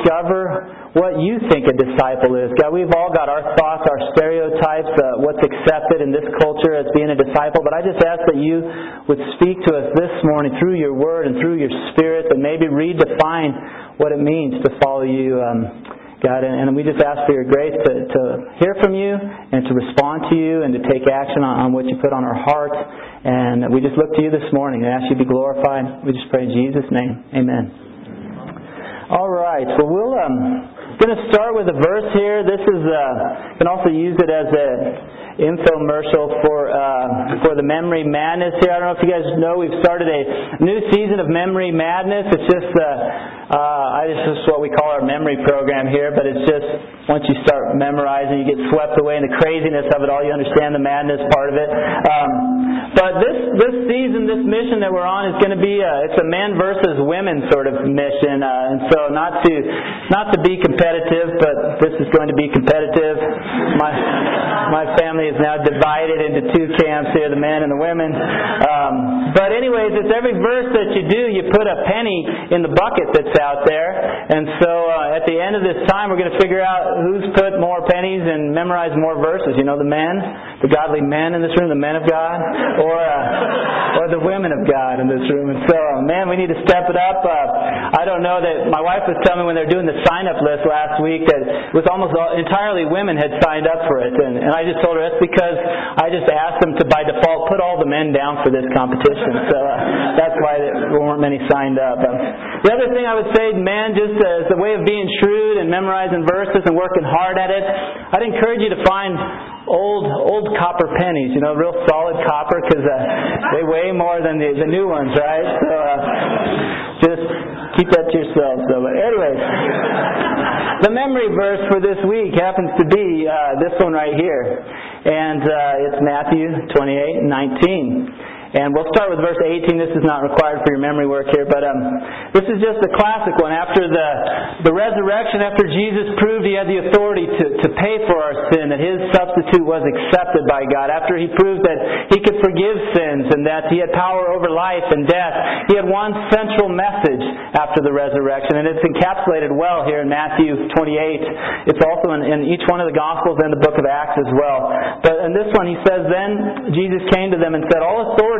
discover 0.00 0.90
what 0.96 1.20
you 1.22 1.38
think 1.52 1.68
a 1.68 1.76
disciple 1.76 2.34
is. 2.34 2.50
God, 2.58 2.72
we've 2.74 2.90
all 2.96 3.12
got 3.12 3.28
our 3.28 3.54
thoughts, 3.54 3.86
our 3.86 4.00
stereotypes, 4.16 4.90
uh, 4.98 5.22
what's 5.22 5.38
accepted 5.38 6.02
in 6.02 6.10
this 6.10 6.26
culture 6.42 6.74
as 6.74 6.88
being 6.96 7.12
a 7.12 7.18
disciple, 7.18 7.62
but 7.62 7.76
I 7.76 7.84
just 7.84 8.02
ask 8.02 8.24
that 8.26 8.40
you 8.40 8.64
would 9.06 9.20
speak 9.38 9.62
to 9.68 9.70
us 9.76 9.86
this 9.94 10.10
morning 10.24 10.56
through 10.58 10.80
your 10.80 10.94
word 10.94 11.28
and 11.28 11.38
through 11.38 11.62
your 11.62 11.70
spirit, 11.94 12.26
and 12.30 12.42
maybe 12.42 12.66
redefine 12.66 14.00
what 14.02 14.10
it 14.10 14.18
means 14.18 14.58
to 14.64 14.70
follow 14.82 15.06
you. 15.06 15.38
Um, 15.38 16.00
God, 16.20 16.44
and, 16.44 16.68
and 16.68 16.76
we 16.76 16.82
just 16.84 17.00
ask 17.00 17.24
for 17.24 17.32
your 17.32 17.48
grace 17.48 17.72
to, 17.72 17.92
to 18.04 18.20
hear 18.60 18.76
from 18.82 18.92
you 18.92 19.16
and 19.16 19.64
to 19.64 19.72
respond 19.72 20.28
to 20.28 20.36
you 20.36 20.62
and 20.62 20.74
to 20.76 20.80
take 20.84 21.08
action 21.08 21.40
on, 21.40 21.64
on 21.64 21.72
what 21.72 21.86
you 21.88 21.96
put 21.96 22.12
on 22.12 22.24
our 22.24 22.36
hearts. 22.36 22.76
And 23.24 23.72
we 23.72 23.80
just 23.80 23.96
look 23.96 24.12
to 24.16 24.20
you 24.20 24.30
this 24.30 24.44
morning 24.52 24.84
and 24.84 24.92
ask 24.92 25.08
you 25.08 25.16
to 25.16 25.24
be 25.24 25.28
glorified. 25.28 26.04
We 26.04 26.12
just 26.12 26.28
pray 26.28 26.44
in 26.44 26.52
Jesus' 26.52 26.88
name. 26.92 27.24
Amen. 27.32 27.89
All 29.10 29.28
right. 29.28 29.66
Well, 29.66 29.90
we'll 29.90 30.14
um, 30.14 30.70
going 31.02 31.10
to 31.10 31.22
start 31.34 31.58
with 31.58 31.66
a 31.66 31.74
verse 31.74 32.06
here. 32.14 32.46
This 32.46 32.62
is 32.62 32.82
uh, 32.86 33.58
can 33.58 33.66
also 33.66 33.90
use 33.90 34.14
it 34.22 34.30
as 34.30 34.46
a 34.46 34.64
infomercial 35.40 36.44
for 36.44 36.68
uh, 36.68 37.40
for 37.42 37.56
the 37.56 37.64
Memory 37.64 38.04
Madness 38.04 38.60
here. 38.60 38.72
I 38.72 38.78
don't 38.78 38.92
know 38.92 38.98
if 39.00 39.04
you 39.04 39.10
guys 39.10 39.24
know 39.40 39.56
we've 39.56 39.80
started 39.80 40.06
a 40.06 40.60
new 40.60 40.84
season 40.92 41.16
of 41.16 41.32
Memory 41.32 41.72
Madness. 41.72 42.28
It's 42.28 42.48
just 42.52 42.72
uh, 42.76 43.50
uh, 43.50 43.98
I 43.98 44.06
this 44.06 44.38
is 44.38 44.46
what 44.46 44.60
we 44.60 44.70
call 44.70 44.92
our 44.92 45.02
memory 45.02 45.40
program 45.42 45.88
here, 45.88 46.12
but 46.12 46.28
it's 46.28 46.44
just 46.44 46.66
once 47.08 47.24
you 47.26 47.34
start 47.48 47.74
memorizing, 47.74 48.44
you 48.44 48.46
get 48.46 48.60
swept 48.70 49.00
away 49.00 49.16
in 49.16 49.26
the 49.26 49.34
craziness 49.40 49.88
of 49.96 50.04
it 50.04 50.08
all. 50.12 50.22
You 50.22 50.30
understand 50.30 50.76
the 50.76 50.82
madness 50.82 51.18
part 51.32 51.48
of 51.50 51.56
it. 51.56 51.70
Um, 51.70 52.30
but 52.94 53.22
this 53.22 53.38
this 53.58 53.74
season, 53.86 54.26
this 54.26 54.42
mission 54.42 54.82
that 54.82 54.90
we're 54.90 55.06
on 55.06 55.30
is 55.30 55.36
going 55.38 55.54
to 55.54 55.62
be 55.62 55.78
a, 55.78 55.92
it's 56.10 56.18
a 56.18 56.26
men 56.26 56.58
versus 56.58 56.98
women 57.02 57.46
sort 57.50 57.70
of 57.70 57.86
mission, 57.86 58.42
uh, 58.42 58.70
and 58.74 58.78
so 58.90 58.98
not 59.14 59.42
to 59.46 59.52
not 60.10 60.34
to 60.34 60.38
be 60.42 60.58
competitive, 60.58 61.38
but 61.38 61.78
this 61.82 61.94
is 62.02 62.10
going 62.10 62.26
to 62.26 62.34
be 62.34 62.50
competitive. 62.50 63.18
My 63.78 63.94
my 64.74 64.84
family 64.98 65.29
is 65.30 65.38
now 65.38 65.62
divided 65.62 66.18
into 66.18 66.50
two 66.50 66.66
camps 66.74 67.14
here, 67.14 67.30
the 67.30 67.38
men 67.38 67.62
and 67.62 67.70
the 67.70 67.78
women. 67.78 68.10
Um, 68.10 69.30
but 69.32 69.54
anyways, 69.54 69.94
it's 69.94 70.10
every 70.10 70.34
verse 70.34 70.68
that 70.74 70.90
you 70.98 71.06
do, 71.06 71.22
you 71.30 71.46
put 71.54 71.70
a 71.70 71.86
penny 71.86 72.26
in 72.50 72.66
the 72.66 72.72
bucket 72.74 73.14
that's 73.14 73.36
out 73.38 73.62
there. 73.62 73.94
And 74.26 74.46
so 74.58 74.70
uh, 74.90 75.18
at 75.18 75.24
the 75.30 75.38
end 75.38 75.54
of 75.54 75.62
this 75.62 75.78
time, 75.86 76.10
we're 76.10 76.18
going 76.18 76.34
to 76.34 76.40
figure 76.42 76.62
out 76.62 76.98
who's 77.06 77.30
put 77.38 77.58
more 77.62 77.86
pennies 77.86 78.26
and 78.26 78.50
memorized 78.50 78.98
more 78.98 79.14
verses. 79.22 79.54
You 79.54 79.62
know, 79.62 79.78
the 79.78 79.86
men, 79.86 80.18
the 80.66 80.70
godly 80.70 81.02
men 81.02 81.38
in 81.38 81.40
this 81.42 81.54
room, 81.58 81.70
the 81.70 81.78
men 81.78 81.94
of 81.94 82.04
God, 82.10 82.38
or 82.82 82.98
uh, 82.98 83.98
or 84.02 84.06
the 84.10 84.22
women 84.22 84.50
of 84.50 84.66
God 84.66 84.98
in 84.98 85.06
this 85.06 85.22
room. 85.30 85.50
And 85.50 85.60
so, 85.66 85.76
uh, 85.76 86.02
man, 86.02 86.26
we 86.30 86.38
need 86.38 86.50
to 86.50 86.60
step 86.66 86.90
it 86.90 86.98
up. 86.98 87.22
Uh, 87.22 87.99
don't 88.10 88.26
know 88.26 88.42
that 88.42 88.66
my 88.66 88.82
wife 88.82 89.06
was 89.06 89.14
telling 89.22 89.46
me 89.46 89.46
when 89.46 89.54
they 89.54 89.62
were 89.62 89.74
doing 89.74 89.86
the 89.86 89.94
sign-up 90.02 90.42
list 90.42 90.66
last 90.66 90.98
week 90.98 91.22
that 91.30 91.70
it 91.70 91.74
was 91.74 91.86
almost 91.86 92.18
all, 92.18 92.34
entirely 92.34 92.82
women 92.82 93.14
had 93.14 93.30
signed 93.38 93.70
up 93.70 93.86
for 93.86 94.02
it, 94.02 94.10
and, 94.10 94.42
and 94.42 94.50
I 94.50 94.66
just 94.66 94.82
told 94.82 94.98
her 94.98 95.02
that's 95.06 95.22
because 95.22 95.56
I 95.96 96.10
just 96.10 96.26
asked 96.26 96.58
them 96.60 96.74
to 96.74 96.84
by 96.90 97.06
default 97.06 97.46
put 97.46 97.62
all 97.62 97.78
the 97.78 97.86
men 97.86 98.10
down 98.10 98.42
for 98.42 98.50
this 98.50 98.66
competition. 98.74 99.46
So 99.46 99.56
uh, 99.56 100.18
that's 100.18 100.36
why 100.42 100.58
there 100.58 100.98
weren't 100.98 101.22
many 101.22 101.38
signed 101.46 101.78
up. 101.78 102.02
Um, 102.02 102.16
the 102.66 102.70
other 102.74 102.90
thing 102.90 103.06
I 103.06 103.14
would 103.14 103.30
say, 103.38 103.54
man, 103.54 103.94
just 103.94 104.18
as 104.18 104.50
a 104.50 104.58
way 104.58 104.74
of 104.74 104.82
being 104.82 105.06
shrewd 105.22 105.62
and 105.62 105.70
memorizing 105.70 106.26
verses 106.26 106.66
and 106.66 106.74
working 106.74 107.06
hard 107.06 107.38
at 107.38 107.48
it, 107.48 107.62
I'd 107.62 108.26
encourage 108.26 108.60
you 108.60 108.74
to 108.74 108.80
find 108.82 109.14
old 109.70 110.04
old 110.04 110.50
copper 110.58 110.90
pennies, 110.98 111.30
you 111.32 111.40
know, 111.40 111.54
real 111.54 111.72
solid 111.86 112.18
copper 112.26 112.58
because 112.66 112.82
uh, 112.82 112.96
they 113.54 113.62
weigh 113.62 113.94
more 113.94 114.18
than 114.18 114.36
the, 114.36 114.50
the 114.58 114.68
new 114.68 114.90
ones, 114.90 115.14
right? 115.14 115.46
So 115.62 115.72
uh, 115.72 115.98
just 117.00 117.24
keep 117.80 117.88
that 117.96 118.12
to 118.12 118.16
yourself. 118.20 118.60
So, 118.68 118.76
but 118.84 118.92
anyways, 118.92 119.40
the 120.84 120.92
memory 120.92 121.32
verse 121.32 121.64
for 121.72 121.80
this 121.80 121.96
week 122.04 122.36
happens 122.36 122.68
to 122.76 122.84
be 122.84 123.24
uh, 123.24 123.56
this 123.56 123.72
one 123.80 123.96
right 123.96 124.12
here, 124.12 124.60
and 125.08 125.40
uh, 125.40 125.86
it's 125.88 125.98
Matthew 126.04 126.44
28, 126.76 127.24
19. 127.24 128.29
And 128.50 128.74
we'll 128.74 128.90
start 128.90 129.14
with 129.14 129.22
verse 129.22 129.38
18. 129.38 129.78
This 129.78 129.94
is 129.94 130.02
not 130.02 130.26
required 130.26 130.66
for 130.66 130.74
your 130.74 130.82
memory 130.82 131.06
work 131.06 131.30
here, 131.30 131.46
but 131.46 131.62
um, 131.62 131.78
this 132.34 132.42
is 132.50 132.58
just 132.58 132.82
a 132.82 132.90
classic 132.98 133.38
one. 133.38 133.54
After 133.54 133.86
the, 133.86 134.08
the 134.66 134.74
resurrection, 134.74 135.38
after 135.38 135.70
Jesus 135.70 136.18
proved 136.18 136.42
he 136.42 136.58
had 136.58 136.66
the 136.66 136.90
authority 136.90 137.30
to, 137.30 137.44
to 137.62 137.68
pay 137.78 138.02
for 138.10 138.18
our 138.18 138.50
sin, 138.50 138.74
that 138.74 138.82
his 138.82 138.98
substitute 139.14 139.62
was 139.62 139.86
accepted 139.86 140.50
by 140.50 140.66
God, 140.66 140.90
after 140.90 141.14
he 141.14 141.30
proved 141.38 141.62
that 141.62 142.10
he 142.10 142.18
could 142.18 142.42
forgive 142.42 142.74
sins 142.90 143.30
and 143.30 143.46
that 143.46 143.70
he 143.70 143.78
had 143.78 143.94
power 143.94 144.34
over 144.34 144.50
life 144.50 144.86
and 144.90 145.06
death, 145.06 145.70
he 145.70 145.78
had 145.78 145.86
one 145.86 146.10
central 146.34 146.66
message 146.66 147.22
after 147.54 147.86
the 147.86 147.94
resurrection, 147.94 148.58
and 148.58 148.66
it's 148.66 148.82
encapsulated 148.82 149.54
well 149.54 149.86
here 149.86 150.02
in 150.02 150.10
Matthew 150.10 150.58
28. 150.74 151.70
It's 151.70 151.82
also 151.86 152.18
in, 152.18 152.26
in 152.26 152.50
each 152.50 152.66
one 152.66 152.82
of 152.82 152.90
the 152.90 152.98
Gospels 152.98 153.38
and 153.46 153.54
the 153.54 153.62
book 153.62 153.78
of 153.78 153.86
Acts 153.86 154.18
as 154.18 154.30
well. 154.34 154.74
But 155.06 155.22
in 155.22 155.38
this 155.38 155.54
one, 155.54 155.70
he 155.70 155.78
says, 155.86 156.02
Then 156.10 156.74
Jesus 156.74 157.06
came 157.14 157.30
to 157.30 157.38
them 157.38 157.54
and 157.54 157.62
said, 157.70 157.86
All 157.86 158.10
authority 158.10 158.39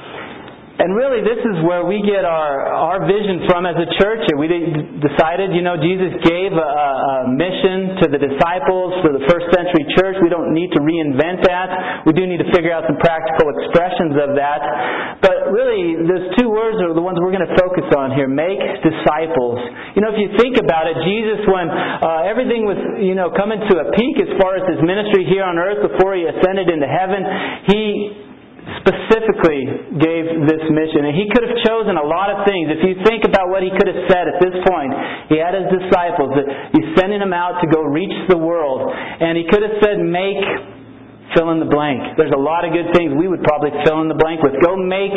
And 0.81 0.97
really, 0.97 1.21
this 1.21 1.37
is 1.37 1.61
where 1.61 1.85
we 1.85 2.01
get 2.01 2.25
our, 2.25 2.65
our 2.73 3.05
vision 3.05 3.45
from 3.45 3.69
as 3.69 3.77
a 3.77 3.85
church. 4.01 4.25
We 4.33 4.49
decided, 4.97 5.53
you 5.53 5.61
know, 5.61 5.77
Jesus 5.77 6.09
gave 6.25 6.49
a, 6.57 6.57
a 6.57 7.29
mission 7.29 8.01
to 8.01 8.05
the 8.09 8.17
disciples 8.17 8.97
for 9.05 9.13
the 9.13 9.21
first 9.29 9.45
century 9.53 9.85
church. 9.93 10.17
We 10.25 10.33
don't 10.33 10.57
need 10.57 10.73
to 10.73 10.81
reinvent 10.81 11.45
that. 11.45 12.01
We 12.09 12.17
do 12.17 12.25
need 12.25 12.41
to 12.41 12.49
figure 12.49 12.73
out 12.73 12.89
some 12.89 12.97
practical 12.97 13.53
expressions 13.61 14.17
of 14.25 14.33
that. 14.41 15.21
But 15.21 15.53
really, 15.53 16.01
those 16.01 16.33
two 16.41 16.49
words 16.49 16.81
are 16.81 16.97
the 16.97 17.05
ones 17.05 17.21
we're 17.21 17.29
going 17.29 17.45
to 17.45 17.57
focus 17.61 17.85
on 17.93 18.17
here. 18.17 18.25
Make 18.25 18.57
disciples. 18.81 19.61
You 19.93 20.01
know, 20.01 20.09
if 20.09 20.17
you 20.17 20.33
think 20.41 20.57
about 20.57 20.89
it, 20.89 20.97
Jesus, 21.05 21.45
when 21.45 21.69
uh, 21.69 22.25
everything 22.25 22.65
was, 22.65 22.81
you 22.97 23.13
know, 23.13 23.29
coming 23.37 23.61
to 23.69 23.73
a 23.85 23.93
peak 23.93 24.17
as 24.17 24.33
far 24.41 24.57
as 24.57 24.65
his 24.65 24.81
ministry 24.81 25.29
here 25.29 25.45
on 25.45 25.61
earth 25.61 25.93
before 25.93 26.17
he 26.17 26.25
ascended 26.25 26.73
into 26.73 26.89
heaven, 26.89 27.21
he 27.69 27.81
specifically 28.79 29.91
gave 29.99 30.47
this 30.47 30.63
mission. 30.71 31.11
And 31.11 31.13
he 31.17 31.27
could 31.27 31.43
have 31.43 31.57
chosen 31.67 31.99
a 31.99 32.05
lot 32.07 32.31
of 32.31 32.47
things. 32.47 32.71
If 32.71 32.81
you 32.87 32.95
think 33.03 33.27
about 33.27 33.51
what 33.51 33.65
he 33.65 33.69
could 33.75 33.91
have 33.91 34.07
said 34.07 34.31
at 34.31 34.39
this 34.39 34.55
point, 34.63 34.91
he 35.27 35.35
had 35.35 35.51
his 35.51 35.67
disciples. 35.67 36.31
He's 36.71 36.89
sending 36.95 37.19
them 37.19 37.35
out 37.35 37.59
to 37.59 37.67
go 37.67 37.83
reach 37.83 38.15
the 38.31 38.39
world. 38.39 38.87
And 38.87 39.35
he 39.35 39.43
could 39.51 39.61
have 39.61 39.77
said, 39.83 39.99
make 39.99 40.39
fill 41.35 41.51
in 41.55 41.63
the 41.63 41.71
blank. 41.71 42.19
There's 42.19 42.35
a 42.35 42.39
lot 42.39 42.67
of 42.67 42.75
good 42.75 42.91
things 42.91 43.15
we 43.15 43.27
would 43.27 43.43
probably 43.43 43.71
fill 43.87 44.03
in 44.03 44.11
the 44.11 44.19
blank 44.19 44.43
with. 44.43 44.55
Go 44.59 44.75
make 44.75 45.15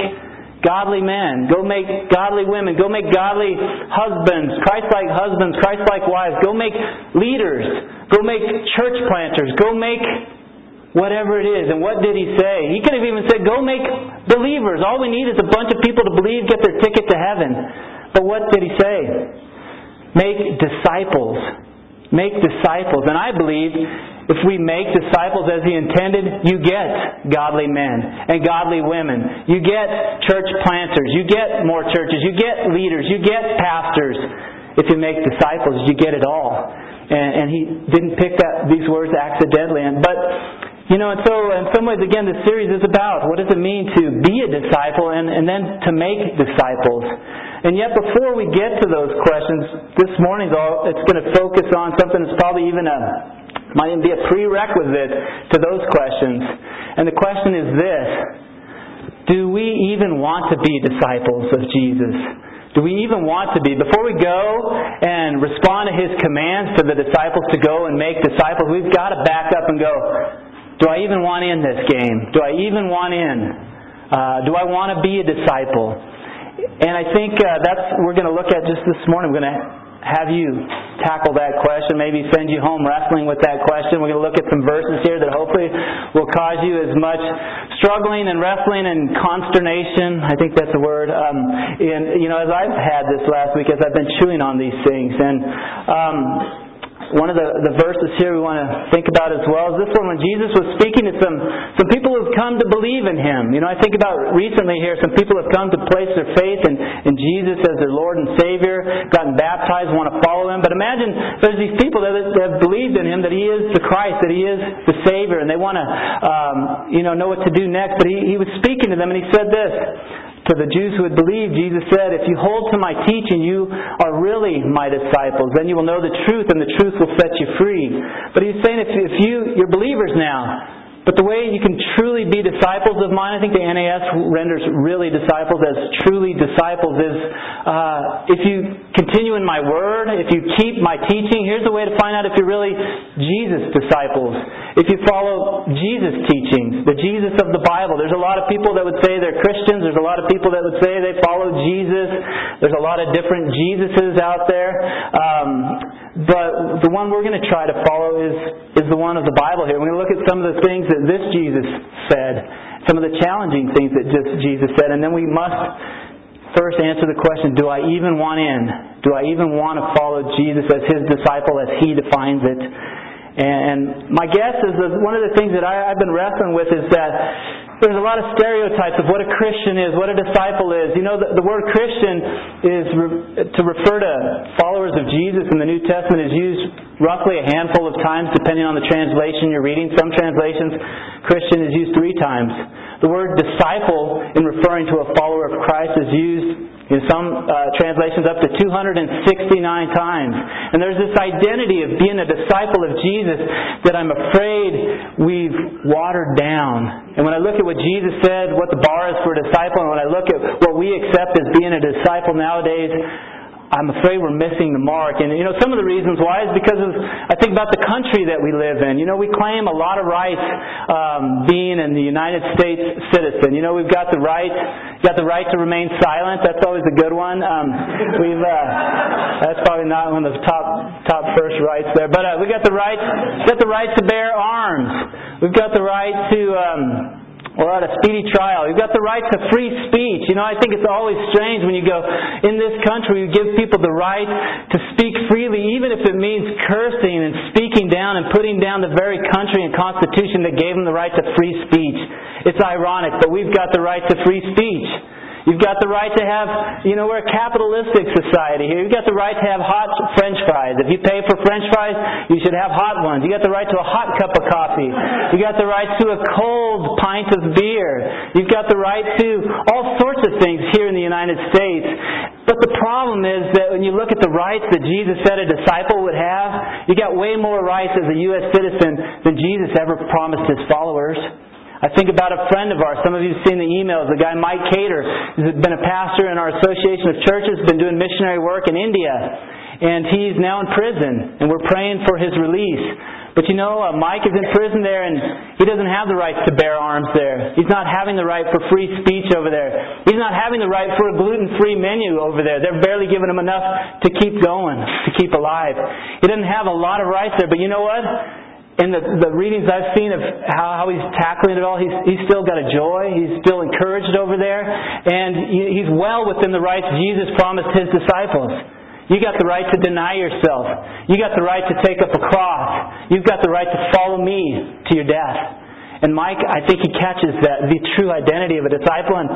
godly 0.63 1.03
men. 1.03 1.51
Go 1.51 1.67
make 1.67 1.87
godly 2.09 2.47
women. 2.47 2.79
Go 2.79 2.89
make 2.89 3.11
godly 3.11 3.53
husbands, 3.91 4.55
Christ-like 4.63 5.11
husbands, 5.11 5.59
Christ-like 5.61 6.07
wives. 6.07 6.39
Go 6.41 6.55
make 6.55 6.73
leaders. 7.19 7.67
Go 8.15 8.23
make 8.23 8.41
church 8.79 8.97
planters. 9.11 9.53
Go 9.59 9.75
make 9.75 10.01
whatever 10.95 11.43
it 11.43 11.47
is. 11.51 11.67
And 11.69 11.83
what 11.83 12.01
did 12.01 12.15
he 12.15 12.39
say? 12.39 12.71
He 12.71 12.79
could 12.81 12.95
have 12.95 13.05
even 13.05 13.27
said, 13.27 13.43
go 13.43 13.61
make 13.61 13.83
believers. 14.31 14.81
All 14.81 15.03
we 15.03 15.11
need 15.11 15.27
is 15.27 15.39
a 15.43 15.49
bunch 15.51 15.75
of 15.75 15.83
people 15.83 16.07
to 16.07 16.15
believe, 16.15 16.47
get 16.47 16.63
their 16.63 16.79
ticket 16.79 17.05
to 17.11 17.19
heaven. 17.19 17.51
But 18.15 18.23
what 18.23 18.47
did 18.55 18.63
he 18.63 18.73
say? 18.79 18.99
Make 20.15 20.39
disciples. 20.63 21.39
Make 22.15 22.39
disciples. 22.39 23.11
And 23.11 23.19
I 23.19 23.35
believe 23.35 23.75
if 24.31 24.41
we 24.47 24.57
make 24.57 24.89
disciples 24.95 25.51
as 25.51 25.67
he 25.67 25.75
intended, 25.75 26.47
you 26.47 26.63
get 26.63 27.27
godly 27.29 27.67
men 27.67 28.31
and 28.31 28.39
godly 28.47 28.81
women. 28.81 29.51
You 29.51 29.59
get 29.61 30.23
church 30.31 30.47
planters. 30.63 31.11
You 31.11 31.27
get 31.27 31.67
more 31.67 31.83
churches. 31.91 32.23
You 32.23 32.39
get 32.39 32.71
leaders. 32.71 33.11
You 33.11 33.19
get 33.19 33.59
pastors. 33.59 34.17
If 34.79 34.87
you 34.91 34.97
make 34.97 35.19
disciples, 35.27 35.91
you 35.91 35.95
get 35.99 36.15
it 36.15 36.23
all. 36.23 36.71
And, 36.71 37.31
and 37.35 37.47
he 37.51 37.61
didn't 37.91 38.15
pick 38.17 38.39
that, 38.39 38.71
these 38.71 38.89
words 38.89 39.13
accidentally. 39.13 39.83
And, 39.83 40.01
but 40.01 40.17
you 40.93 41.01
know, 41.01 41.17
and 41.17 41.25
so 41.25 41.33
in 41.57 41.73
some 41.73 41.89
ways, 41.89 41.97
again, 42.05 42.29
this 42.29 42.45
series 42.45 42.69
is 42.69 42.85
about 42.85 43.25
what 43.33 43.41
does 43.41 43.49
it 43.49 43.57
mean 43.57 43.89
to 43.97 44.03
be 44.21 44.35
a 44.45 44.51
disciple 44.53 45.17
and, 45.17 45.33
and 45.33 45.49
then 45.49 45.81
to 45.89 45.91
make 45.97 46.37
disciples. 46.37 47.05
And 47.65 47.73
yet, 47.73 47.97
before 47.97 48.37
we 48.37 48.45
get 48.53 48.77
to 48.85 48.87
those 48.93 49.17
questions, 49.25 49.97
this 49.97 50.13
morning's 50.21 50.53
all 50.53 50.85
it's 50.85 51.01
going 51.09 51.25
to 51.25 51.33
focus 51.33 51.65
on 51.73 51.97
something 51.97 52.21
that's 52.21 52.37
probably 52.37 52.69
even 52.69 52.85
a 52.85 53.01
might 53.75 53.91
even 53.91 54.05
be 54.05 54.13
a 54.13 54.21
prerequisite 54.31 55.13
to 55.51 55.57
those 55.59 55.83
questions. 55.91 56.45
And 57.01 57.09
the 57.09 57.17
question 57.17 57.53
is 57.57 57.69
this: 57.81 58.09
Do 59.33 59.49
we 59.49 59.97
even 59.97 60.21
want 60.21 60.53
to 60.53 60.61
be 60.61 60.85
disciples 60.85 61.49
of 61.49 61.65
Jesus? 61.73 62.15
Do 62.77 62.83
we 62.83 62.93
even 63.07 63.25
want 63.25 63.57
to 63.57 63.63
be? 63.65 63.73
Before 63.79 64.05
we 64.05 64.19
go 64.21 64.69
and 65.01 65.41
respond 65.41 65.89
to 65.89 65.95
his 65.95 66.11
commands 66.21 66.77
to 66.77 66.83
the 66.85 66.99
disciples 66.99 67.47
to 67.55 67.59
go 67.63 67.87
and 67.87 67.97
make 67.97 68.21
disciples, 68.21 68.69
we've 68.69 68.93
got 68.93 69.15
to 69.15 69.23
back 69.23 69.55
up 69.55 69.71
and 69.71 69.79
go, 69.79 69.95
do 70.83 70.91
I 70.91 71.05
even 71.07 71.23
want 71.23 71.47
in 71.47 71.63
this 71.63 71.81
game? 71.87 72.35
Do 72.35 72.43
I 72.43 72.53
even 72.67 72.91
want 72.91 73.15
in? 73.15 73.39
Uh, 74.11 74.47
do 74.47 74.53
I 74.59 74.67
want 74.67 74.95
to 74.95 74.99
be 75.01 75.23
a 75.23 75.27
disciple? 75.27 75.95
And 75.95 76.93
I 76.95 77.11
think 77.15 77.35
uh, 77.39 77.63
that's 77.63 77.99
we're 78.03 78.15
going 78.15 78.31
to 78.31 78.35
look 78.35 78.51
at 78.51 78.63
just 78.67 78.83
this 78.83 79.03
morning. 79.07 79.31
We're 79.31 79.43
going 79.43 79.55
to 79.55 79.85
have 80.05 80.29
you 80.29 80.53
tackle 81.01 81.33
that 81.33 81.65
question, 81.65 81.97
maybe 81.97 82.21
send 82.29 82.53
you 82.53 82.61
home 82.61 82.85
wrestling 82.85 83.25
with 83.25 83.41
that 83.41 83.65
question. 83.65 84.05
We're 84.05 84.13
going 84.13 84.21
to 84.21 84.27
look 84.29 84.37
at 84.37 84.45
some 84.53 84.61
verses 84.61 85.01
here 85.01 85.17
that 85.17 85.33
hopefully 85.33 85.73
will 86.13 86.29
cause 86.29 86.61
you 86.61 86.77
as 86.77 86.93
much 87.01 87.21
struggling 87.81 88.29
and 88.29 88.37
wrestling 88.37 88.85
and 88.85 89.17
consternation. 89.17 90.21
I 90.21 90.37
think 90.37 90.53
that's 90.55 90.73
a 90.77 90.83
word. 90.83 91.09
Um, 91.09 91.39
and 91.81 92.21
you 92.21 92.29
know, 92.29 92.37
as 92.37 92.53
I've 92.53 92.77
had 92.77 93.09
this 93.09 93.25
last 93.33 93.57
week, 93.57 93.73
as 93.73 93.81
I've 93.81 93.97
been 93.97 94.11
chewing 94.21 94.45
on 94.45 94.61
these 94.61 94.77
things, 94.85 95.17
and 95.17 95.37
um, 95.89 96.17
one 97.15 97.31
of 97.31 97.39
the, 97.39 97.47
the 97.63 97.75
verses 97.79 98.11
here 98.19 98.35
we 98.35 98.43
want 98.43 98.59
to 98.59 98.67
think 98.91 99.07
about 99.07 99.31
as 99.31 99.47
well 99.47 99.71
is 99.75 99.87
this 99.87 99.93
one 99.95 100.11
when 100.11 100.19
Jesus 100.19 100.51
was 100.59 100.67
speaking 100.83 101.07
to 101.07 101.15
some, 101.23 101.37
some 101.79 101.89
people 101.95 102.11
who've 102.11 102.35
come 102.35 102.59
to 102.59 102.67
believe 102.67 103.07
in 103.07 103.15
Him. 103.15 103.55
You 103.55 103.63
know, 103.63 103.71
I 103.71 103.79
think 103.79 103.95
about 103.95 104.35
recently 104.35 104.83
here, 104.83 104.99
some 104.99 105.15
people 105.15 105.39
have 105.39 105.47
come 105.55 105.71
to 105.71 105.79
place 105.95 106.11
their 106.19 106.35
faith 106.35 106.63
in, 106.67 106.75
in 107.07 107.15
Jesus 107.15 107.63
as 107.63 107.79
their 107.79 107.95
Lord 107.95 108.19
and 108.19 108.35
Savior, 108.35 109.07
gotten 109.15 109.39
baptized, 109.39 109.95
want 109.95 110.11
to 110.11 110.19
follow 110.27 110.51
Him. 110.51 110.59
But 110.59 110.75
imagine 110.75 111.39
there's 111.39 111.61
these 111.63 111.77
people 111.79 112.03
that, 112.03 112.15
that 112.15 112.43
have 112.51 112.59
believed 112.59 112.99
in 112.99 113.07
Him, 113.07 113.23
that 113.23 113.31
He 113.31 113.47
is 113.47 113.71
the 113.79 113.83
Christ, 113.87 114.19
that 114.19 114.35
He 114.35 114.43
is 114.43 114.59
the 114.91 114.97
Savior, 115.07 115.39
and 115.39 115.47
they 115.47 115.59
want 115.59 115.79
to, 115.79 115.87
um, 115.87 116.91
you 116.91 117.07
know, 117.07 117.15
know 117.15 117.31
what 117.31 117.47
to 117.47 117.53
do 117.55 117.71
next. 117.71 118.03
But 118.03 118.11
he, 118.11 118.35
he 118.35 118.37
was 118.37 118.51
speaking 118.59 118.91
to 118.91 118.99
them, 118.99 119.15
and 119.15 119.23
He 119.23 119.27
said 119.31 119.55
this, 119.55 120.34
to 120.51 120.53
the 120.53 120.69
Jews 120.69 120.93
who 121.01 121.09
had 121.09 121.17
believed, 121.17 121.57
Jesus 121.57 121.85
said, 121.89 122.13
If 122.13 122.29
you 122.29 122.37
hold 122.37 122.69
to 122.73 122.79
my 122.79 122.93
teaching, 123.09 123.41
you 123.41 123.65
are 123.73 124.13
really 124.21 124.61
my 124.61 124.93
disciples. 124.93 125.57
Then 125.57 125.69
you 125.69 125.77
will 125.77 125.89
know 125.89 126.05
the 126.05 126.13
truth, 126.29 126.53
and 126.53 126.61
the 126.61 126.69
truth 126.77 126.95
will 127.01 127.13
set 127.17 127.33
you 127.41 127.49
free. 127.57 127.97
But 128.37 128.45
he's 128.45 128.61
saying 128.61 128.79
if, 128.85 128.91
if 128.93 129.15
you, 129.25 129.57
you're 129.57 129.73
believers 129.73 130.13
now, 130.13 130.84
but 131.05 131.21
the 131.21 131.25
way 131.25 131.53
you 131.53 131.61
can 131.61 131.77
truly 132.01 132.25
be 132.25 132.41
disciples 132.41 132.97
of 133.05 133.13
mine, 133.13 133.37
I 133.37 133.41
think 133.41 133.53
the 133.53 133.61
NAS 133.61 134.09
renders 134.33 134.65
really 134.73 135.13
disciples 135.13 135.61
as 135.61 135.77
truly 136.09 136.33
disciples 136.33 136.97
is 136.97 137.17
uh, 137.69 138.33
if 138.33 138.41
you 138.41 138.57
continue 138.97 139.37
in 139.37 139.45
my 139.45 139.61
word, 139.61 140.09
if 140.17 140.33
you 140.33 140.49
keep 140.57 140.81
my 140.81 140.97
teaching, 140.97 141.45
here's 141.45 141.65
the 141.65 141.73
way 141.73 141.85
to 141.85 141.93
find 142.01 142.17
out 142.17 142.25
if 142.25 142.33
you're 142.41 142.49
really 142.49 142.73
Jesus 143.21 143.69
disciples. 143.77 144.33
If 144.81 144.89
you 144.89 144.99
follow 145.05 145.69
Jesus 145.69 146.25
teachings, 146.25 146.89
the 146.89 146.97
Jesus 146.97 147.37
of 147.37 147.53
the 147.53 147.61
Bible. 147.61 148.01
There's 148.01 148.17
a 148.17 148.19
lot 148.19 148.41
of 148.41 148.49
people 148.49 148.73
that 148.75 148.83
would 148.83 148.99
say 149.05 149.21
they're 149.21 149.45
Christians. 149.45 149.85
There's 149.85 150.01
a 150.01 150.03
lot 150.03 150.17
of 150.17 150.27
people 150.33 150.51
that 150.57 150.65
would 150.65 150.81
say 150.81 151.05
they 151.05 151.21
follow 151.21 151.53
Jesus. 151.69 152.09
There's 152.65 152.75
a 152.75 152.83
lot 152.83 152.97
of 152.97 153.13
different 153.13 153.53
Jesuses 153.53 154.17
out 154.25 154.49
there. 154.49 154.73
Um, 155.13 156.04
but 156.15 156.79
the 156.87 156.91
one 156.95 157.11
we're 157.11 157.27
going 157.27 157.35
to 157.35 157.49
try 157.51 157.67
to 157.67 157.75
follow 157.83 158.23
is, 158.23 158.37
is 158.79 158.87
the 158.87 158.95
one 158.95 159.19
of 159.19 159.27
the 159.27 159.35
Bible 159.35 159.67
here. 159.67 159.83
We're 159.83 159.91
going 159.91 159.99
to 159.99 160.03
look 160.07 160.15
at 160.15 160.23
some 160.31 160.39
of 160.39 160.47
the 160.55 160.63
things 160.63 160.87
that 160.87 161.03
this 161.11 161.23
Jesus 161.35 161.67
said, 162.07 162.87
some 162.87 162.95
of 162.95 163.03
the 163.03 163.19
challenging 163.19 163.75
things 163.75 163.91
that 163.99 164.07
just 164.07 164.31
Jesus 164.39 164.71
said, 164.79 164.95
and 164.95 165.03
then 165.03 165.11
we 165.11 165.27
must 165.27 165.59
first 166.55 166.79
answer 166.79 167.11
the 167.11 167.19
question, 167.19 167.59
do 167.59 167.67
I 167.67 167.83
even 167.91 168.15
want 168.15 168.39
in? 168.39 168.63
Do 169.03 169.19
I 169.19 169.27
even 169.27 169.59
want 169.59 169.83
to 169.83 169.91
follow 169.99 170.23
Jesus 170.39 170.71
as 170.71 170.87
his 170.87 171.03
disciple 171.11 171.59
as 171.59 171.83
he 171.83 171.99
defines 171.99 172.47
it? 172.47 172.61
And 173.35 174.15
my 174.15 174.31
guess 174.31 174.55
is 174.63 174.75
that 174.79 174.95
one 175.03 175.19
of 175.19 175.27
the 175.27 175.35
things 175.35 175.51
that 175.59 175.67
I, 175.67 175.91
I've 175.91 175.99
been 175.99 176.15
wrestling 176.15 176.55
with 176.55 176.71
is 176.71 176.87
that 176.95 177.11
there's 177.83 177.99
a 177.99 178.07
lot 178.07 178.23
of 178.23 178.31
stereotypes 178.39 178.95
of 179.03 179.11
what 179.11 179.19
a 179.19 179.27
Christian 179.35 179.75
is, 179.75 179.91
what 179.99 180.07
a 180.07 180.15
disciple 180.15 180.71
is. 180.71 180.95
You 180.95 181.03
know, 181.03 181.19
the, 181.19 181.35
the 181.35 181.43
word 181.43 181.67
Christian 181.75 182.17
is 182.63 182.87
re, 182.95 183.07
to 183.51 183.61
refer 183.67 183.99
to 183.99 184.15
followers 184.63 184.95
of 184.95 185.11
Jesus 185.11 185.51
in 185.51 185.59
the 185.59 185.67
New 185.67 185.83
Testament 185.83 186.31
is 186.31 186.35
used 186.39 186.65
roughly 187.03 187.43
a 187.43 187.47
handful 187.51 187.91
of 187.91 187.99
times 188.07 188.31
depending 188.39 188.63
on 188.63 188.79
the 188.79 188.87
translation 188.87 189.51
you're 189.51 189.67
reading. 189.67 189.91
Some 189.99 190.15
translations, 190.15 190.79
Christian 191.27 191.67
is 191.67 191.73
used 191.75 191.93
three 191.99 192.15
times. 192.23 192.55
The 193.03 193.11
word 193.11 193.35
disciple 193.35 194.23
in 194.39 194.47
referring 194.47 194.87
to 194.95 195.03
a 195.03 195.07
follower 195.19 195.51
of 195.51 195.59
Christ 195.67 195.99
is 195.99 196.11
used 196.15 196.74
in 196.85 197.01
some 197.09 197.49
uh, 197.49 197.73
translations, 197.81 198.29
up 198.29 198.45
to 198.45 198.49
269 198.61 199.57
times. 199.97 200.37
And 200.37 200.77
there's 200.77 201.01
this 201.01 201.17
identity 201.17 201.81
of 201.81 201.97
being 201.97 202.21
a 202.21 202.29
disciple 202.29 202.85
of 202.85 202.93
Jesus 203.01 203.41
that 203.89 203.97
I'm 203.97 204.13
afraid 204.13 205.17
we've 205.17 205.57
watered 205.89 206.37
down. 206.37 207.17
And 207.17 207.25
when 207.25 207.33
I 207.33 207.41
look 207.41 207.57
at 207.57 207.65
what 207.65 207.81
Jesus 207.81 208.13
said, 208.21 208.53
what 208.53 208.69
the 208.69 208.81
bar 208.85 209.17
is 209.17 209.19
for 209.25 209.33
a 209.33 209.41
disciple, 209.49 209.81
and 209.81 209.91
when 209.97 210.03
I 210.03 210.09
look 210.13 210.29
at 210.29 210.41
what 210.61 210.77
we 210.77 210.93
accept 210.93 211.41
as 211.41 211.47
being 211.57 211.73
a 211.73 211.81
disciple 211.81 212.37
nowadays, 212.37 212.93
I'm 213.75 213.91
afraid 213.91 214.23
we're 214.23 214.31
missing 214.31 214.71
the 214.71 214.79
mark. 214.79 215.19
And, 215.19 215.35
you 215.35 215.43
know, 215.43 215.51
some 215.59 215.75
of 215.75 215.83
the 215.83 215.85
reasons 215.87 216.23
why 216.23 216.47
is 216.47 216.55
because 216.55 216.79
of, 216.79 216.95
I 216.95 217.35
think 217.43 217.51
about 217.51 217.75
the 217.75 217.83
country 217.83 218.23
that 218.31 218.39
we 218.39 218.55
live 218.55 218.79
in. 218.79 219.03
You 219.03 219.07
know, 219.11 219.19
we 219.19 219.27
claim 219.35 219.67
a 219.67 219.75
lot 219.75 219.99
of 219.99 220.07
rights 220.07 220.39
um, 220.87 221.51
being 221.51 221.83
in 221.83 221.91
the 221.91 222.07
United 222.07 222.47
States 222.55 222.79
citizen. 223.11 223.51
You 223.51 223.67
know, 223.67 223.75
we've 223.75 223.91
got 223.91 224.15
the 224.15 224.23
right, 224.23 224.55
got 225.03 225.19
the 225.19 225.27
right 225.27 225.43
to 225.51 225.59
remain 225.59 225.91
silent. 225.99 226.47
That's 226.47 226.63
always 226.63 226.87
a 226.87 226.95
good 226.95 227.11
one. 227.11 227.43
Um, 227.43 227.67
we've, 228.23 228.39
uh, 228.39 229.43
that's 229.43 229.61
probably 229.67 229.91
not 229.91 230.15
one 230.15 230.23
of 230.23 230.39
the 230.39 230.45
top, 230.47 230.65
top 231.11 231.35
first 231.35 231.59
rights 231.59 231.91
there. 231.99 232.07
But 232.07 232.23
uh, 232.23 232.39
we 232.39 232.47
got 232.47 232.63
the 232.63 232.71
right, 232.71 233.01
got 233.43 233.59
the 233.59 233.67
right 233.67 233.91
to 233.91 234.03
bear 234.07 234.39
arms. 234.39 235.43
We've 235.43 235.57
got 235.57 235.75
the 235.75 235.83
right 235.83 236.15
to, 236.31 236.41
um, 236.55 237.24
or 237.55 237.71
at 237.71 237.87
a 237.87 237.91
speedy 238.03 238.27
trial. 238.35 238.67
You've 238.67 238.81
got 238.81 238.91
the 238.91 239.03
right 239.03 239.23
to 239.23 239.39
free 239.55 239.71
speech. 239.91 240.27
You 240.27 240.35
know, 240.35 240.43
I 240.43 240.59
think 240.59 240.75
it's 240.75 240.87
always 240.87 241.15
strange 241.31 241.63
when 241.63 241.79
you 241.79 241.87
go, 241.87 242.03
in 242.43 242.59
this 242.59 242.75
country, 242.83 243.23
you 243.23 243.29
give 243.31 243.55
people 243.55 243.79
the 243.79 243.95
right 243.95 244.27
to 244.27 244.79
speak 244.95 245.15
freely, 245.31 245.79
even 245.79 245.95
if 245.95 246.03
it 246.03 246.19
means 246.19 246.59
cursing 246.67 247.19
and 247.23 247.55
speaking 247.55 247.87
down 247.87 248.19
and 248.19 248.35
putting 248.35 248.59
down 248.59 248.83
the 248.83 248.91
very 248.99 249.23
country 249.31 249.63
and 249.63 249.71
constitution 249.71 250.43
that 250.43 250.59
gave 250.59 250.75
them 250.75 250.83
the 250.83 250.95
right 250.95 251.15
to 251.15 251.23
free 251.39 251.55
speech. 251.71 251.99
It's 252.45 252.61
ironic, 252.61 253.23
but 253.23 253.31
we've 253.31 253.55
got 253.55 253.71
the 253.71 253.81
right 253.81 254.03
to 254.03 254.15
free 254.27 254.43
speech. 254.53 254.91
You've 255.45 255.61
got 255.61 255.77
the 255.77 255.93
right 255.93 256.09
to 256.09 256.25
have, 256.25 256.49
you 256.89 256.97
know, 256.97 257.05
we're 257.05 257.21
a 257.21 257.29
capitalistic 257.29 258.09
society 258.17 258.65
here. 258.65 258.81
You've 258.81 258.97
got 258.97 259.05
the 259.05 259.13
right 259.13 259.37
to 259.37 259.47
have 259.53 259.61
hot 259.61 259.93
French 260.17 260.41
fries. 260.49 260.81
If 260.81 260.89
you 260.89 261.05
pay 261.05 261.21
for 261.29 261.37
French 261.45 261.69
fries, 261.69 261.93
you 262.33 262.41
should 262.41 262.57
have 262.57 262.73
hot 262.73 263.05
ones. 263.05 263.21
You've 263.21 263.37
got 263.37 263.45
the 263.45 263.53
right 263.53 263.69
to 263.69 263.77
a 263.77 263.85
hot 263.85 264.17
cup 264.17 264.33
of 264.33 264.49
coffee. 264.49 264.89
You've 264.89 265.45
got 265.45 265.61
the 265.61 265.69
right 265.69 265.89
to 266.01 266.05
a 266.17 266.19
cold 266.33 266.97
pint 266.97 267.29
of 267.37 267.53
beer. 267.53 268.33
You've 268.33 268.49
got 268.49 268.73
the 268.73 268.81
right 268.81 269.05
to 269.05 269.29
all 269.69 270.01
sorts 270.01 270.25
of 270.25 270.41
things 270.41 270.65
here 270.73 270.89
in 270.89 270.97
the 270.97 271.05
United 271.05 271.37
States. 271.53 271.93
But 272.49 272.65
the 272.65 272.73
problem 272.81 273.29
is 273.29 273.53
that 273.61 273.69
when 273.69 273.85
you 273.85 273.93
look 273.93 274.13
at 274.13 274.25
the 274.25 274.33
rights 274.33 274.65
that 274.73 274.81
Jesus 274.81 275.21
said 275.29 275.41
a 275.41 275.49
disciple 275.49 276.09
would 276.09 276.17
have, 276.17 276.89
you 276.89 276.97
got 276.97 277.13
way 277.17 277.37
more 277.37 277.61
rights 277.61 277.93
as 278.01 278.09
a 278.09 278.17
U.S. 278.33 278.49
citizen 278.57 278.97
than 279.29 279.37
Jesus 279.37 279.77
ever 279.77 280.01
promised 280.09 280.49
his 280.49 280.61
followers. 280.73 281.21
I 281.85 281.93
think 281.93 282.09
about 282.09 282.33
a 282.33 282.49
friend 282.49 282.73
of 282.73 282.81
ours. 282.81 283.05
Some 283.05 283.13
of 283.13 283.21
you 283.21 283.37
have 283.37 283.45
seen 283.45 283.61
the 283.61 283.69
emails. 283.69 284.09
The 284.09 284.17
guy 284.17 284.33
Mike 284.33 284.73
Cater 284.73 285.05
has 285.37 285.53
been 285.61 285.77
a 285.77 285.85
pastor 285.85 286.33
in 286.33 286.41
our 286.41 286.49
Association 286.57 287.13
of 287.13 287.17
Churches, 287.29 287.61
been 287.69 287.77
doing 287.77 288.01
missionary 288.01 288.41
work 288.41 288.65
in 288.73 288.73
India, 288.73 289.13
and 289.13 290.09
he's 290.09 290.33
now 290.41 290.65
in 290.65 290.73
prison, 290.73 291.45
and 291.45 291.53
we're 291.53 291.61
praying 291.69 292.01
for 292.09 292.17
his 292.17 292.33
release. 292.41 292.81
But 293.37 293.53
you 293.53 293.59
know, 293.59 293.85
uh, 293.85 293.93
Mike 294.01 294.25
is 294.25 294.33
in 294.33 294.49
prison 294.57 294.81
there, 294.81 295.05
and 295.05 295.61
he 295.61 295.69
doesn't 295.69 295.91
have 295.91 296.09
the 296.09 296.17
right 296.17 296.33
to 296.49 296.57
bear 296.57 296.81
arms 296.81 297.13
there. 297.13 297.53
He's 297.53 297.69
not 297.69 297.85
having 297.85 298.17
the 298.17 298.25
right 298.25 298.49
for 298.49 298.65
free 298.73 298.89
speech 299.05 299.29
over 299.37 299.53
there. 299.53 300.01
He's 300.09 300.17
not 300.17 300.33
having 300.33 300.65
the 300.65 300.71
right 300.71 300.89
for 300.97 301.13
a 301.13 301.15
gluten-free 301.21 301.77
menu 301.77 302.17
over 302.17 302.41
there. 302.41 302.65
They're 302.65 302.81
barely 302.81 303.13
giving 303.13 303.29
him 303.29 303.43
enough 303.43 304.01
to 304.01 304.09
keep 304.25 304.41
going, 304.41 304.81
to 304.81 305.11
keep 305.21 305.37
alive. 305.37 305.77
He 306.23 306.33
doesn't 306.33 306.49
have 306.49 306.65
a 306.65 306.73
lot 306.73 307.05
of 307.05 307.13
rights 307.13 307.37
there, 307.37 307.51
but 307.51 307.61
you 307.61 307.69
know 307.69 307.85
what? 307.85 308.44
In 308.75 308.91
the, 308.91 308.99
the 309.23 309.31
readings 309.31 309.71
I've 309.71 309.95
seen 309.95 310.11
of 310.11 310.19
how, 310.51 310.83
how 310.83 310.87
he's 310.91 311.07
tackling 311.15 311.55
it 311.55 311.63
all, 311.63 311.79
he's, 311.79 311.95
he's 312.11 312.23
still 312.27 312.43
got 312.43 312.59
a 312.59 312.67
joy. 312.75 313.15
He's 313.15 313.39
still 313.47 313.63
encouraged 313.63 314.19
over 314.19 314.35
there. 314.35 314.67
And 314.67 315.55
he, 315.55 315.79
he's 315.79 315.91
well 315.95 316.27
within 316.27 316.51
the 316.51 316.59
rights 316.59 316.87
Jesus 316.99 317.31
promised 317.39 317.71
his 317.71 317.87
disciples. 317.95 318.51
You 319.07 319.21
got 319.21 319.37
the 319.39 319.47
right 319.47 319.69
to 319.69 319.79
deny 319.79 320.17
yourself. 320.19 320.67
You 321.07 321.21
got 321.21 321.37
the 321.37 321.45
right 321.45 321.63
to 321.63 321.77
take 321.87 322.01
up 322.01 322.11
a 322.11 322.23
cross. 322.33 323.13
You've 323.13 323.29
got 323.29 323.45
the 323.45 323.53
right 323.53 323.69
to 323.69 323.81
follow 323.95 324.19
me 324.19 324.83
to 324.91 324.93
your 324.97 325.07
death. 325.07 325.39
And 326.03 326.11
Mike, 326.11 326.41
I 326.41 326.67
think 326.67 326.83
he 326.83 326.91
catches 326.99 327.37
that, 327.47 327.69
the 327.69 327.79
true 327.95 328.11
identity 328.11 328.59
of 328.59 328.65
a 328.67 328.73
disciple. 328.73 329.21
And 329.21 329.29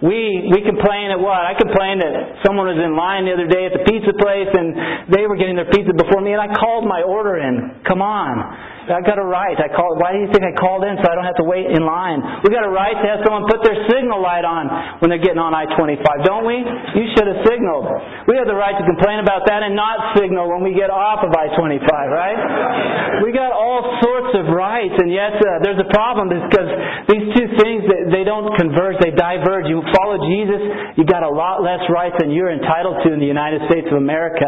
we 0.00 0.48
we 0.48 0.64
complain 0.64 1.12
at 1.12 1.20
what? 1.20 1.44
I 1.44 1.52
complained 1.52 2.00
that 2.00 2.40
someone 2.40 2.72
was 2.72 2.80
in 2.80 2.96
line 2.96 3.28
the 3.28 3.36
other 3.36 3.44
day 3.44 3.68
at 3.68 3.76
the 3.76 3.84
pizza 3.84 4.16
place 4.16 4.48
and 4.48 5.12
they 5.12 5.28
were 5.28 5.36
getting 5.36 5.60
their 5.60 5.68
pizza 5.68 5.92
before 5.92 6.24
me 6.24 6.32
and 6.32 6.40
I 6.40 6.48
called 6.56 6.88
my 6.88 7.04
order 7.04 7.36
in. 7.36 7.84
Come 7.84 8.00
on. 8.00 8.32
I 8.90 9.00
got 9.00 9.16
a 9.16 9.24
right. 9.24 9.54
I 9.56 9.70
called. 9.70 10.02
Why 10.02 10.12
do 10.12 10.18
you 10.20 10.30
think 10.34 10.42
I 10.42 10.52
called 10.58 10.82
in 10.82 10.98
so 11.00 11.06
I 11.06 11.14
don't 11.14 11.26
have 11.26 11.38
to 11.38 11.46
wait 11.46 11.70
in 11.70 11.82
line? 11.86 12.20
We 12.42 12.50
got 12.50 12.66
a 12.66 12.72
right 12.72 12.94
to 12.98 13.06
have 13.06 13.20
someone 13.22 13.46
put 13.46 13.62
their 13.62 13.78
signal 13.86 14.18
light 14.18 14.42
on 14.42 14.98
when 14.98 15.08
they're 15.08 15.22
getting 15.22 15.40
on 15.40 15.54
I-25, 15.54 16.02
don't 16.26 16.44
we? 16.44 16.58
You 16.60 17.06
should 17.14 17.30
have 17.30 17.40
signaled. 17.46 17.86
We 18.26 18.34
have 18.36 18.50
the 18.50 18.58
right 18.58 18.74
to 18.74 18.84
complain 18.84 19.22
about 19.22 19.46
that 19.46 19.62
and 19.62 19.78
not 19.78 20.18
signal 20.18 20.50
when 20.50 20.66
we 20.66 20.74
get 20.74 20.90
off 20.90 21.22
of 21.22 21.30
I-25, 21.30 21.86
right? 22.10 22.38
We 23.22 23.30
got 23.30 23.52
all 23.54 23.98
sorts 24.02 24.32
of 24.34 24.50
rights, 24.50 24.96
and 24.98 25.12
yet 25.12 25.38
uh, 25.38 25.62
there's 25.62 25.80
a 25.80 25.90
problem 25.92 26.32
because 26.32 26.68
these 27.10 27.26
two 27.36 27.48
things 27.60 27.84
they, 28.10 28.24
don't 28.24 28.48
converge; 28.56 28.96
they 29.02 29.12
diverge. 29.12 29.68
You 29.68 29.84
follow 29.94 30.18
Jesus, 30.24 30.96
you 30.96 31.04
got 31.04 31.22
a 31.22 31.30
lot 31.30 31.62
less 31.62 31.84
rights 31.92 32.16
than 32.18 32.30
you're 32.30 32.50
entitled 32.50 33.02
to 33.04 33.12
in 33.12 33.20
the 33.20 33.28
United 33.28 33.62
States 33.68 33.86
of 33.90 33.98
America. 33.98 34.46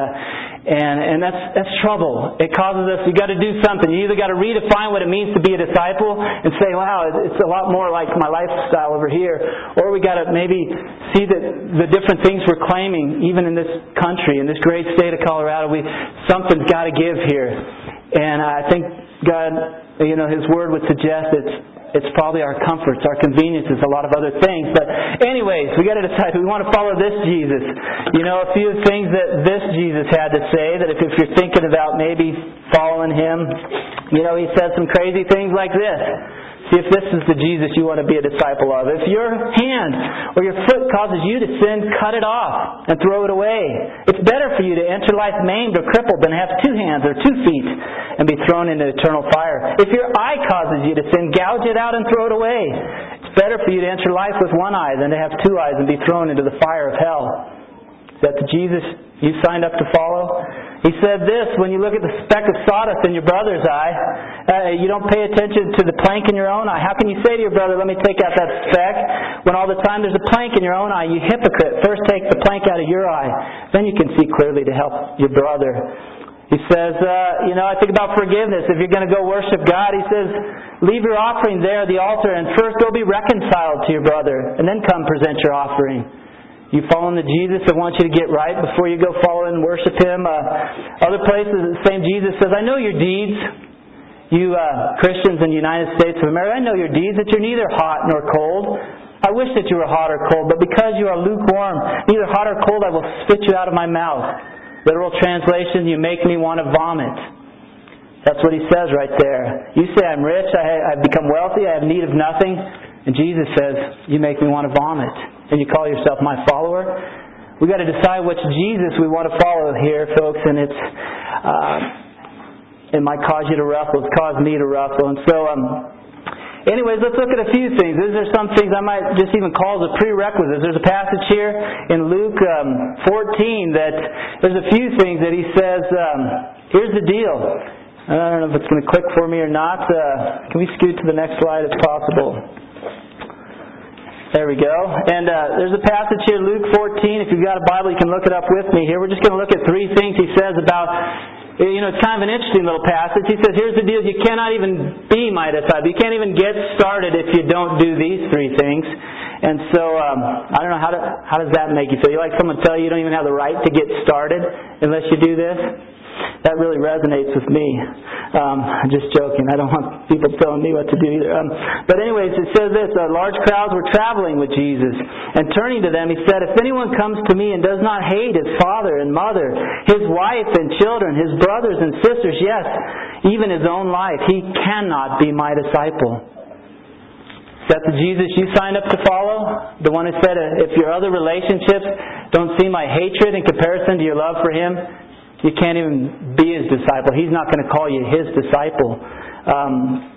And, 0.62 1.02
and 1.02 1.18
that's, 1.18 1.58
that's 1.58 1.72
trouble. 1.82 2.38
It 2.38 2.54
causes 2.54 2.86
us, 2.86 3.02
you 3.02 3.10
got 3.18 3.34
to 3.34 3.38
do 3.38 3.58
something. 3.66 3.90
You 3.90 4.06
either 4.06 4.14
got 4.14 4.30
to 4.30 4.38
redefine 4.38 4.94
what 4.94 5.02
it 5.02 5.10
means 5.10 5.34
to 5.34 5.42
be 5.42 5.58
a 5.58 5.60
disciple 5.60 6.14
and 6.22 6.54
say, 6.62 6.70
wow, 6.70 7.10
it's 7.10 7.42
a 7.42 7.50
lot 7.50 7.74
more 7.74 7.90
like 7.90 8.06
my 8.14 8.30
lifestyle 8.30 8.94
over 8.94 9.10
here. 9.10 9.42
Or 9.82 9.90
we 9.90 9.98
got 9.98 10.22
to 10.22 10.30
maybe 10.30 10.70
see 11.18 11.26
that 11.26 11.42
the 11.82 11.88
different 11.90 12.22
things 12.22 12.46
we're 12.46 12.62
claiming, 12.70 13.26
even 13.26 13.50
in 13.50 13.58
this 13.58 13.70
country, 13.98 14.38
in 14.38 14.46
this 14.46 14.58
great 14.62 14.86
state 14.94 15.10
of 15.10 15.18
Colorado, 15.26 15.66
we, 15.66 15.82
something's 16.30 16.70
got 16.70 16.86
to 16.86 16.94
give 16.94 17.18
here. 17.26 17.50
And 18.14 18.38
I 18.38 18.62
think 18.70 18.86
God, 19.26 19.50
you 19.98 20.14
know, 20.14 20.30
His 20.30 20.46
Word 20.46 20.70
would 20.70 20.86
suggest 20.86 21.34
it's 21.42 21.71
it's 21.92 22.08
probably 22.16 22.40
our 22.40 22.56
comforts, 22.64 23.04
our 23.04 23.18
conveniences, 23.20 23.76
a 23.84 23.90
lot 23.92 24.08
of 24.08 24.12
other 24.16 24.32
things. 24.40 24.72
But 24.72 24.88
anyways, 25.20 25.76
we 25.76 25.84
got 25.84 26.00
to 26.00 26.06
decide 26.08 26.32
we 26.32 26.48
want 26.48 26.64
to 26.64 26.70
follow 26.72 26.96
this 26.96 27.12
Jesus. 27.28 27.64
You 28.16 28.24
know, 28.24 28.48
a 28.48 28.50
few 28.56 28.80
things 28.88 29.12
that 29.12 29.44
this 29.44 29.62
Jesus 29.76 30.08
had 30.08 30.32
to 30.32 30.40
say 30.52 30.80
that 30.80 30.88
if, 30.88 30.98
if 31.00 31.12
you're 31.20 31.34
thinking 31.36 31.68
about 31.68 32.00
maybe 32.00 32.32
following 32.72 33.12
him, 33.12 33.44
you 34.12 34.24
know, 34.24 34.36
he 34.36 34.48
said 34.56 34.72
some 34.76 34.88
crazy 34.88 35.24
things 35.28 35.52
like 35.52 35.72
this. 35.72 36.00
If 36.72 36.88
this 36.88 37.04
is 37.04 37.20
the 37.28 37.36
Jesus 37.36 37.68
you 37.76 37.84
want 37.84 38.00
to 38.00 38.08
be 38.08 38.16
a 38.16 38.24
disciple 38.24 38.72
of. 38.72 38.88
If 38.88 39.04
your 39.04 39.28
hand 39.28 39.92
or 40.32 40.40
your 40.40 40.56
foot 40.64 40.88
causes 40.88 41.20
you 41.20 41.36
to 41.44 41.48
sin, 41.60 41.84
cut 42.00 42.16
it 42.16 42.24
off 42.24 42.88
and 42.88 42.96
throw 42.96 43.28
it 43.28 43.32
away. 43.32 43.60
It's 44.08 44.24
better 44.24 44.56
for 44.56 44.64
you 44.64 44.72
to 44.80 44.84
enter 44.88 45.12
life 45.12 45.36
maimed 45.44 45.76
or 45.76 45.84
crippled 45.92 46.24
than 46.24 46.32
have 46.32 46.48
two 46.64 46.72
hands 46.72 47.04
or 47.04 47.12
two 47.12 47.34
feet 47.44 47.68
and 48.16 48.24
be 48.24 48.40
thrown 48.48 48.72
into 48.72 48.88
eternal 48.88 49.20
fire. 49.36 49.76
If 49.84 49.92
your 49.92 50.08
eye 50.16 50.40
causes 50.48 50.88
you 50.88 50.96
to 50.96 51.04
sin, 51.12 51.28
gouge 51.36 51.68
it 51.68 51.76
out 51.76 51.92
and 51.92 52.08
throw 52.08 52.32
it 52.32 52.34
away. 52.40 52.64
It's 53.20 53.36
better 53.36 53.60
for 53.60 53.68
you 53.68 53.84
to 53.84 53.90
enter 53.92 54.08
life 54.08 54.40
with 54.40 54.56
one 54.56 54.72
eye 54.72 54.96
than 54.96 55.12
to 55.12 55.18
have 55.20 55.36
two 55.44 55.60
eyes 55.60 55.76
and 55.76 55.84
be 55.84 56.00
thrown 56.08 56.32
into 56.32 56.40
the 56.40 56.56
fire 56.56 56.88
of 56.88 56.96
hell. 56.96 57.52
Is 58.16 58.20
that 58.24 58.40
the 58.40 58.48
Jesus 58.48 58.80
you 59.20 59.36
signed 59.44 59.68
up 59.68 59.76
to 59.76 59.84
follow? 59.92 60.40
He 60.82 60.90
said 60.98 61.22
this, 61.22 61.46
when 61.62 61.70
you 61.70 61.78
look 61.78 61.94
at 61.94 62.02
the 62.02 62.10
speck 62.26 62.42
of 62.42 62.58
sawdust 62.66 63.06
in 63.06 63.14
your 63.14 63.22
brother's 63.22 63.62
eye, 63.62 63.94
uh, 63.94 64.54
you 64.74 64.90
don't 64.90 65.06
pay 65.06 65.22
attention 65.30 65.70
to 65.78 65.82
the 65.86 65.94
plank 66.02 66.26
in 66.26 66.34
your 66.34 66.50
own 66.50 66.66
eye. 66.66 66.82
How 66.82 66.90
can 66.98 67.06
you 67.06 67.22
say 67.22 67.38
to 67.38 67.42
your 67.42 67.54
brother, 67.54 67.78
let 67.78 67.86
me 67.86 67.94
take 68.02 68.18
out 68.18 68.34
that 68.34 68.50
speck, 68.66 68.94
when 69.46 69.54
all 69.54 69.70
the 69.70 69.78
time 69.86 70.02
there's 70.02 70.18
a 70.18 70.26
plank 70.34 70.58
in 70.58 70.62
your 70.66 70.74
own 70.74 70.90
eye? 70.90 71.06
You 71.06 71.22
hypocrite. 71.22 71.86
First 71.86 72.02
take 72.10 72.26
the 72.26 72.42
plank 72.42 72.66
out 72.66 72.82
of 72.82 72.88
your 72.90 73.06
eye. 73.06 73.70
Then 73.70 73.86
you 73.86 73.94
can 73.94 74.10
see 74.18 74.26
clearly 74.34 74.66
to 74.66 74.74
help 74.74 75.22
your 75.22 75.30
brother. 75.30 75.70
He 76.50 76.58
says, 76.66 76.98
uh, 76.98 77.46
you 77.46 77.54
know, 77.54 77.64
I 77.64 77.78
think 77.78 77.94
about 77.94 78.18
forgiveness. 78.18 78.66
If 78.66 78.82
you're 78.82 78.90
going 78.90 79.06
to 79.06 79.14
go 79.14 79.22
worship 79.22 79.62
God, 79.62 79.94
he 79.94 80.02
says, 80.10 80.28
leave 80.82 81.06
your 81.06 81.16
offering 81.16 81.62
there 81.62 81.86
at 81.86 81.88
the 81.88 82.02
altar 82.02 82.34
and 82.34 82.58
first 82.58 82.76
go 82.82 82.90
be 82.90 83.06
reconciled 83.06 83.86
to 83.86 83.90
your 83.94 84.02
brother 84.02 84.58
and 84.58 84.66
then 84.66 84.82
come 84.84 85.06
present 85.06 85.38
your 85.46 85.54
offering. 85.54 86.02
You 86.72 86.80
following 86.88 87.20
the 87.20 87.28
Jesus 87.28 87.60
that 87.68 87.76
wants 87.76 88.00
you 88.00 88.08
to 88.08 88.14
get 88.16 88.32
right 88.32 88.56
before 88.56 88.88
you 88.88 88.96
go 88.96 89.12
follow 89.20 89.44
and 89.44 89.60
worship 89.60 89.92
Him. 90.00 90.24
Uh, 90.24 91.04
other 91.04 91.20
places, 91.28 91.52
the 91.52 91.84
same 91.84 92.00
Jesus 92.00 92.32
says, 92.40 92.48
I 92.48 92.64
know 92.64 92.80
your 92.80 92.96
deeds. 92.96 93.36
You 94.32 94.56
uh, 94.56 94.96
Christians 95.04 95.44
in 95.44 95.52
the 95.52 95.60
United 95.60 95.92
States 96.00 96.16
of 96.24 96.32
America, 96.32 96.56
I 96.56 96.64
know 96.64 96.72
your 96.72 96.88
deeds, 96.88 97.20
that 97.20 97.28
you're 97.28 97.44
neither 97.44 97.68
hot 97.76 98.08
nor 98.08 98.24
cold. 98.32 98.80
I 99.20 99.28
wish 99.36 99.52
that 99.52 99.68
you 99.68 99.76
were 99.76 99.86
hot 99.86 100.08
or 100.08 100.24
cold, 100.32 100.48
but 100.48 100.56
because 100.56 100.96
you 100.96 101.12
are 101.12 101.20
lukewarm, 101.20 101.76
neither 102.08 102.24
hot 102.32 102.48
or 102.48 102.56
cold, 102.64 102.80
I 102.80 102.90
will 102.90 103.04
spit 103.28 103.44
you 103.44 103.52
out 103.52 103.68
of 103.68 103.76
my 103.76 103.84
mouth. 103.84 104.24
Literal 104.88 105.12
translation, 105.20 105.84
you 105.84 106.00
make 106.00 106.24
me 106.24 106.40
want 106.40 106.58
to 106.58 106.66
vomit. 106.72 107.12
That's 108.24 108.40
what 108.40 108.56
he 108.56 108.64
says 108.72 108.88
right 108.96 109.12
there. 109.20 109.70
You 109.76 109.92
say, 109.92 110.08
I'm 110.08 110.24
rich, 110.24 110.48
I, 110.56 110.96
have 110.96 111.04
become 111.04 111.28
wealthy, 111.28 111.68
I 111.68 111.76
have 111.78 111.84
need 111.84 112.02
of 112.02 112.16
nothing. 112.16 112.56
And 113.06 113.14
Jesus 113.18 113.46
says, 113.58 113.74
You 114.06 114.22
make 114.22 114.38
me 114.38 114.46
want 114.46 114.70
to 114.70 114.72
vomit 114.74 115.10
and 115.52 115.60
you 115.60 115.68
call 115.68 115.84
yourself 115.84 116.16
my 116.24 116.40
follower. 116.48 116.86
We've 117.60 117.70
got 117.70 117.84
to 117.84 117.86
decide 117.86 118.24
which 118.24 118.40
Jesus 118.40 118.96
we 118.98 119.06
want 119.06 119.28
to 119.28 119.36
follow 119.38 119.76
here, 119.84 120.08
folks, 120.18 120.40
and 120.40 120.56
it's 120.58 120.80
uh, 121.44 122.96
it 122.98 123.02
might 123.04 123.20
cause 123.28 123.46
you 123.52 123.54
to 123.60 123.66
ruffle. 123.68 124.02
It's 124.02 124.14
caused 124.16 124.40
me 124.40 124.56
to 124.56 124.66
ruffle, 124.66 125.12
and 125.12 125.18
so 125.28 125.46
um, 125.46 125.62
anyways, 126.66 127.04
let's 127.04 127.14
look 127.14 127.30
at 127.30 127.38
a 127.38 127.50
few 127.52 127.70
things. 127.76 128.00
These 128.00 128.16
are 128.16 128.28
some 128.34 128.50
things 128.56 128.72
I 128.72 128.82
might 128.82 129.14
just 129.20 129.30
even 129.36 129.52
call 129.52 129.84
as 129.84 129.92
a 129.92 129.92
prerequisite. 130.00 130.58
There's 130.64 130.80
a 130.80 130.88
passage 130.88 131.22
here 131.30 131.52
in 131.92 132.08
Luke 132.10 132.40
um, 132.40 132.98
14 133.06 133.78
that 133.78 133.94
there's 134.42 134.58
a 134.58 134.66
few 134.72 134.96
things 134.98 135.20
that 135.22 135.30
he 135.36 135.44
says. 135.54 135.84
Um, 135.86 136.20
here's 136.72 136.92
the 136.96 137.04
deal. 137.04 137.36
I 138.10 138.34
don't 138.34 138.42
know 138.42 138.50
if 138.50 138.58
it's 138.58 138.66
going 138.72 138.82
to 138.82 138.88
click 138.90 139.06
for 139.14 139.30
me 139.30 139.38
or 139.38 139.52
not. 139.52 139.86
Uh, 139.86 140.50
can 140.50 140.58
we 140.58 140.66
scoot 140.80 140.98
to 140.98 141.06
the 141.06 141.14
next 141.14 141.38
slide 141.38 141.62
if 141.62 141.74
possible? 141.78 142.61
There 144.32 144.48
we 144.48 144.56
go. 144.56 144.64
And 144.64 145.28
uh, 145.28 145.60
there's 145.60 145.76
a 145.76 145.84
passage 145.84 146.24
here, 146.24 146.40
Luke 146.40 146.64
14. 146.72 147.04
If 147.20 147.28
you've 147.28 147.44
got 147.44 147.60
a 147.60 147.66
Bible, 147.68 147.92
you 147.92 148.00
can 148.00 148.08
look 148.08 148.24
it 148.24 148.32
up 148.32 148.48
with 148.48 148.64
me 148.72 148.88
here. 148.88 148.96
We're 148.96 149.12
just 149.12 149.20
going 149.20 149.36
to 149.36 149.40
look 149.40 149.52
at 149.52 149.60
three 149.68 149.92
things 149.92 150.16
he 150.16 150.24
says 150.32 150.56
about, 150.56 150.88
you 151.60 151.84
know, 151.84 151.92
it's 151.92 152.00
kind 152.00 152.16
of 152.16 152.24
an 152.24 152.32
interesting 152.32 152.64
little 152.64 152.80
passage. 152.80 153.28
He 153.28 153.36
says, 153.44 153.52
here's 153.52 153.76
the 153.76 153.84
deal, 153.84 154.00
you 154.00 154.24
cannot 154.24 154.56
even 154.56 155.04
be 155.12 155.28
my 155.28 155.52
disciple. 155.52 155.84
You 155.84 156.00
can't 156.00 156.16
even 156.16 156.32
get 156.32 156.56
started 156.80 157.12
if 157.12 157.28
you 157.36 157.44
don't 157.44 157.76
do 157.76 157.92
these 158.00 158.32
three 158.32 158.56
things. 158.56 158.88
And 158.88 159.68
so, 159.76 160.00
um, 160.00 160.24
I 160.24 160.64
don't 160.64 160.72
know, 160.72 160.80
how, 160.80 160.92
do, 160.96 161.00
how 161.28 161.36
does 161.36 161.52
that 161.52 161.76
make 161.76 161.92
you 161.92 162.00
feel? 162.00 162.16
You 162.16 162.22
like 162.22 162.32
someone 162.40 162.56
tell 162.64 162.72
you 162.72 162.88
you 162.88 162.90
don't 162.90 163.04
even 163.04 163.12
have 163.12 163.28
the 163.28 163.36
right 163.36 163.60
to 163.60 163.68
get 163.68 163.84
started 164.08 164.40
unless 164.80 165.12
you 165.12 165.20
do 165.20 165.36
this? 165.36 165.91
That 166.42 166.58
really 166.58 166.82
resonates 166.82 167.30
with 167.38 167.46
me. 167.46 167.66
Um, 168.34 168.64
I'm 168.66 168.90
just 168.90 169.14
joking. 169.14 169.46
I 169.46 169.54
don't 169.54 169.70
want 169.70 170.10
people 170.10 170.26
telling 170.42 170.58
me 170.58 170.74
what 170.74 170.90
to 170.90 170.96
do 170.98 171.06
either. 171.06 171.30
Um, 171.30 171.48
but 171.86 172.02
anyways, 172.02 172.34
it 172.34 172.50
says 172.58 172.74
this: 172.74 172.90
uh, 172.98 173.12
large 173.14 173.38
crowds 173.46 173.70
were 173.70 173.86
traveling 173.94 174.42
with 174.42 174.50
Jesus, 174.50 174.94
and 175.38 175.54
turning 175.54 175.86
to 175.86 175.90
them, 175.94 176.10
he 176.10 176.18
said, 176.26 176.42
"If 176.42 176.58
anyone 176.58 176.90
comes 176.98 177.22
to 177.30 177.38
me 177.38 177.54
and 177.54 177.62
does 177.62 177.78
not 177.78 178.10
hate 178.10 178.34
his 178.34 178.50
father 178.58 178.98
and 178.98 179.14
mother, 179.14 179.54
his 179.86 180.02
wife 180.10 180.50
and 180.50 180.74
children, 180.82 181.14
his 181.14 181.32
brothers 181.38 181.78
and 181.78 182.02
sisters, 182.02 182.36
yes, 182.42 182.66
even 183.30 183.52
his 183.52 183.62
own 183.68 183.94
life, 183.94 184.18
he 184.26 184.42
cannot 184.66 185.22
be 185.22 185.30
my 185.30 185.54
disciple." 185.54 186.32
Is 187.62 187.70
that 187.70 187.86
the 187.86 187.94
Jesus 187.94 188.26
you 188.34 188.50
signed 188.58 188.74
up 188.74 188.90
to 188.90 188.98
follow? 189.06 189.78
The 189.86 189.94
one 189.94 190.10
who 190.10 190.14
said, 190.18 190.34
if 190.66 190.74
your 190.74 190.90
other 190.90 191.14
relationships 191.14 191.86
don't 192.34 192.58
see 192.58 192.66
my 192.66 192.90
hatred 192.90 193.38
in 193.38 193.46
comparison 193.46 194.02
to 194.02 194.04
your 194.04 194.18
love 194.18 194.42
for 194.42 194.50
Him, 194.50 194.74
you 195.42 195.52
can't 195.58 195.78
even 195.78 196.38
be 196.38 196.54
his 196.54 196.70
disciple. 196.70 197.14
He's 197.14 197.34
not 197.34 197.50
going 197.50 197.62
to 197.66 197.70
call 197.70 197.90
you 197.90 198.06
his 198.06 198.30
disciple. 198.34 198.98
Um, 199.50 200.12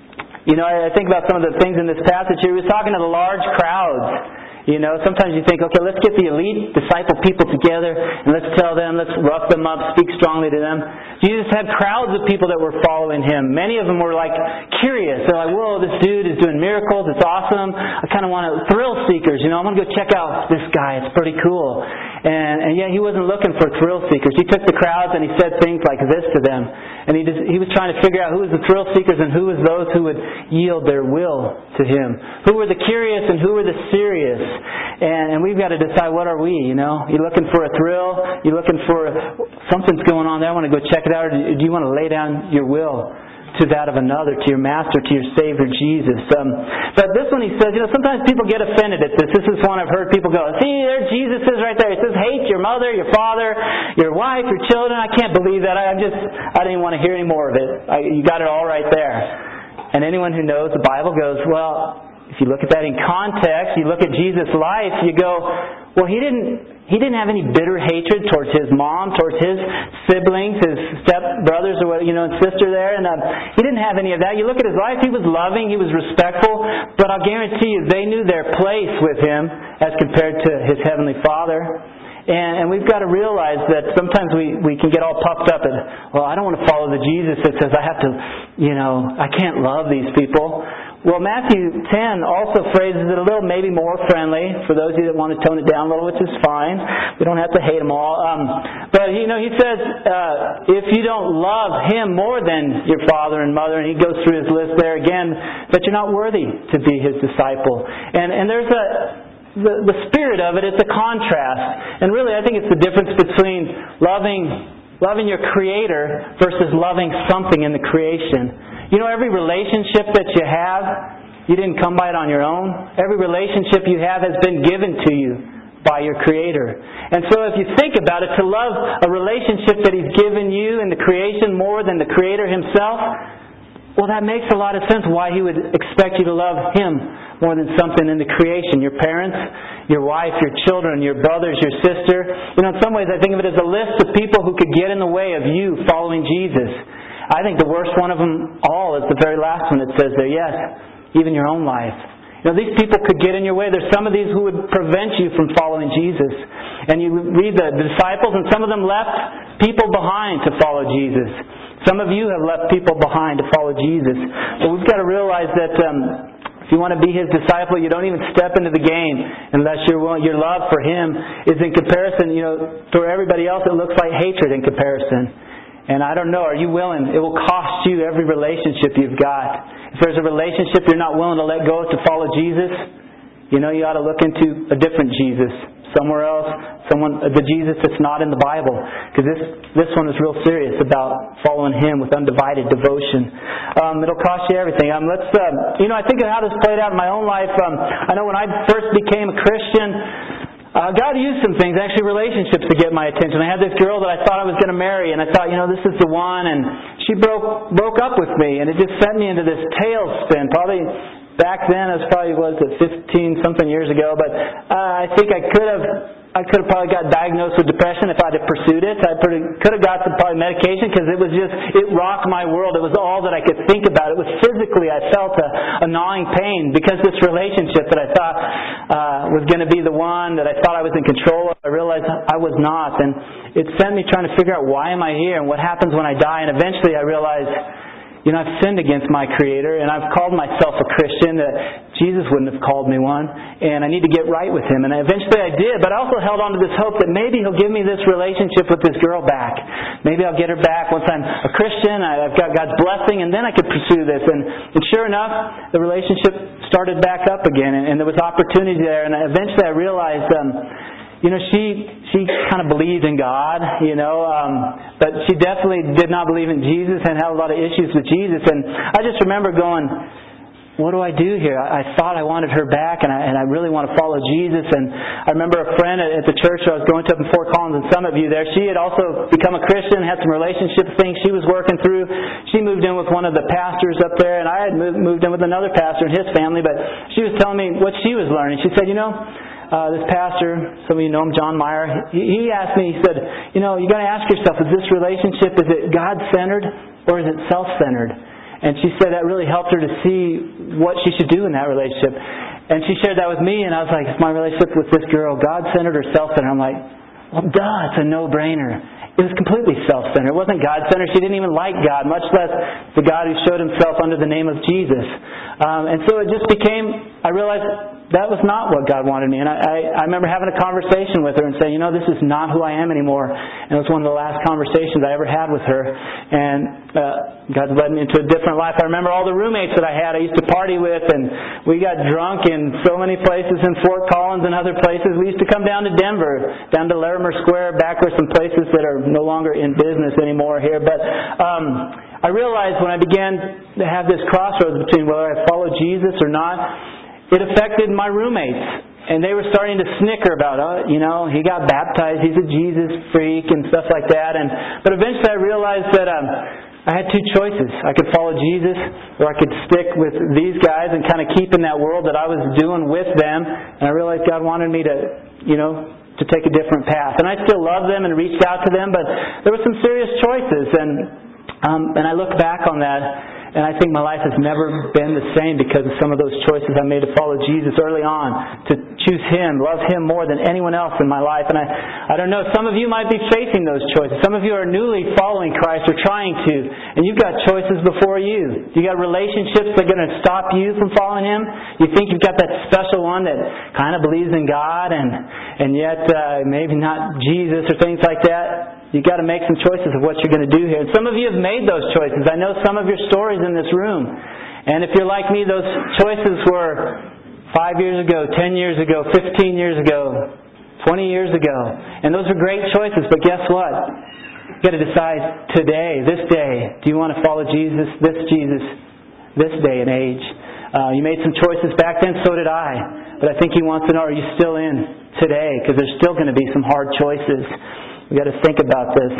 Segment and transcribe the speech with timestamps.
[0.45, 2.53] you know, I think about some of the things in this passage here.
[2.53, 4.45] He was talking to the large crowds.
[4.65, 8.49] You know, sometimes you think, okay, let's get the elite disciple people together and let's
[8.57, 10.81] tell them, let's rough them up, speak strongly to them.
[11.21, 13.53] Jesus had crowds of people that were following him.
[13.53, 14.33] Many of them were like
[14.81, 15.21] curious.
[15.29, 17.05] They're like, whoa, this dude is doing miracles.
[17.13, 17.77] It's awesome.
[17.77, 20.49] I kind of want to, thrill seekers, you know, I'm going to go check out
[20.49, 20.97] this guy.
[20.97, 21.85] It's pretty cool.
[22.25, 24.33] And, and yet he wasn't looking for thrill seekers.
[24.33, 26.65] He took the crowds and he said things like this to them.
[26.65, 29.29] And he, just, he was trying to figure out who was the thrill seekers and
[29.29, 30.17] who was those who would
[30.49, 32.17] yield their will to him.
[32.49, 34.41] Who were the curious and who were the serious.
[34.41, 37.05] And, and we've got to decide what are we, you know?
[37.13, 38.41] You looking for a thrill?
[38.41, 39.05] You looking for
[39.69, 40.49] something's going on there?
[40.49, 41.29] I want to go check it out.
[41.29, 43.13] Or do you want to lay down your will?
[43.61, 46.19] To that of another, to your master, to your Savior Jesus.
[46.35, 46.51] Um,
[46.95, 49.29] but this one he says, you know, sometimes people get offended at this.
[49.31, 51.91] This is one I've heard people go, see, there Jesus is right there.
[51.95, 53.55] He says, hate your mother, your father,
[53.95, 54.99] your wife, your children.
[54.99, 55.79] I can't believe that.
[55.79, 57.69] I, am just, I didn't want to hear any more of it.
[57.87, 59.15] I, you got it all right there.
[59.95, 63.79] And anyone who knows the Bible goes, well, if you look at that in context,
[63.79, 65.39] you look at Jesus' life, you go,
[65.95, 69.57] well, he didn't he didn't have any bitter hatred towards his mom, towards his
[70.05, 73.97] siblings, his step brothers, or you know, and sister there, and uh, he didn't have
[73.97, 74.37] any of that.
[74.37, 76.61] You look at his life; he was loving, he was respectful,
[77.01, 79.49] but I'll guarantee you, they knew their place with him
[79.81, 81.61] as compared to his heavenly Father.
[82.25, 85.61] And, and we've got to realize that sometimes we, we can get all puffed up
[85.61, 88.09] and, well, I don't want to follow the Jesus that says I have to,
[88.57, 90.65] you know, I can't love these people.
[91.05, 95.05] Well, Matthew 10 also phrases it a little maybe more friendly for those of you
[95.05, 96.81] that want to tone it down a little, which is fine.
[97.21, 98.25] We don't have to hate them all.
[98.25, 103.05] Um, But you know, he says, uh, if you don't love him more than your
[103.05, 105.29] father and mother, and he goes through his list there again,
[105.69, 107.85] that you're not worthy to be his disciple.
[107.85, 108.83] And and there's a
[109.61, 112.01] the, the spirit of it, it's a contrast.
[112.01, 113.69] And really I think it's the difference between
[114.01, 114.73] loving
[115.05, 118.73] loving your creator versus loving something in the creation.
[118.91, 120.83] You know, every relationship that you have,
[121.49, 122.69] you didn't come by it on your own.
[122.97, 125.31] Every relationship you have has been given to you
[125.85, 126.81] by your Creator.
[127.13, 130.81] And so if you think about it, to love a relationship that He's given you
[130.81, 132.97] in the creation more than the Creator Himself,
[133.93, 136.99] well, that makes a lot of sense why He would expect you to love Him
[137.39, 138.81] more than something in the creation.
[138.81, 139.37] Your parents,
[139.87, 142.25] your wife, your children, your brothers, your sister.
[142.57, 144.57] You know, in some ways I think of it as a list of people who
[144.57, 146.94] could get in the way of you following Jesus.
[147.31, 150.13] I think the worst one of them all is the very last one that says
[150.13, 150.53] there, yes,
[151.17, 151.95] even your own life.
[152.45, 153.73] You know, these people could get in your way.
[153.73, 156.29] There's some of these who would prevent you from following Jesus.
[156.85, 161.25] And you read the, disciples, and some of them left people behind to follow Jesus.
[161.89, 164.13] Some of you have left people behind to follow Jesus.
[164.61, 165.97] But we've got to realize that um,
[166.65, 169.17] if you want to be His disciple, you don't even step into the game
[169.53, 171.17] unless your your love for Him
[171.49, 172.29] is in comparison.
[172.33, 172.55] You know,
[172.93, 175.44] for everybody else, it looks like hatred in comparison.
[175.85, 177.13] And I don't know, are you willing?
[177.13, 179.93] It will cost you every relationship you've got.
[179.93, 182.73] If there's a relationship you're not willing to let go to follow Jesus,
[183.53, 185.53] you know you ought to look into a different Jesus.
[185.93, 186.49] Somewhere else,
[186.91, 188.75] someone the Jesus that's not in the Bible.
[189.13, 189.41] Because this
[189.79, 193.31] this one is real serious about following Him with undivided devotion.
[193.79, 194.91] Um, it'll cost you everything.
[194.91, 197.23] Um, let's, uh, you know, I think of how this played out in my own
[197.23, 197.53] life.
[197.63, 199.87] Um, I know when I first became a Christian,
[200.75, 203.39] uh, God used some things, actually relationships, to get my attention.
[203.39, 205.47] I had this girl that I thought I was going to marry, and I thought,
[205.47, 208.75] you know, this is the one, and she broke broke up with me, and it
[208.75, 210.51] just sent me into this tailspin.
[210.51, 210.83] Probably
[211.39, 215.47] back then, was probably was it 15 something years ago, but uh, I think I
[215.47, 215.83] could have
[216.35, 218.99] I could have probably got diagnosed with depression if I'd have pursued it.
[218.99, 221.47] I could have got some probably medication because it was just,
[221.79, 222.75] it rocked my world.
[222.75, 224.11] It was all that I could think about.
[224.11, 225.47] It was physically, I felt a,
[225.83, 229.95] a gnawing pain because this relationship that I thought uh, was going to be the
[229.95, 232.99] one that I thought I was in control of, I realized I was not.
[232.99, 235.95] And it sent me trying to figure out why am I here and what happens
[235.95, 236.43] when I die.
[236.43, 237.47] And eventually I realized
[238.25, 241.37] you know, I've sinned against my Creator, and I've called myself a Christian.
[241.37, 244.81] That Jesus wouldn't have called me one, and I need to get right with Him.
[244.81, 247.53] And eventually I did, but I also held on to this hope that maybe He'll
[247.53, 249.61] give me this relationship with this girl back.
[250.01, 252.01] Maybe I'll get her back once I'm a Christian.
[252.01, 254.25] I've got God's blessing, and then I could pursue this.
[254.25, 254.41] And,
[254.73, 259.05] and sure enough, the relationship started back up again, and, and there was opportunity there.
[259.05, 260.33] And eventually I realized.
[260.33, 260.94] Um,
[261.25, 262.21] you know, she she
[262.53, 264.53] kind of believed in God, you know, um,
[265.01, 268.05] but she definitely did not believe in Jesus and had a lot of issues with
[268.05, 268.45] Jesus.
[268.45, 268.61] And
[268.93, 269.89] I just remember going,
[270.77, 271.57] what do I do here?
[271.57, 274.21] I, I thought I wanted her back, and I, and I really want to follow
[274.21, 274.69] Jesus.
[274.69, 277.25] And I remember a friend at, at the church I was going to up in
[277.33, 278.45] Fort Collins and Summit View there.
[278.53, 282.05] She had also become a Christian, had some relationship things she was working through.
[282.53, 285.23] She moved in with one of the pastors up there, and I had moved, moved
[285.25, 286.61] in with another pastor and his family.
[286.61, 286.77] But
[287.17, 288.61] she was telling me what she was learning.
[288.61, 289.09] She said, you know
[289.71, 292.99] uh, this pastor, some of you know him, John Meyer, he, he asked me, he
[293.01, 293.17] said,
[293.53, 296.65] you know, you got to ask yourself, is this relationship, is it God-centered
[297.09, 298.11] or is it self-centered?
[298.65, 301.69] And she said that really helped her to see what she should do in that
[301.69, 302.13] relationship.
[302.65, 305.05] And she shared that with me, and I was like, is my relationship with this
[305.13, 306.49] girl God-centered or self-centered?
[306.49, 306.77] I'm like,
[307.29, 308.81] well, duh, it's a no-brainer.
[309.15, 310.33] It was completely self-centered.
[310.33, 311.13] It wasn't God-centered.
[311.13, 312.51] She didn't even like God, much less
[312.97, 315.05] the God who showed himself under the name of Jesus.
[315.61, 317.63] Um, and so it just became, I realized
[318.13, 319.41] that was not what God wanted me.
[319.41, 322.05] And I, I, I remember having a conversation with her and saying, you know, this
[322.05, 323.33] is not who I am anymore.
[323.33, 325.83] And it was one of the last conversations I ever had with her.
[325.89, 328.77] And uh, God's led me into a different life.
[328.77, 331.81] I remember all the roommates that I had I used to party with, and we
[331.81, 335.17] got drunk in so many places in Fort Collins and other places.
[335.17, 338.69] We used to come down to Denver, down to Larimer Square, back where some places
[338.69, 340.77] that are no longer in business anymore here.
[340.77, 341.01] But
[341.41, 346.13] um, I realized when I began to have this crossroads between whether I follow Jesus
[346.21, 346.57] or not,
[347.31, 348.93] it affected my roommates.
[349.05, 352.47] And they were starting to snicker about, oh, you know, he got baptized, he's a
[352.49, 354.33] Jesus freak and stuff like that.
[354.33, 356.25] And but eventually I realized that um,
[356.89, 357.69] I had two choices.
[357.85, 358.77] I could follow Jesus,
[359.21, 362.17] or I could stick with these guys and kind of keep in that world that
[362.17, 363.45] I was doing with them.
[363.45, 364.95] And I realized God wanted me to,
[365.45, 367.21] you know, to take a different path.
[367.21, 369.05] And I still love them and reached out to them, but
[369.45, 370.65] there were some serious choices.
[370.81, 370.89] And
[371.65, 373.01] um, and I look back on that
[373.55, 376.35] and I think my life has never been the same because of some of those
[376.43, 378.75] choices I made to follow Jesus early on, to
[379.07, 381.47] choose Him, love Him more than anyone else in my life.
[381.47, 381.63] And I,
[382.11, 384.19] I don't know, some of you might be facing those choices.
[384.27, 386.55] Some of you are newly following Christ or trying to,
[386.99, 388.75] and you've got choices before you.
[388.75, 391.47] You got relationships that are going to stop you from following Him.
[391.79, 393.39] You think you've got that special one that
[393.79, 395.07] kind of believes in God and,
[395.63, 398.74] and yet uh, maybe not Jesus or things like that.
[398.95, 400.79] You got to make some choices of what you're going to do here.
[400.79, 402.23] And some of you have made those choices.
[402.31, 404.07] I know some of your stories in this room.
[404.07, 405.67] And if you're like me, those
[405.99, 407.03] choices were
[407.51, 410.33] five years ago, ten years ago, fifteen years ago,
[410.87, 411.57] twenty years ago.
[411.75, 413.75] And those are great choices, but guess what?
[414.57, 415.21] You've got to decide
[415.53, 418.63] today, this day, do you want to follow Jesus, this Jesus,
[419.35, 420.23] this day and age?
[420.71, 423.19] Uh, you made some choices back then, so did I.
[423.21, 425.61] But I think he wants to know, are you still in today?
[425.61, 427.43] Because there's still going to be some hard choices.
[428.09, 429.13] We've got to think about this.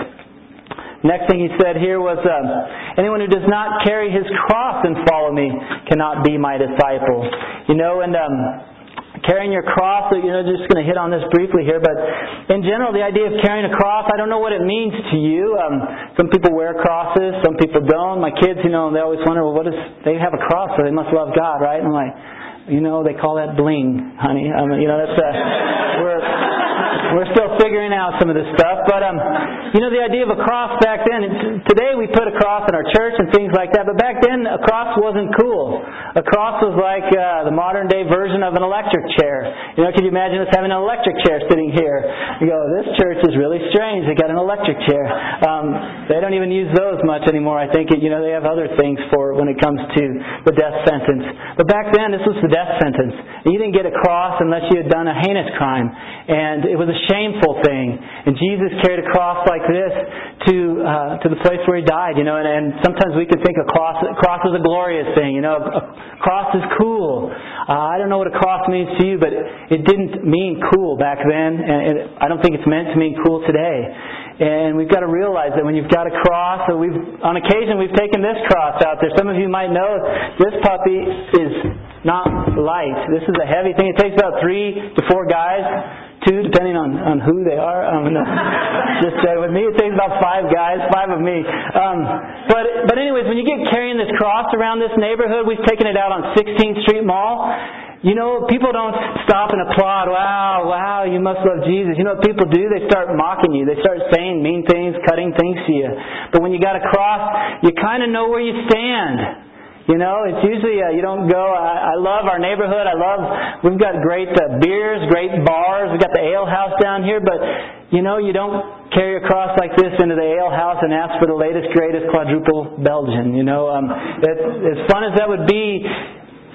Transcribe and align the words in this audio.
Next 1.06 1.30
thing 1.30 1.38
he 1.38 1.54
said 1.62 1.78
here 1.78 2.02
was, 2.02 2.18
uh, 2.18 2.98
anyone 2.98 3.22
who 3.22 3.30
does 3.30 3.46
not 3.46 3.86
carry 3.86 4.10
his 4.10 4.26
cross 4.50 4.82
and 4.82 5.06
follow 5.06 5.30
me 5.30 5.54
cannot 5.86 6.26
be 6.26 6.34
my 6.34 6.58
disciple. 6.58 7.30
You 7.70 7.78
know, 7.78 8.02
and 8.02 8.14
um, 8.18 8.36
carrying 9.22 9.54
your 9.54 9.66
cross, 9.66 10.10
you 10.14 10.34
know, 10.34 10.42
just 10.42 10.66
going 10.70 10.82
to 10.82 10.88
hit 10.88 10.98
on 10.98 11.14
this 11.14 11.22
briefly 11.30 11.66
here, 11.66 11.78
but 11.82 11.94
in 12.50 12.66
general, 12.66 12.94
the 12.94 13.06
idea 13.06 13.30
of 13.30 13.38
carrying 13.42 13.70
a 13.70 13.74
cross, 13.74 14.10
I 14.10 14.18
don't 14.18 14.30
know 14.30 14.42
what 14.42 14.54
it 14.54 14.62
means 14.66 14.94
to 14.94 15.18
you. 15.18 15.58
Um, 15.58 16.14
some 16.18 16.30
people 16.30 16.54
wear 16.54 16.78
crosses, 16.78 17.38
some 17.46 17.58
people 17.58 17.86
don't. 17.86 18.22
My 18.22 18.34
kids, 18.34 18.62
you 18.66 18.74
know, 18.74 18.94
they 18.94 19.02
always 19.02 19.22
wonder, 19.26 19.46
well, 19.46 19.58
what 19.58 19.70
is, 19.70 19.78
they 20.06 20.18
have 20.18 20.34
a 20.34 20.42
cross, 20.46 20.74
so 20.78 20.86
they 20.86 20.94
must 20.94 21.14
love 21.14 21.34
God, 21.38 21.62
right? 21.62 21.82
And 21.82 21.90
I'm 21.90 21.98
like, 21.98 22.14
you 22.70 22.82
know, 22.82 23.06
they 23.06 23.14
call 23.14 23.38
that 23.38 23.58
bling, 23.58 24.18
honey. 24.18 24.50
I 24.50 24.66
mean, 24.66 24.82
you 24.82 24.90
know, 24.90 24.98
that's, 24.98 25.18
uh, 25.18 26.02
we're, 26.02 26.22
we're 27.14 27.30
still 27.38 27.54
figuring 27.62 27.94
out 27.94 28.18
some 28.18 28.34
of 28.34 28.36
this 28.36 28.50
stuff, 28.58 28.90
but 28.90 29.06
um, 29.06 29.20
you 29.76 29.80
know 29.84 29.94
the 29.94 30.02
idea 30.02 30.26
of 30.26 30.32
a 30.34 30.40
cross 30.42 30.74
back 30.82 31.06
then. 31.06 31.62
Today 31.70 31.94
we 31.94 32.10
put 32.10 32.26
a 32.26 32.36
cross 32.40 32.66
in 32.66 32.74
our 32.74 32.88
church 32.96 33.14
and 33.22 33.30
things 33.30 33.54
like 33.54 33.70
that, 33.78 33.86
but 33.86 34.00
back 34.02 34.24
then 34.26 34.48
a 34.50 34.58
cross 34.66 34.98
wasn't 34.98 35.30
cool. 35.38 35.84
A 36.16 36.24
cross 36.24 36.64
was 36.66 36.74
like 36.80 37.06
uh, 37.14 37.46
the 37.46 37.54
modern 37.54 37.86
day 37.92 38.08
version 38.08 38.42
of 38.42 38.58
an 38.58 38.64
electric 38.64 39.06
chair. 39.20 39.52
You 39.78 39.84
know, 39.86 39.92
could 39.94 40.08
you 40.08 40.14
imagine 40.14 40.42
us 40.42 40.50
having 40.56 40.72
an 40.72 40.80
electric 40.80 41.20
chair 41.28 41.44
sitting 41.52 41.76
here? 41.76 42.08
You 42.42 42.50
go, 42.50 42.60
this 42.82 42.90
church 42.98 43.20
is 43.28 43.36
really 43.36 43.60
strange. 43.76 44.08
They 44.08 44.16
got 44.16 44.32
an 44.32 44.40
electric 44.40 44.80
chair. 44.88 45.04
Um, 45.44 46.08
they 46.08 46.24
don't 46.24 46.34
even 46.34 46.50
use 46.50 46.72
those 46.74 47.04
much 47.04 47.28
anymore. 47.28 47.60
I 47.60 47.68
think 47.70 47.92
you 47.92 48.10
know 48.10 48.24
they 48.24 48.34
have 48.34 48.48
other 48.48 48.72
things 48.80 48.98
for 49.12 49.36
when 49.36 49.52
it 49.52 49.60
comes 49.60 49.78
to 49.78 50.04
the 50.48 50.54
death 50.56 50.88
sentence. 50.88 51.28
But 51.60 51.68
back 51.68 51.92
then 51.92 52.16
this 52.16 52.24
was 52.24 52.40
the 52.40 52.52
death 52.52 52.80
sentence. 52.80 53.14
You 53.46 53.60
didn't 53.60 53.76
get 53.76 53.86
a 53.86 53.94
cross 53.94 54.40
unless 54.40 54.66
you 54.72 54.82
had 54.82 54.90
done 54.90 55.06
a 55.12 55.16
heinous 55.20 55.52
crime, 55.60 55.92
and 55.92 56.66
it 56.66 56.80
was 56.80 56.88
a 56.88 56.95
a 56.96 57.00
shameful 57.12 57.60
thing. 57.60 58.00
And 58.00 58.40
Jesus 58.40 58.72
carried 58.80 59.04
a 59.04 59.08
cross 59.12 59.44
like 59.52 59.68
this 59.68 59.94
to 60.48 60.56
uh, 60.80 61.22
to 61.22 61.28
the 61.28 61.40
place 61.44 61.60
where 61.68 61.78
he 61.78 61.86
died. 61.86 62.16
You 62.16 62.24
know, 62.24 62.40
and, 62.40 62.48
and 62.48 62.66
sometimes 62.82 63.20
we 63.20 63.28
can 63.28 63.44
think 63.44 63.60
a 63.60 63.68
cross 63.68 64.00
cross 64.24 64.42
is 64.48 64.56
a 64.56 64.64
glorious 64.64 65.12
thing. 65.20 65.36
You 65.36 65.44
know, 65.44 65.60
a, 65.60 65.82
cross 66.24 66.56
is 66.56 66.64
cool. 66.80 67.30
Uh, 67.30 67.92
I 67.92 68.00
don't 68.00 68.08
know 68.08 68.18
what 68.18 68.32
a 68.32 68.38
cross 68.38 68.64
means 68.72 68.90
to 69.00 69.04
you, 69.04 69.20
but 69.20 69.36
it 69.36 69.84
didn't 69.84 70.24
mean 70.24 70.64
cool 70.72 70.96
back 70.96 71.20
then, 71.20 71.52
and 71.60 71.80
it, 71.92 71.98
I 72.22 72.32
don't 72.32 72.42
think 72.42 72.56
it's 72.56 72.70
meant 72.70 72.90
to 72.94 72.98
mean 72.98 73.20
cool 73.26 73.44
today. 73.46 73.78
And 74.36 74.76
we've 74.76 74.92
got 74.92 75.00
to 75.00 75.08
realize 75.08 75.56
that 75.56 75.64
when 75.64 75.80
you've 75.80 75.92
got 75.92 76.12
a 76.12 76.16
cross, 76.28 76.68
so 76.68 76.76
we've 76.76 76.96
on 77.24 77.40
occasion 77.40 77.80
we've 77.80 77.96
taken 77.96 78.20
this 78.20 78.36
cross 78.52 78.84
out 78.84 79.00
there. 79.00 79.12
Some 79.16 79.32
of 79.32 79.40
you 79.40 79.48
might 79.48 79.72
know 79.72 79.96
this 80.36 80.56
puppy 80.60 81.00
is 81.40 81.52
not 82.04 82.28
light. 82.60 83.00
This 83.16 83.24
is 83.24 83.36
a 83.40 83.48
heavy 83.48 83.72
thing. 83.80 83.96
It 83.96 83.98
takes 83.98 84.20
about 84.20 84.44
three 84.44 84.76
to 84.76 85.02
four 85.08 85.24
guys 85.26 85.64
two, 86.26 86.44
depending 86.44 86.76
on, 86.76 86.98
on 86.98 87.18
who 87.22 87.46
they 87.46 87.56
are. 87.56 87.86
Um, 87.86 88.12
no. 88.12 88.22
Just 89.06 89.20
uh, 89.22 89.40
with 89.44 89.52
me, 89.52 89.68
it 89.68 89.76
takes 89.78 89.94
about 89.94 90.18
five 90.20 90.50
guys, 90.50 90.82
five 90.92 91.12
of 91.14 91.22
me. 91.22 91.46
Um, 91.46 92.00
but 92.50 92.90
but 92.90 92.96
anyways, 92.98 93.30
when 93.30 93.38
you 93.38 93.46
get 93.46 93.70
carrying 93.70 93.98
this 93.98 94.12
cross 94.18 94.50
around 94.56 94.80
this 94.80 94.94
neighborhood, 94.98 95.46
we've 95.46 95.64
taken 95.68 95.86
it 95.86 95.96
out 95.96 96.12
on 96.12 96.36
16th 96.36 96.84
Street 96.88 97.04
Mall. 97.04 97.52
You 98.06 98.14
know, 98.14 98.46
people 98.46 98.70
don't 98.70 98.94
stop 99.26 99.50
and 99.50 99.66
applaud. 99.66 100.14
Wow, 100.14 100.70
wow, 100.70 101.10
you 101.10 101.18
must 101.18 101.42
love 101.42 101.66
Jesus. 101.66 101.98
You 101.98 102.06
know 102.06 102.14
what 102.14 102.24
people 102.24 102.46
do? 102.46 102.70
They 102.70 102.86
start 102.86 103.10
mocking 103.18 103.54
you. 103.58 103.66
They 103.66 103.82
start 103.82 103.98
saying 104.14 104.46
mean 104.46 104.62
things, 104.70 104.94
cutting 105.10 105.34
things 105.34 105.58
to 105.66 105.72
you. 105.74 105.90
But 106.30 106.46
when 106.46 106.54
you 106.54 106.62
got 106.62 106.78
a 106.78 106.84
cross, 106.86 107.66
you 107.66 107.74
kind 107.74 108.06
of 108.06 108.14
know 108.14 108.30
where 108.30 108.42
you 108.42 108.54
stand. 108.70 109.45
You 109.86 110.02
know, 110.02 110.26
it's 110.26 110.42
usually 110.42 110.82
uh, 110.82 110.90
you 110.98 111.06
don't 111.06 111.30
go. 111.30 111.54
I, 111.54 111.94
I 111.94 111.96
love 112.02 112.26
our 112.26 112.42
neighborhood. 112.42 112.90
I 112.90 112.98
love 112.98 113.22
we've 113.62 113.78
got 113.78 114.02
great 114.02 114.34
uh, 114.34 114.58
beers, 114.58 115.06
great 115.14 115.30
bars. 115.46 115.94
We've 115.94 116.02
got 116.02 116.10
the 116.10 116.26
ale 116.26 116.50
house 116.50 116.74
down 116.82 117.06
here, 117.06 117.22
but 117.22 117.38
you 117.94 118.02
know, 118.02 118.18
you 118.18 118.34
don't 118.34 118.90
carry 118.90 119.22
a 119.22 119.24
cross 119.30 119.54
like 119.62 119.78
this 119.78 119.94
into 120.02 120.18
the 120.18 120.26
ale 120.42 120.50
house 120.50 120.82
and 120.82 120.90
ask 120.90 121.22
for 121.22 121.30
the 121.30 121.38
latest, 121.38 121.70
greatest 121.78 122.10
quadruple 122.10 122.82
Belgian. 122.82 123.38
You 123.38 123.46
know, 123.46 123.70
um, 123.70 123.86
it, 124.26 124.38
as 124.74 124.90
fun 124.90 125.06
as 125.06 125.14
that 125.22 125.30
would 125.30 125.46
be, 125.46 125.86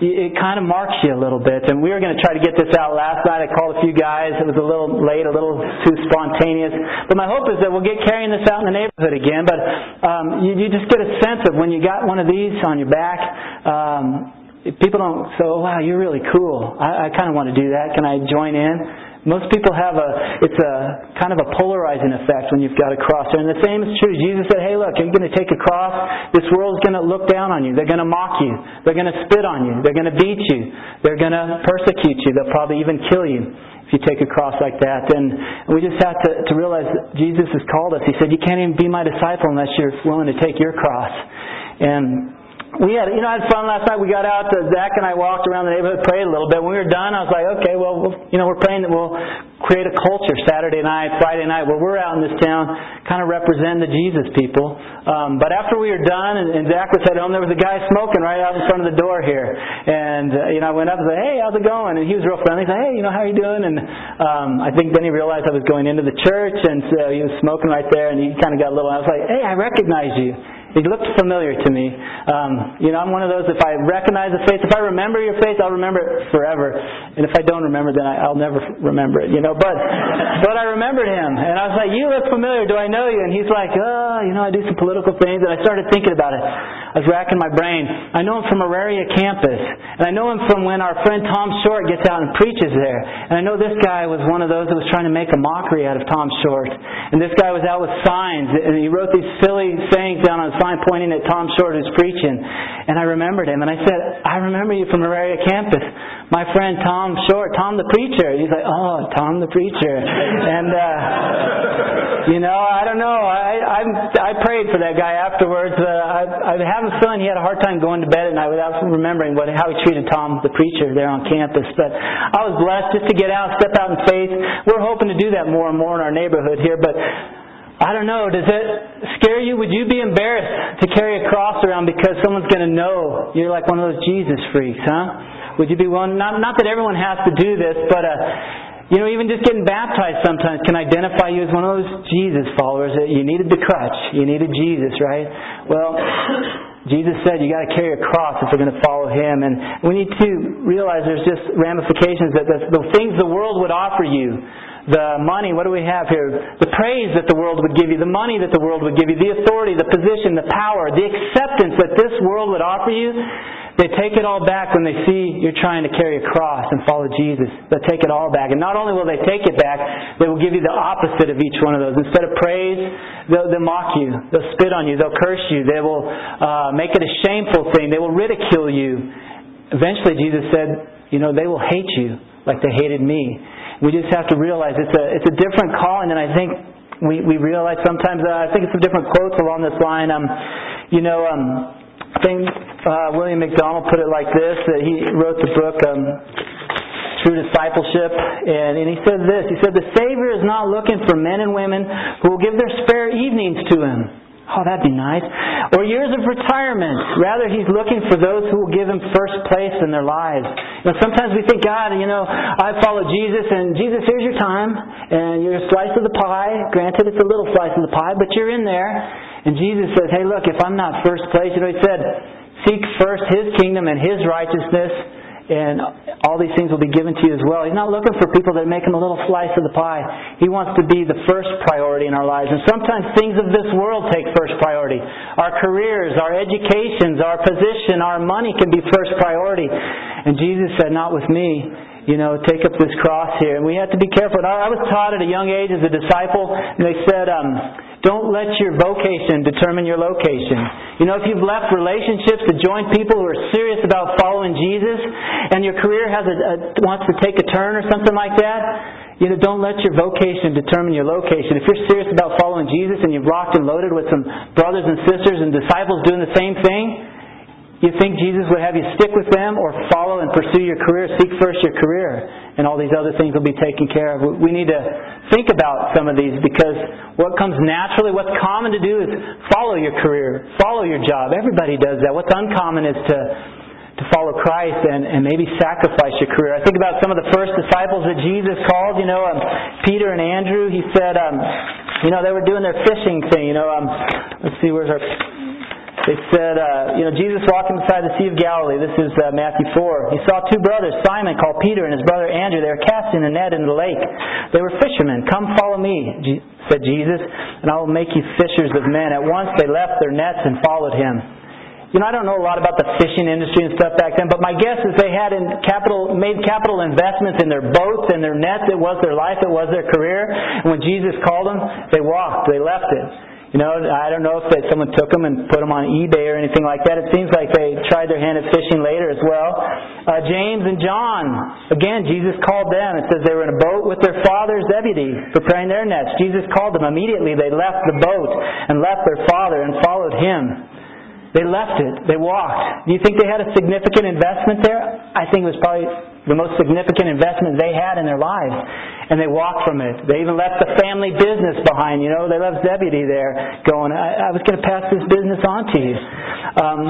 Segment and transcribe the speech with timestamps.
[0.01, 1.69] it kind of marks you a little bit.
[1.69, 3.45] And we were going to try to get this out last night.
[3.45, 4.33] I called a few guys.
[4.41, 6.73] It was a little late, a little too spontaneous.
[7.05, 9.45] But my hope is that we'll get carrying this out in the neighborhood again.
[9.45, 9.61] But
[10.01, 12.81] um, you, you just get a sense of when you got one of these on
[12.81, 13.21] your back.
[13.69, 14.33] Um,
[14.81, 16.81] people don't say, oh, wow, you're really cool.
[16.81, 17.93] I, I kind of want to do that.
[17.93, 19.10] Can I join in?
[19.29, 22.97] Most people have a, it's a kind of a polarizing effect when you've got a
[22.97, 23.45] cross there.
[23.45, 24.17] And the same is true.
[24.17, 25.93] Jesus said, hey, look, you're going to take a cross.
[26.33, 27.77] This world's going to look down on you.
[27.77, 28.57] They're going to mock you.
[28.89, 29.85] They're going to spit on you.
[29.85, 30.73] They're going to beat you.
[31.05, 32.33] They're going to persecute you.
[32.33, 33.53] They'll probably even kill you
[33.85, 35.13] if you take a cross like that.
[35.13, 36.89] And we just have to, to realize
[37.21, 38.03] Jesus has called us.
[38.09, 41.13] He said, you can't even be my disciple unless you're willing to take your cross.
[41.77, 42.40] And
[42.79, 43.99] we had, you know, I had fun last night.
[43.99, 44.47] We got out.
[44.55, 46.63] To, Zach and I walked around the neighborhood, prayed a little bit.
[46.63, 48.93] When we were done, I was like, okay, well, we'll you know, we're praying that
[48.95, 49.11] we'll
[49.67, 52.71] create a culture Saturday night, Friday night, where we're out in this town,
[53.11, 54.79] kind of represent the Jesus people.
[54.79, 57.59] Um, but after we were done, and, and Zach was headed home, there was a
[57.59, 59.51] guy smoking right out in front of the door here.
[59.51, 61.99] And uh, you know, I went up and said, hey, how's it going?
[61.99, 62.65] And he was real friendly.
[62.65, 63.67] He said, hey, you know, how are you doing?
[63.67, 63.83] And
[64.23, 67.27] um, I think then he realized I was going into the church, and so he
[67.27, 68.95] was smoking right there, and he kind of got a little.
[68.95, 70.39] I was like, hey, I recognize you.
[70.75, 71.91] He looked familiar to me.
[71.91, 75.19] Um, you know, I'm one of those, if I recognize a face, if I remember
[75.19, 76.71] your face, I'll remember it forever.
[76.75, 79.55] And if I don't remember, then I, will never remember it, you know.
[79.55, 79.75] But,
[80.47, 81.31] but I remembered him.
[81.35, 82.71] And I was like, you look familiar.
[82.71, 83.19] Do I know you?
[83.19, 85.43] And he's like, oh, you know, I do some political things.
[85.43, 86.43] And I started thinking about it.
[86.91, 87.87] I was racking my brain.
[87.87, 89.63] I know him from Auraria campus.
[90.01, 93.01] And I know him from when our friend Tom Short gets out and preaches there.
[93.31, 95.39] And I know this guy was one of those that was trying to make a
[95.39, 96.67] mockery out of Tom Short.
[96.67, 98.51] And this guy was out with signs.
[98.51, 101.91] And he wrote these silly sayings down on a sign pointing at Tom Short who's
[101.95, 102.43] preaching.
[102.43, 103.63] And I remembered him.
[103.63, 105.87] And I said, I remember you from Auraria campus.
[106.31, 108.39] My friend Tom Short, Tom the preacher.
[108.39, 109.99] He's like, oh, Tom the preacher.
[109.99, 113.19] And, uh, you know, I don't know.
[113.27, 113.81] I, I,
[114.15, 115.75] I prayed for that guy afterwards.
[115.75, 118.35] Uh, I, I have a feeling he had a hard time going to bed at
[118.39, 121.67] night without remembering what, how he treated Tom the preacher there on campus.
[121.75, 124.31] But I was blessed just to get out, step out in faith.
[124.71, 126.79] We're hoping to do that more and more in our neighborhood here.
[126.79, 128.31] But I don't know.
[128.31, 128.65] Does it
[129.19, 129.59] scare you?
[129.59, 133.51] Would you be embarrassed to carry a cross around because someone's going to know you're
[133.51, 135.40] like one of those Jesus freaks, huh?
[135.59, 136.19] Would you be willing?
[136.19, 138.15] Not, not that everyone has to do this, but uh,
[138.91, 142.43] you know, even just getting baptized sometimes can identify you as one of those Jesus
[142.59, 143.99] followers that you needed the crutch.
[144.19, 145.31] You needed Jesus, right?
[145.71, 145.95] Well,
[146.91, 149.47] Jesus said you got to carry a cross if you're going to follow Him.
[149.47, 150.29] And we need to
[150.67, 154.43] realize there's just ramifications that the, the things the world would offer you,
[154.91, 156.59] the money, what do we have here?
[156.59, 159.07] The praise that the world would give you, the money that the world would give
[159.07, 163.15] you, the authority, the position, the power, the acceptance that this world would offer you,
[163.81, 166.85] they take it all back when they see you're trying to carry a cross and
[166.85, 167.49] follow Jesus.
[167.73, 168.53] They'll take it all back.
[168.53, 169.81] And not only will they take it back,
[170.21, 171.97] they will give you the opposite of each one of those.
[171.97, 172.77] Instead of praise,
[173.33, 174.13] they'll, they'll mock you.
[174.29, 175.01] They'll spit on you.
[175.01, 175.65] They'll curse you.
[175.65, 177.89] They will uh, make it a shameful thing.
[177.89, 179.01] They will ridicule you.
[179.73, 180.69] Eventually, Jesus said,
[181.09, 183.41] you know, they will hate you like they hated me.
[183.81, 186.53] We just have to realize it's a, it's a different calling and I think
[187.01, 188.21] we, we realize sometimes.
[188.21, 190.13] Uh, I think it's some different quotes along this line.
[190.13, 190.29] Um,
[190.93, 191.80] you know, um,
[192.11, 196.03] I think uh, William MacDonald put it like this: that he wrote the book um,
[197.23, 199.45] True Discipleship, and, and he said this.
[199.53, 201.87] He said, "The Savior is not looking for men and women
[202.23, 204.01] who will give their spare evenings to Him."
[204.51, 205.23] Oh, that'd be nice.
[205.79, 207.23] Or years of retirement.
[207.23, 210.43] Rather, He's looking for those who will give Him first place in their lives.
[210.83, 214.39] You know, sometimes we think, God, you know, I follow Jesus, and Jesus, here's your
[214.43, 216.67] time, and your slice of the pie.
[216.75, 218.91] Granted, it's a little slice of the pie, but you're in there.
[219.45, 222.01] And Jesus says, hey, look, if I'm not first place, you know, He said,
[222.69, 224.93] seek first His kingdom and His righteousness,
[225.51, 225.83] and
[226.23, 227.67] all these things will be given to you as well.
[227.67, 230.39] He's not looking for people that make him a little slice of the pie.
[230.39, 232.55] He wants to be the first priority in our lives.
[232.55, 235.03] And sometimes things of this world take first priority.
[235.03, 239.67] Our careers, our educations, our position, our money can be first priority.
[239.67, 241.67] And Jesus said, not with me
[242.07, 243.57] you know, take up this cross here.
[243.57, 244.41] And we have to be careful.
[244.41, 247.49] I was taught at a young age as a disciple, and they said, um,
[248.01, 250.57] don't let your vocation determine your location.
[251.01, 255.01] You know, if you've left relationships to join people who are serious about following Jesus,
[255.53, 259.21] and your career has a, a wants to take a turn or something like that,
[259.21, 261.61] you know, don't let your vocation determine your location.
[261.61, 264.25] If you're serious about following Jesus and you've rocked and loaded with some
[264.57, 266.85] brothers and sisters and disciples doing the same thing,
[267.81, 271.09] you think Jesus would have you stick with them or follow and pursue your career?
[271.17, 272.29] Seek first your career,
[272.61, 274.37] and all these other things will be taken care of.
[274.37, 274.81] We need to
[275.33, 276.77] think about some of these because
[277.17, 279.09] what comes naturally, what's common to do is
[279.49, 281.33] follow your career, follow your job.
[281.33, 282.13] Everybody does that.
[282.13, 283.19] What's uncommon is to
[284.01, 286.57] to follow Christ and, and maybe sacrifice your career.
[286.57, 289.37] I think about some of the first disciples that Jesus called, you know, um,
[289.85, 290.73] Peter and Andrew.
[290.73, 291.37] He said, um,
[292.05, 293.53] you know, they were doing their fishing thing.
[293.53, 293.85] You know, um,
[294.41, 295.01] let's see, where's our
[296.09, 298.81] they said, uh, you know, Jesus walking beside the Sea of Galilee.
[298.81, 300.17] This is uh, Matthew 4.
[300.17, 302.65] He saw two brothers, Simon called Peter and his brother Andrew.
[302.65, 304.01] They were casting a net into the lake.
[304.57, 305.29] They were fishermen.
[305.29, 306.41] Come follow me,
[306.73, 309.13] said Jesus, and I will make you fishers of men.
[309.13, 311.21] At once they left their nets and followed him.
[311.93, 314.31] You know, I don't know a lot about the fishing industry and stuff back then,
[314.31, 318.23] but my guess is they had in capital, made capital investments in their boats and
[318.23, 318.71] their nets.
[318.71, 319.43] It was their life.
[319.43, 320.31] It was their career.
[320.31, 321.59] And when Jesus called them,
[321.91, 322.47] they walked.
[322.47, 323.11] They left it.
[323.51, 326.23] You know, I don't know if that someone took them and put them on eBay
[326.31, 327.03] or anything like that.
[327.03, 329.59] It seems like they tried their hand at fishing later as well.
[330.07, 331.25] Uh, James and John,
[331.75, 333.03] again, Jesus called them.
[333.03, 336.15] It says they were in a boat with their father Zebedee, preparing their nets.
[336.23, 336.87] Jesus called them.
[336.87, 338.31] Immediately they left the boat
[338.71, 340.43] and left their father and followed him.
[341.35, 342.07] They left it.
[342.07, 342.87] They walked.
[342.87, 344.79] Do you think they had a significant investment there?
[345.15, 345.91] I think it was probably
[346.27, 348.55] the most significant investment they had in their lives
[349.11, 350.07] and they walked from it.
[350.07, 351.99] They even left the family business behind.
[351.99, 355.43] You know, they left Zebedee there, going, "I, I was going to pass this business
[355.43, 355.97] on to you."
[356.63, 356.81] Um,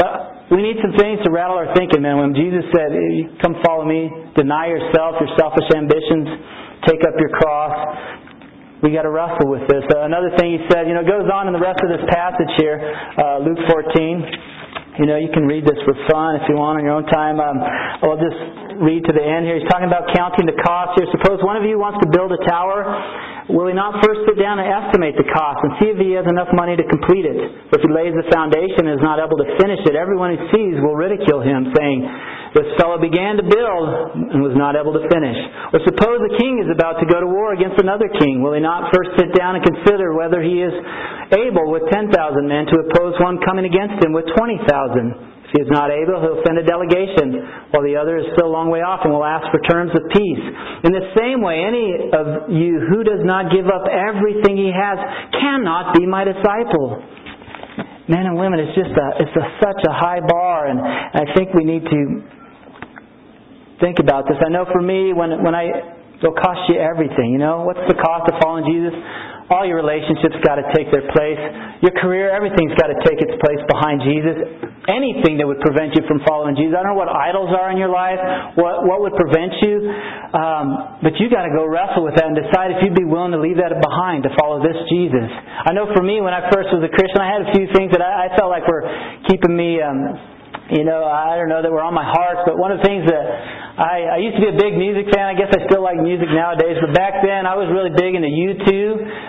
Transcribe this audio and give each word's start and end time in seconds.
but 0.00 0.10
we 0.48 0.64
need 0.64 0.80
some 0.80 0.96
things 0.96 1.20
to 1.24 1.30
rattle 1.30 1.60
our 1.60 1.76
thinking, 1.76 2.00
man. 2.00 2.16
When 2.16 2.32
Jesus 2.32 2.64
said, 2.72 2.90
"Come 3.44 3.60
follow 3.60 3.84
me," 3.84 4.08
deny 4.32 4.72
yourself, 4.72 5.20
your 5.20 5.30
selfish 5.36 5.68
ambitions, 5.76 6.26
take 6.88 7.04
up 7.04 7.12
your 7.20 7.30
cross. 7.36 7.76
We 8.80 8.92
got 8.92 9.08
to 9.08 9.12
wrestle 9.12 9.48
with 9.48 9.64
this. 9.68 9.84
Uh, 9.88 10.04
another 10.04 10.32
thing 10.36 10.52
he 10.52 10.60
said, 10.68 10.84
you 10.84 10.92
know, 10.92 11.00
goes 11.00 11.24
on 11.32 11.48
in 11.48 11.56
the 11.56 11.64
rest 11.64 11.80
of 11.80 11.88
this 11.88 12.04
passage 12.12 12.52
here, 12.60 12.76
uh, 13.16 13.40
Luke 13.40 13.56
14. 13.72 14.20
You 14.96 15.04
know, 15.04 15.20
you 15.20 15.28
can 15.28 15.44
read 15.44 15.68
this 15.68 15.76
for 15.84 15.92
fun 16.08 16.40
if 16.40 16.48
you 16.48 16.56
want 16.56 16.80
on 16.80 16.82
your 16.88 16.96
own 16.96 17.04
time. 17.12 17.36
Um, 17.36 17.60
I'll 18.00 18.16
just 18.16 18.80
read 18.80 19.04
to 19.04 19.12
the 19.12 19.20
end 19.20 19.44
here. 19.44 19.60
He's 19.60 19.68
talking 19.68 19.88
about 19.88 20.08
counting 20.16 20.48
the 20.48 20.56
cost 20.64 20.96
here. 20.96 21.04
Suppose 21.20 21.44
one 21.44 21.60
of 21.60 21.68
you 21.68 21.76
wants 21.76 22.00
to 22.00 22.08
build 22.08 22.32
a 22.32 22.40
tower. 22.48 22.80
Will 23.52 23.68
he 23.68 23.76
not 23.76 24.00
first 24.02 24.24
sit 24.26 24.40
down 24.40 24.58
and 24.58 24.66
estimate 24.66 25.14
the 25.14 25.28
cost 25.28 25.62
and 25.62 25.70
see 25.78 25.88
if 25.92 25.98
he 26.00 26.16
has 26.18 26.26
enough 26.26 26.50
money 26.56 26.74
to 26.80 26.84
complete 26.88 27.28
it? 27.28 27.36
If 27.70 27.84
he 27.84 27.90
lays 27.92 28.16
the 28.16 28.26
foundation 28.32 28.90
and 28.90 28.96
is 28.96 29.04
not 29.04 29.20
able 29.22 29.38
to 29.38 29.46
finish 29.60 29.84
it, 29.86 29.94
everyone 29.94 30.34
who 30.34 30.40
sees 30.50 30.80
will 30.82 30.98
ridicule 30.98 31.44
him, 31.44 31.70
saying, 31.76 31.98
This 32.58 32.66
fellow 32.80 32.98
began 32.98 33.38
to 33.38 33.46
build 33.46 33.86
and 34.32 34.42
was 34.42 34.56
not 34.58 34.74
able 34.74 34.96
to 34.98 35.04
finish. 35.12 35.38
Or 35.76 35.78
suppose 35.86 36.18
a 36.26 36.32
king 36.40 36.58
is 36.58 36.72
about 36.72 36.98
to 36.98 37.06
go 37.06 37.22
to 37.22 37.28
war 37.28 37.54
against 37.54 37.78
another 37.78 38.10
king. 38.18 38.42
Will 38.42 38.56
he 38.56 38.64
not 38.64 38.90
first 38.90 39.14
sit 39.20 39.30
down 39.36 39.60
and 39.60 39.62
consider 39.62 40.10
whether 40.16 40.42
he 40.42 40.64
is 40.64 40.74
able 41.34 41.72
with 41.72 41.86
10,000 41.90 42.12
men 42.46 42.66
to 42.70 42.76
oppose 42.86 43.18
one 43.18 43.42
coming 43.42 43.66
against 43.66 43.98
him 44.04 44.12
with 44.12 44.26
20,000? 44.34 44.66
If 45.46 45.50
he 45.54 45.60
is 45.62 45.70
not 45.70 45.94
able, 45.94 46.18
he'll 46.18 46.42
send 46.42 46.58
a 46.58 46.66
delegation, 46.66 47.70
while 47.70 47.86
the 47.86 47.94
other 47.94 48.18
is 48.18 48.26
still 48.34 48.50
a 48.50 48.54
long 48.54 48.66
way 48.66 48.82
off 48.82 49.06
and 49.06 49.14
will 49.14 49.22
ask 49.22 49.46
for 49.54 49.62
terms 49.62 49.94
of 49.94 50.02
peace. 50.10 50.44
In 50.82 50.90
the 50.90 51.06
same 51.14 51.38
way, 51.38 51.62
any 51.62 52.10
of 52.10 52.50
you 52.50 52.82
who 52.90 53.06
does 53.06 53.22
not 53.22 53.54
give 53.54 53.70
up 53.70 53.86
everything 53.86 54.58
he 54.58 54.74
has 54.74 54.98
cannot 55.38 55.94
be 55.94 56.02
my 56.02 56.26
disciple. 56.26 56.98
Men 58.10 58.26
and 58.26 58.34
women, 58.34 58.58
it's 58.58 58.74
just 58.74 58.90
a, 58.90 59.06
it's 59.22 59.36
a, 59.38 59.44
such 59.62 59.80
a 59.86 59.94
high 59.94 60.18
bar, 60.18 60.66
and 60.66 60.82
I 60.82 61.30
think 61.38 61.54
we 61.54 61.62
need 61.62 61.86
to 61.86 62.00
think 63.78 63.98
about 64.02 64.26
this. 64.26 64.38
I 64.42 64.50
know 64.50 64.66
for 64.66 64.82
me, 64.82 65.14
when 65.14 65.42
when 65.42 65.54
I 65.54 65.94
it'll 66.18 66.36
cost 66.36 66.68
you 66.68 66.80
everything. 66.80 67.32
You 67.32 67.38
know, 67.38 67.62
what's 67.64 67.82
the 67.88 67.98
cost 67.98 68.28
of 68.32 68.40
following 68.40 68.64
Jesus? 68.64 68.94
All 69.46 69.62
your 69.62 69.78
relationships 69.78 70.34
got 70.42 70.58
to 70.58 70.66
take 70.74 70.90
their 70.90 71.06
place. 71.14 71.38
Your 71.78 71.94
career, 72.02 72.34
everything's 72.34 72.74
got 72.74 72.90
to 72.90 72.98
take 73.06 73.22
its 73.22 73.30
place 73.38 73.62
behind 73.70 74.02
Jesus. 74.02 74.42
Anything 74.90 75.38
that 75.38 75.46
would 75.46 75.62
prevent 75.62 75.94
you 75.94 76.02
from 76.10 76.18
following 76.26 76.58
Jesus. 76.58 76.74
I 76.74 76.82
don't 76.82 76.94
know 76.94 76.98
what 76.98 77.10
idols 77.10 77.54
are 77.54 77.70
in 77.70 77.78
your 77.78 77.90
life, 77.90 78.18
what 78.58 78.86
what 78.86 79.02
would 79.02 79.14
prevent 79.14 79.54
you, 79.62 79.86
um, 80.34 80.98
but 81.02 81.14
you 81.22 81.30
got 81.30 81.46
to 81.46 81.52
go 81.54 81.66
wrestle 81.66 82.02
with 82.02 82.18
that 82.18 82.26
and 82.26 82.38
decide 82.38 82.74
if 82.74 82.82
you'd 82.82 82.98
be 82.98 83.06
willing 83.06 83.34
to 83.34 83.40
leave 83.42 83.58
that 83.58 83.74
behind 83.78 84.26
to 84.26 84.30
follow 84.38 84.62
this 84.62 84.78
Jesus. 84.90 85.30
I 85.66 85.74
know 85.74 85.90
for 85.94 86.02
me, 86.02 86.22
when 86.22 86.34
I 86.34 86.50
first 86.50 86.70
was 86.74 86.82
a 86.82 86.90
Christian, 86.90 87.18
I 87.22 87.30
had 87.30 87.42
a 87.46 87.50
few 87.54 87.66
things 87.74 87.94
that 87.94 88.02
I, 88.02 88.30
I 88.30 88.36
felt 88.38 88.50
like 88.50 88.66
were 88.66 88.82
keeping 89.30 89.54
me. 89.54 89.78
Um, 89.82 90.34
you 90.70 90.82
know, 90.82 91.06
I 91.06 91.38
don't 91.38 91.46
know 91.46 91.62
that 91.62 91.70
were 91.70 91.82
on 91.82 91.94
my 91.94 92.02
heart, 92.02 92.42
but 92.42 92.58
one 92.58 92.74
of 92.74 92.82
the 92.82 92.86
things 92.86 93.06
that 93.06 93.22
I, 93.76 94.16
I 94.16 94.18
used 94.24 94.40
to 94.40 94.42
be 94.48 94.48
a 94.48 94.56
big 94.56 94.72
music 94.80 95.12
fan. 95.12 95.28
I 95.28 95.36
guess 95.36 95.52
I 95.52 95.60
still 95.68 95.84
like 95.84 96.00
music 96.00 96.32
nowadays, 96.32 96.80
but 96.80 96.96
back 96.96 97.20
then 97.20 97.44
I 97.44 97.52
was 97.60 97.68
really 97.68 97.92
big 97.92 98.16
into 98.16 98.32
U2. 98.32 98.68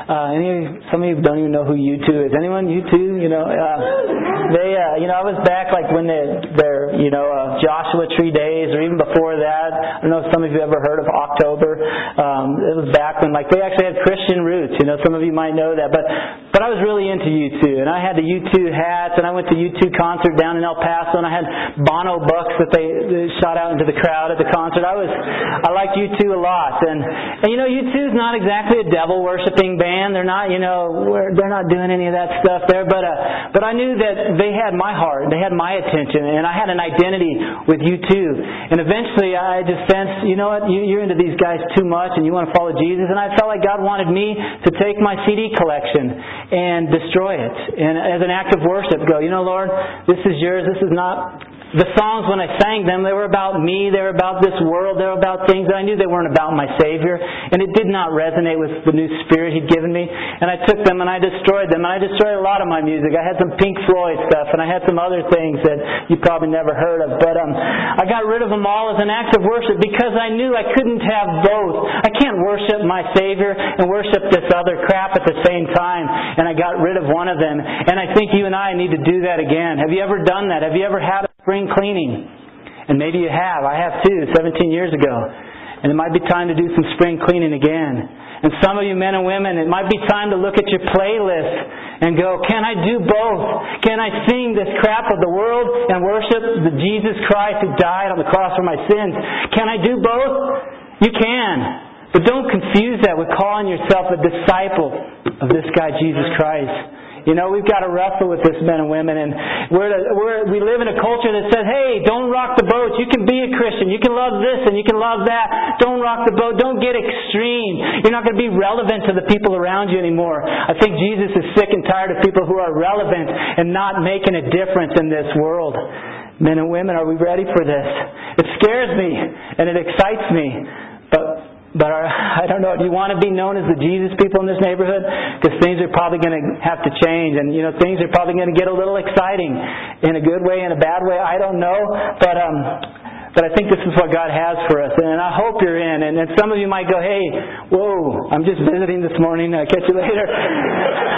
Uh, 0.07 0.39
any, 0.39 0.55
some 0.87 1.03
of 1.03 1.07
you 1.11 1.19
don't 1.19 1.43
even 1.43 1.51
know 1.51 1.67
who 1.67 1.75
U2 1.75 2.07
is. 2.07 2.31
Anyone 2.31 2.71
U2? 2.71 2.95
You 3.19 3.27
know, 3.27 3.43
uh, 3.43 3.77
they, 4.55 4.71
uh, 4.71 5.03
you 5.03 5.11
know, 5.11 5.19
I 5.19 5.25
was 5.27 5.35
back 5.43 5.75
like 5.75 5.91
when 5.91 6.07
they, 6.07 6.55
their, 6.55 6.95
you 6.95 7.11
know, 7.11 7.27
uh, 7.27 7.59
Joshua 7.59 8.07
Tree 8.15 8.31
days, 8.31 8.71
or 8.71 8.79
even 8.79 8.95
before 8.95 9.35
that. 9.35 9.99
I 9.99 10.07
don't 10.07 10.15
know 10.15 10.23
if 10.23 10.31
some 10.31 10.47
of 10.47 10.51
you 10.55 10.63
ever 10.63 10.79
heard 10.79 11.03
of 11.03 11.11
October. 11.11 11.83
Um, 12.15 12.55
it 12.63 12.75
was 12.79 12.89
back 12.95 13.19
when 13.19 13.35
like 13.35 13.51
they 13.51 13.59
actually 13.59 13.91
had 13.91 13.99
Christian 14.07 14.47
roots. 14.47 14.79
You 14.79 14.87
know, 14.87 14.95
some 15.03 15.11
of 15.11 15.27
you 15.27 15.35
might 15.35 15.59
know 15.59 15.75
that, 15.75 15.91
but 15.91 16.07
but 16.55 16.63
I 16.63 16.71
was 16.71 16.79
really 16.79 17.11
into 17.11 17.27
U2, 17.27 17.83
and 17.83 17.91
I 17.91 17.99
had 17.99 18.15
the 18.15 18.23
U2 18.23 18.71
hats, 18.71 19.19
and 19.19 19.27
I 19.27 19.35
went 19.35 19.51
to 19.51 19.55
U2 19.59 19.91
concert 19.99 20.39
down 20.39 20.55
in 20.55 20.63
El 20.63 20.79
Paso, 20.79 21.19
and 21.19 21.27
I 21.27 21.33
had 21.35 21.45
Bono 21.83 22.23
bucks 22.23 22.55
that 22.63 22.71
they, 22.71 22.87
they 22.87 23.27
shot 23.43 23.59
out 23.59 23.75
into 23.75 23.83
the 23.83 23.93
crowd 23.99 24.36
at 24.37 24.45
the 24.45 24.49
concert. 24.53 24.85
I 24.85 24.93
was, 24.93 25.09
I 25.09 25.69
liked 25.73 25.97
U2 25.97 26.21
a 26.29 26.37
lot, 26.37 26.77
and 26.85 27.01
and 27.41 27.49
you 27.49 27.57
know 27.57 27.65
U2 27.65 28.13
is 28.13 28.15
not 28.15 28.37
exactly 28.37 28.85
a 28.85 28.87
devil 28.93 29.25
worshiping 29.25 29.81
band. 29.81 30.13
They're 30.13 30.27
not, 30.27 30.53
you 30.53 30.61
know, 30.61 31.09
they're 31.33 31.49
not 31.49 31.65
doing 31.67 31.89
any 31.89 32.05
of 32.05 32.13
that 32.13 32.45
stuff 32.45 32.69
there. 32.69 32.85
But 32.85 33.01
uh, 33.01 33.53
but 33.57 33.65
I 33.65 33.73
knew 33.73 33.97
that 33.97 34.37
they 34.37 34.53
had 34.53 34.77
my 34.77 34.93
heart, 34.93 35.33
they 35.33 35.41
had 35.41 35.53
my 35.57 35.81
attention, 35.81 36.21
and 36.21 36.45
I 36.45 36.53
had 36.53 36.69
an 36.69 36.77
identity 36.77 37.33
with 37.65 37.81
U2. 37.81 38.13
And 38.69 38.77
eventually, 38.77 39.33
I 39.33 39.65
just 39.65 39.89
sensed, 39.89 40.29
you 40.29 40.37
know 40.37 40.53
what, 40.53 40.69
you, 40.69 40.85
you're 40.85 41.01
into 41.01 41.17
these 41.17 41.33
guys 41.41 41.57
too 41.73 41.85
much, 41.85 42.13
and 42.13 42.21
you 42.21 42.31
want 42.31 42.49
to 42.49 42.53
follow 42.53 42.77
Jesus. 42.77 43.09
And 43.09 43.17
I 43.17 43.33
felt 43.33 43.49
like 43.49 43.65
God 43.65 43.81
wanted 43.81 44.13
me 44.13 44.37
to 44.37 44.69
take 44.77 45.01
my 45.01 45.17
CD 45.25 45.49
collection 45.57 46.13
and 46.53 46.93
destroy 46.93 47.41
it, 47.41 47.57
and 47.81 47.97
as 47.97 48.21
an 48.21 48.29
act 48.29 48.53
of 48.53 48.61
worship, 48.61 49.01
go, 49.09 49.17
you 49.17 49.33
know, 49.33 49.41
Lord, 49.41 49.73
this 50.05 50.21
is 50.21 50.37
yours. 50.37 50.67
This 50.69 50.85
is 50.85 50.93
not 50.93 51.56
the 51.75 51.87
songs 51.99 52.31
when 52.31 52.39
I 52.39 52.47
sang 52.63 52.87
them, 52.87 53.03
they 53.03 53.11
were 53.11 53.27
about 53.27 53.59
me, 53.59 53.91
they 53.91 53.99
were 53.99 54.15
about 54.15 54.39
this 54.39 54.55
world, 54.63 54.95
they 54.95 55.03
were 55.03 55.19
about 55.19 55.51
things 55.51 55.67
that 55.67 55.75
I 55.75 55.83
knew 55.83 55.99
they 55.99 56.07
weren't 56.07 56.31
about 56.31 56.55
my 56.55 56.63
Savior, 56.79 57.19
and 57.19 57.59
it 57.59 57.75
did 57.75 57.91
not 57.91 58.15
resonate 58.15 58.55
with 58.55 58.87
the 58.87 58.95
new 58.95 59.11
spirit 59.27 59.51
He'd 59.51 59.67
given 59.67 59.91
me. 59.91 60.07
And 60.07 60.47
I 60.47 60.63
took 60.63 60.79
them 60.87 61.03
and 61.03 61.11
I 61.11 61.19
destroyed 61.19 61.67
them, 61.67 61.83
and 61.83 61.91
I 61.91 61.99
destroyed 61.99 62.39
a 62.39 62.43
lot 62.45 62.63
of 62.63 62.71
my 62.71 62.79
music. 62.79 63.11
I 63.11 63.23
had 63.23 63.35
some 63.35 63.51
Pink 63.59 63.75
Floyd 63.83 64.15
stuff, 64.31 64.47
and 64.55 64.63
I 64.63 64.67
had 64.67 64.87
some 64.87 64.95
other 64.95 65.27
things 65.27 65.59
that 65.67 66.07
you 66.07 66.15
probably 66.23 66.47
never 66.47 66.71
heard 66.71 67.03
of. 67.03 67.19
But 67.19 67.35
um, 67.35 67.51
I 67.51 68.07
got 68.07 68.23
rid 68.23 68.39
of 68.39 68.47
them 68.47 68.63
all 68.63 68.95
as 68.95 68.99
an 69.03 69.11
act 69.11 69.35
of 69.35 69.43
worship 69.43 69.83
because 69.83 70.15
I 70.15 70.31
knew 70.31 70.55
I 70.55 70.71
couldn't 70.71 71.03
have 71.03 71.43
both. 71.43 71.83
I 71.83 72.11
can't 72.15 72.39
worship 72.47 72.87
my 72.87 73.03
Savior 73.11 73.51
and 73.51 73.91
worship 73.91 74.23
this 74.31 74.47
other 74.55 74.87
crap 74.87 75.19
at 75.19 75.27
the 75.27 75.35
same 75.43 75.67
time. 75.75 76.07
And 76.39 76.47
I 76.47 76.55
got 76.55 76.79
rid 76.79 76.95
of 76.95 77.11
one 77.11 77.27
of 77.27 77.39
them. 77.39 77.59
And 77.59 77.99
I 77.99 78.15
think 78.15 78.31
you 78.31 78.47
and 78.47 78.55
I 78.55 78.71
need 78.71 78.95
to 78.95 79.01
do 79.03 79.27
that 79.27 79.43
again. 79.43 79.83
Have 79.83 79.91
you 79.91 79.99
ever 79.99 80.23
done 80.23 80.47
that? 80.49 80.63
Have 80.63 80.75
you 80.75 80.85
ever 80.87 80.99
had 80.99 81.27
spring 81.47 81.71
cleaning. 81.71 82.27
And 82.91 82.99
maybe 82.99 83.23
you 83.23 83.31
have. 83.31 83.63
I 83.63 83.79
have 83.79 84.03
too, 84.03 84.27
17 84.35 84.67
years 84.67 84.91
ago. 84.91 85.15
And 85.79 85.87
it 85.87 85.95
might 85.95 86.11
be 86.11 86.19
time 86.27 86.51
to 86.51 86.55
do 86.59 86.67
some 86.75 86.83
spring 86.99 87.23
cleaning 87.23 87.55
again. 87.55 88.03
And 88.43 88.51
some 88.59 88.75
of 88.75 88.83
you 88.83 88.99
men 88.99 89.15
and 89.15 89.23
women, 89.23 89.55
it 89.55 89.71
might 89.71 89.87
be 89.87 89.95
time 90.11 90.35
to 90.35 90.37
look 90.37 90.59
at 90.59 90.67
your 90.67 90.83
playlist 90.91 91.55
and 92.03 92.19
go, 92.19 92.43
can 92.45 92.67
I 92.67 92.75
do 92.83 92.99
both? 92.99 93.43
Can 93.81 93.97
I 93.97 94.27
sing 94.27 94.53
this 94.53 94.67
crap 94.83 95.07
of 95.07 95.23
the 95.23 95.31
world 95.31 95.65
and 95.87 96.03
worship 96.03 96.67
the 96.67 96.75
Jesus 96.75 97.15
Christ 97.31 97.63
who 97.63 97.71
died 97.79 98.11
on 98.11 98.19
the 98.19 98.27
cross 98.27 98.53
for 98.59 98.67
my 98.67 98.77
sins? 98.91 99.15
Can 99.55 99.71
I 99.71 99.79
do 99.79 100.03
both? 100.03 100.35
You 101.07 101.11
can. 101.15 101.55
But 102.11 102.27
don't 102.27 102.51
confuse 102.51 102.99
that 103.07 103.15
with 103.15 103.31
calling 103.39 103.71
yourself 103.71 104.11
a 104.11 104.19
disciple 104.19 104.91
of 105.41 105.47
this 105.49 105.65
guy, 105.73 105.95
Jesus 105.95 106.27
Christ. 106.35 107.06
You 107.27 107.35
know, 107.35 107.51
we've 107.51 107.67
got 107.67 107.83
to 107.83 107.91
wrestle 107.91 108.31
with 108.31 108.39
this, 108.39 108.55
men 108.63 108.79
and 108.79 108.87
women, 108.87 109.19
and 109.19 109.35
we're, 109.67 109.91
we're, 110.15 110.47
we 110.47 110.63
live 110.63 110.79
in 110.79 110.87
a 110.87 110.95
culture 110.95 111.27
that 111.27 111.51
says, 111.51 111.67
hey, 111.67 111.99
don't 112.07 112.31
rock 112.31 112.55
the 112.55 112.63
boat. 112.63 112.95
You 112.95 113.11
can 113.11 113.27
be 113.27 113.43
a 113.43 113.51
Christian. 113.51 113.91
You 113.91 113.99
can 113.99 114.15
love 114.15 114.39
this 114.39 114.63
and 114.63 114.79
you 114.79 114.87
can 114.87 114.95
love 114.95 115.27
that. 115.27 115.75
Don't 115.83 115.99
rock 115.99 116.23
the 116.23 116.31
boat. 116.31 116.55
Don't 116.55 116.79
get 116.79 116.95
extreme. 116.95 117.83
You're 117.99 118.15
not 118.15 118.23
going 118.23 118.39
to 118.39 118.43
be 118.43 118.47
relevant 118.47 119.11
to 119.11 119.13
the 119.13 119.27
people 119.27 119.59
around 119.59 119.91
you 119.91 119.99
anymore. 119.99 120.39
I 120.39 120.71
think 120.79 120.95
Jesus 120.95 121.35
is 121.35 121.45
sick 121.59 121.67
and 121.67 121.83
tired 121.83 122.15
of 122.15 122.23
people 122.23 122.47
who 122.47 122.63
are 122.63 122.71
relevant 122.71 123.27
and 123.27 123.75
not 123.75 123.99
making 123.99 124.39
a 124.39 124.47
difference 124.47 124.95
in 124.95 125.11
this 125.11 125.27
world. 125.35 125.75
Men 126.39 126.63
and 126.63 126.71
women, 126.71 126.95
are 126.95 127.03
we 127.03 127.19
ready 127.19 127.43
for 127.43 127.67
this? 127.67 127.87
It 128.39 128.47
scares 128.61 128.95
me 128.95 129.09
and 129.59 129.67
it 129.67 129.75
excites 129.75 130.27
me. 130.31 130.47
But 131.11 131.46
but 131.77 131.89
our, 131.93 132.05
I 132.43 132.49
don't 132.49 132.61
know. 132.61 132.75
Do 132.75 132.83
you 132.83 132.93
want 132.93 133.13
to 133.13 133.19
be 133.21 133.29
known 133.29 133.55
as 133.55 133.65
the 133.69 133.77
Jesus 133.79 134.17
people 134.17 134.41
in 134.41 134.47
this 134.49 134.59
neighborhood? 134.59 135.05
Because 135.39 135.55
things 135.61 135.79
are 135.79 135.93
probably 135.93 136.19
going 136.19 136.35
to 136.35 136.43
have 136.59 136.81
to 136.83 136.91
change, 137.05 137.37
and 137.37 137.53
you 137.53 137.61
know 137.61 137.71
things 137.79 138.01
are 138.01 138.11
probably 138.11 138.33
going 138.35 138.49
to 138.49 138.57
get 138.57 138.67
a 138.67 138.75
little 138.75 138.97
exciting, 138.97 139.53
in 140.03 140.17
a 140.17 140.23
good 140.23 140.41
way, 140.41 140.65
in 140.65 140.73
a 140.73 140.79
bad 140.81 141.05
way. 141.05 141.15
I 141.15 141.37
don't 141.37 141.61
know, 141.61 141.79
but 142.19 142.35
um, 142.35 142.57
but 143.37 143.45
I 143.45 143.53
think 143.53 143.69
this 143.69 143.85
is 143.85 143.93
what 143.93 144.09
God 144.09 144.33
has 144.33 144.57
for 144.65 144.81
us, 144.81 144.97
and 144.97 145.21
I 145.21 145.29
hope 145.29 145.61
you're 145.61 145.77
in. 145.77 146.01
And, 146.01 146.17
some 146.41 146.49
of 146.49 146.57
you 146.57 146.65
might 146.65 146.89
go, 146.89 146.97
"Hey, 146.97 147.21
whoa, 147.69 148.33
I'm 148.33 148.41
just 148.41 148.57
visiting 148.65 148.97
this 149.05 149.13
morning. 149.21 149.53
I'll 149.53 149.69
catch 149.69 149.85
you 149.85 149.93
later. 150.01 150.25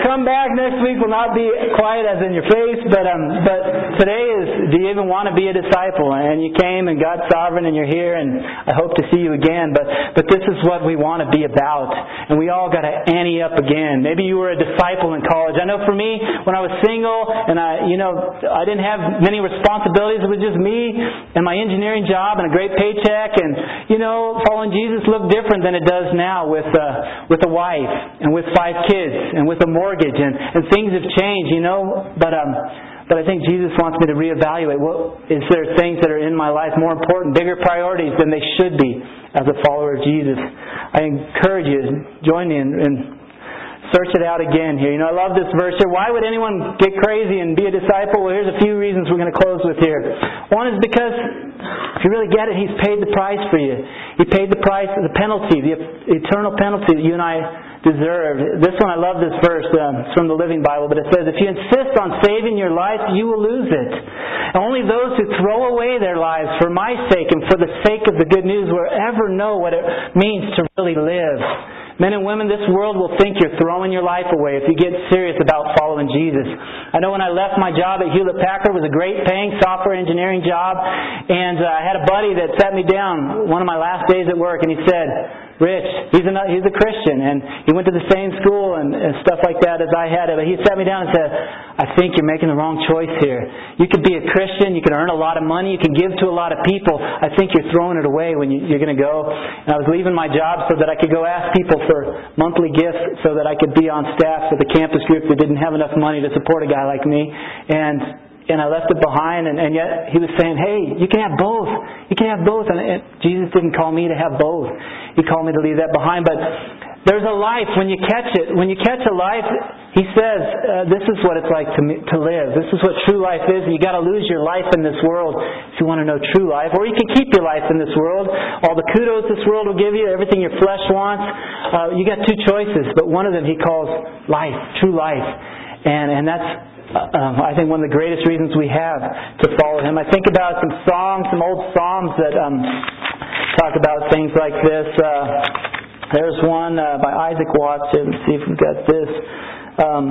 Come 0.03 0.27
back 0.27 0.51
next 0.51 0.83
week. 0.83 0.99
Will 0.99 1.07
not 1.07 1.31
be 1.31 1.47
quiet 1.79 2.03
as 2.03 2.19
in 2.19 2.35
your 2.35 2.43
face, 2.51 2.83
but 2.91 3.07
um, 3.07 3.23
but 3.47 4.03
today 4.03 4.35
is. 4.35 4.75
Do 4.75 4.83
you 4.83 4.91
even 4.91 5.07
want 5.07 5.31
to 5.31 5.35
be 5.35 5.47
a 5.47 5.55
disciple? 5.55 6.11
And 6.11 6.43
you 6.43 6.51
came, 6.59 6.91
and 6.91 6.99
God's 6.99 7.23
sovereign, 7.31 7.63
and 7.63 7.71
you're 7.71 7.87
here, 7.87 8.19
and 8.19 8.43
I 8.43 8.75
hope 8.75 8.99
to 8.99 9.03
see 9.15 9.23
you 9.23 9.31
again. 9.31 9.71
But 9.71 9.87
but 10.19 10.27
this 10.27 10.43
is 10.43 10.59
what 10.67 10.83
we 10.83 10.99
want 10.99 11.23
to 11.23 11.29
be 11.31 11.47
about, 11.47 11.95
and 12.27 12.35
we 12.35 12.51
all 12.51 12.67
got 12.67 12.83
to 12.83 12.91
ante 13.15 13.39
up 13.39 13.55
again. 13.55 14.03
Maybe 14.03 14.27
you 14.27 14.35
were 14.35 14.51
a 14.51 14.59
disciple 14.59 15.15
in 15.15 15.23
college. 15.23 15.55
I 15.55 15.63
know 15.63 15.87
for 15.87 15.95
me, 15.95 16.19
when 16.43 16.51
I 16.51 16.59
was 16.59 16.75
single, 16.83 17.31
and 17.31 17.55
I, 17.55 17.87
you 17.87 17.95
know, 17.95 18.11
I 18.43 18.67
didn't 18.67 18.83
have 18.83 19.23
many 19.23 19.39
responsibilities. 19.39 20.19
It 20.19 20.31
was 20.31 20.43
just 20.43 20.59
me 20.59 20.99
and 20.99 21.47
my 21.47 21.55
engineering 21.55 22.08
job 22.09 22.41
and 22.41 22.49
a 22.49 22.53
great 22.53 22.73
paycheck, 22.73 23.37
and 23.37 23.87
you 23.87 24.01
know, 24.01 24.41
following 24.49 24.73
Jesus 24.73 25.05
looked 25.05 25.29
different 25.29 25.61
than 25.61 25.77
it 25.77 25.85
does 25.85 26.09
now 26.17 26.49
with 26.49 26.67
uh, 26.67 27.29
with 27.29 27.45
a 27.45 27.51
wife 27.51 27.93
and 28.19 28.33
with 28.33 28.49
five 28.57 28.75
kids 28.89 29.13
and 29.37 29.45
with 29.45 29.61
a 29.61 29.69
mortgage, 29.69 30.17
and 30.17 30.33
and 30.33 30.65
things 30.73 30.89
have 30.91 31.07
changed, 31.15 31.53
you 31.53 31.61
know. 31.61 32.09
But 32.17 32.33
um, 32.33 32.51
but 33.09 33.17
I 33.17 33.25
think 33.25 33.41
Jesus 33.45 33.73
wants 33.81 33.97
me 34.01 34.05
to 34.09 34.17
reevaluate. 34.17 34.77
What 34.77 35.29
is 35.33 35.41
there 35.49 35.77
things 35.77 35.97
that 36.01 36.13
are 36.13 36.21
in 36.21 36.37
my 36.37 36.49
life 36.49 36.77
more 36.77 36.93
important, 36.93 37.33
bigger 37.33 37.57
priorities 37.57 38.13
than 38.21 38.29
they 38.29 38.41
should 38.57 38.77
be 38.77 39.01
as 39.33 39.45
a 39.49 39.57
follower 39.65 39.97
of 39.97 40.05
Jesus? 40.05 40.37
I 40.37 41.05
encourage 41.05 41.65
you, 41.65 41.81
to 41.81 41.93
join 42.21 42.49
me 42.49 42.61
in, 42.61 42.69
in 42.77 43.18
search 43.93 44.11
it 44.13 44.23
out 44.25 44.41
again 44.41 44.77
here. 44.77 44.93
You 44.93 45.01
know, 45.01 45.09
I 45.09 45.15
love 45.15 45.33
this 45.33 45.49
verse 45.57 45.77
here. 45.77 45.89
Why 45.89 46.09
would 46.13 46.25
anyone 46.25 46.77
get 46.77 46.93
crazy 47.01 47.41
and 47.41 47.57
be 47.57 47.65
a 47.65 47.73
disciple? 47.73 48.25
Well, 48.25 48.33
here's 48.33 48.49
a 48.49 48.59
few 48.61 48.77
reasons 48.77 49.09
we're 49.09 49.21
going 49.21 49.31
to 49.31 49.39
close 49.39 49.61
with 49.65 49.77
here. 49.81 50.01
One 50.53 50.69
is 50.73 50.77
because 50.81 51.15
if 51.97 52.01
you 52.05 52.09
really 52.13 52.31
get 52.31 52.47
it, 52.47 52.55
He's 52.55 52.73
paid 52.85 53.01
the 53.01 53.11
price 53.11 53.41
for 53.49 53.59
you. 53.59 53.75
He 54.21 54.25
paid 54.29 54.49
the 54.53 54.61
price, 54.61 54.89
the 54.95 55.13
penalty, 55.17 55.59
the 55.59 55.75
eternal 56.21 56.55
penalty 56.55 56.95
that 56.95 57.03
you 57.03 57.13
and 57.13 57.23
I 57.23 57.79
deserve. 57.83 58.59
This 58.59 58.75
one, 58.79 58.91
I 58.91 58.99
love 58.99 59.23
this 59.23 59.35
verse. 59.39 59.67
Um, 59.71 60.03
it's 60.03 60.13
from 60.15 60.27
the 60.27 60.35
Living 60.35 60.59
Bible, 60.59 60.91
but 60.91 60.99
it 60.99 61.07
says, 61.15 61.27
If 61.27 61.39
you 61.39 61.47
insist 61.47 61.95
on 61.95 62.19
saving 62.23 62.59
your 62.59 62.71
life, 62.71 62.99
you 63.15 63.27
will 63.27 63.39
lose 63.39 63.71
it. 63.71 63.91
Only 64.57 64.83
those 64.83 65.15
who 65.15 65.25
throw 65.39 65.71
away 65.71 66.01
their 66.01 66.17
lives 66.17 66.49
for 66.59 66.69
my 66.69 66.95
sake 67.13 67.29
and 67.31 67.45
for 67.47 67.55
the 67.55 67.69
sake 67.85 68.03
of 68.09 68.17
the 68.17 68.27
good 68.27 68.43
news 68.43 68.67
will 68.71 68.89
ever 68.89 69.29
know 69.29 69.57
what 69.57 69.73
it 69.73 69.83
means 70.15 70.55
to 70.57 70.67
really 70.75 70.97
live. 70.97 71.39
Men 71.99 72.15
and 72.15 72.23
women, 72.23 72.47
this 72.47 72.63
world 72.71 72.95
will 72.95 73.11
think 73.19 73.35
you're 73.43 73.59
throwing 73.59 73.91
your 73.91 74.07
life 74.07 74.31
away 74.31 74.55
if 74.55 74.63
you 74.71 74.75
get 74.79 74.95
serious 75.11 75.35
about 75.43 75.75
following 75.75 76.07
Jesus. 76.07 76.47
I 76.95 77.03
know 77.03 77.11
when 77.11 77.19
I 77.19 77.27
left 77.27 77.59
my 77.59 77.75
job 77.75 77.99
at 77.99 78.15
Hewlett 78.15 78.39
Packard, 78.39 78.71
was 78.71 78.87
a 78.87 78.93
great 78.93 79.19
paying 79.27 79.59
software 79.59 79.99
engineering 79.99 80.39
job, 80.47 80.79
and 80.79 81.59
uh, 81.59 81.67
I 81.67 81.83
had 81.83 81.99
a 81.99 82.07
buddy 82.07 82.31
that 82.39 82.55
sat 82.55 82.71
me 82.71 82.87
down 82.87 83.51
one 83.51 83.59
of 83.59 83.67
my 83.67 83.75
last 83.75 84.07
days 84.07 84.31
at 84.31 84.37
work, 84.39 84.63
and 84.63 84.71
he 84.71 84.79
said, 84.87 85.48
Rich, 85.59 86.15
he's 86.15 86.23
a, 86.23 86.33
he's 86.47 86.63
a 86.63 86.71
Christian, 86.71 87.19
and 87.19 87.67
he 87.67 87.75
went 87.75 87.83
to 87.91 87.95
the 87.95 88.07
same 88.07 88.31
school 88.39 88.79
and, 88.79 88.95
and 88.95 89.19
stuff 89.27 89.43
like 89.43 89.59
that 89.59 89.83
as 89.83 89.91
I 89.91 90.07
had. 90.07 90.31
it. 90.31 90.39
But 90.39 90.47
he 90.47 90.55
sat 90.63 90.79
me 90.79 90.87
down 90.87 91.07
and 91.07 91.11
said, 91.11 91.27
I 91.27 91.99
think 91.99 92.15
you're 92.15 92.27
making 92.27 92.47
the 92.47 92.55
wrong 92.55 92.79
choice 92.87 93.11
here. 93.19 93.43
You 93.75 93.91
could 93.91 93.99
be 93.99 94.15
a 94.15 94.23
Christian, 94.31 94.71
you 94.71 94.79
can 94.79 94.95
earn 94.95 95.11
a 95.11 95.19
lot 95.19 95.35
of 95.35 95.43
money, 95.43 95.75
you 95.75 95.81
can 95.83 95.91
give 95.91 96.15
to 96.23 96.31
a 96.31 96.35
lot 96.35 96.55
of 96.55 96.63
people. 96.63 96.95
I 96.95 97.27
think 97.35 97.51
you're 97.51 97.67
throwing 97.75 97.99
it 97.99 98.07
away 98.07 98.39
when 98.39 98.47
you, 98.47 98.71
you're 98.71 98.79
going 98.79 98.95
to 98.95 98.99
go. 98.99 99.27
And 99.27 99.75
I 99.75 99.77
was 99.83 99.91
leaving 99.91 100.15
my 100.15 100.31
job 100.31 100.71
so 100.71 100.79
that 100.79 100.87
I 100.87 100.95
could 100.95 101.11
go 101.11 101.27
ask 101.27 101.51
people 101.51 101.83
for 101.91 102.31
monthly 102.39 102.71
gifts 102.71 103.19
so 103.27 103.35
that 103.35 103.43
I 103.43 103.59
could 103.59 103.75
be 103.75 103.91
on 103.91 104.07
staff 104.15 104.55
with 104.55 104.63
a 104.63 104.69
campus 104.71 105.03
group 105.11 105.27
that 105.27 105.35
didn't 105.35 105.59
have 105.59 105.75
enough 105.75 105.91
money 105.99 106.23
to 106.23 106.31
support 106.31 106.63
a 106.63 106.71
guy 106.71 106.87
like 106.87 107.03
me. 107.03 107.27
And 107.27 108.28
and 108.49 108.57
I 108.57 108.65
left 108.65 108.89
it 108.89 108.97
behind, 108.97 109.45
and, 109.45 109.61
and 109.61 109.77
yet 109.77 110.09
he 110.09 110.17
was 110.17 110.29
saying, 110.41 110.57
"Hey, 110.57 110.97
you 110.97 111.07
can 111.07 111.21
have 111.21 111.37
both. 111.37 111.69
You 112.09 112.17
can 112.17 112.33
have 112.33 112.41
both." 112.41 112.65
And, 112.65 112.81
and 112.81 112.99
Jesus 113.21 113.53
didn't 113.53 113.77
call 113.77 113.93
me 113.93 114.09
to 114.09 114.17
have 114.17 114.41
both. 114.41 114.73
He 115.15 115.21
called 115.23 115.45
me 115.45 115.53
to 115.53 115.61
leave 115.61 115.77
that 115.77 115.93
behind. 115.93 116.25
But 116.25 116.37
There's 117.07 117.23
a 117.23 117.31
life 117.31 117.71
when 117.79 117.87
you 117.87 117.95
catch 117.95 118.27
it. 118.35 118.51
When 118.51 118.67
you 118.67 118.75
catch 118.75 118.99
a 119.07 119.15
life, 119.15 119.47
he 119.95 120.03
says, 120.11 120.41
uh, 120.43 120.83
this 120.91 120.99
is 121.07 121.17
what 121.23 121.39
it's 121.39 121.47
like 121.47 121.71
to, 121.79 121.81
to 122.11 122.17
live. 122.19 122.51
This 122.51 122.67
is 122.75 122.79
what 122.83 122.91
true 123.07 123.23
life 123.23 123.47
is. 123.47 123.63
You 123.71 123.79
got 123.79 123.95
to 123.95 124.03
lose 124.03 124.27
your 124.27 124.43
life 124.43 124.67
in 124.75 124.83
this 124.83 124.99
world 125.07 125.39
if 125.39 125.79
you 125.79 125.87
want 125.87 126.03
to 126.03 126.07
know 126.07 126.19
true 126.35 126.51
life. 126.51 126.75
Or 126.75 126.83
you 126.83 126.91
can 126.91 127.07
keep 127.15 127.31
your 127.31 127.47
life 127.47 127.63
in 127.71 127.79
this 127.79 127.89
world. 127.95 128.27
All 128.67 128.75
the 128.75 128.83
kudos 128.91 129.31
this 129.31 129.41
world 129.47 129.71
will 129.71 129.79
give 129.79 129.95
you, 129.95 130.11
everything 130.11 130.43
your 130.43 130.53
flesh 130.59 130.83
wants. 130.91 131.23
Uh, 131.23 131.95
you 131.95 132.03
got 132.03 132.19
two 132.27 132.35
choices, 132.43 132.91
but 132.99 133.07
one 133.07 133.23
of 133.23 133.31
them 133.31 133.47
he 133.47 133.55
calls 133.55 133.87
life, 134.27 134.53
true 134.83 134.91
life. 134.91 135.23
And, 135.87 136.11
and 136.11 136.27
that's 136.27 136.49
um, 136.89 137.37
I 137.37 137.53
think 137.53 137.69
one 137.69 137.83
of 137.83 137.89
the 137.89 137.93
greatest 137.93 138.25
reasons 138.25 138.57
we 138.57 138.65
have 138.65 139.01
to 139.45 139.47
follow 139.61 139.85
him. 139.85 140.01
I 140.01 140.09
think 140.09 140.25
about 140.25 140.57
some 140.57 140.73
songs, 140.89 141.29
some 141.29 141.41
old 141.45 141.69
psalms 141.77 142.17
that 142.17 142.33
um, 142.33 142.57
talk 143.61 143.77
about 143.77 144.09
things 144.09 144.33
like 144.33 144.57
this. 144.65 144.89
Uh, 144.97 146.17
there's 146.17 146.33
one 146.41 146.81
uh, 146.81 146.97
by 146.97 147.13
Isaac 147.29 147.45
Watts. 147.53 147.93
Let's 147.93 148.17
see 148.25 148.33
if 148.33 148.41
we've 148.41 148.57
got 148.57 148.77
this. 148.89 149.09
Um, 149.85 150.05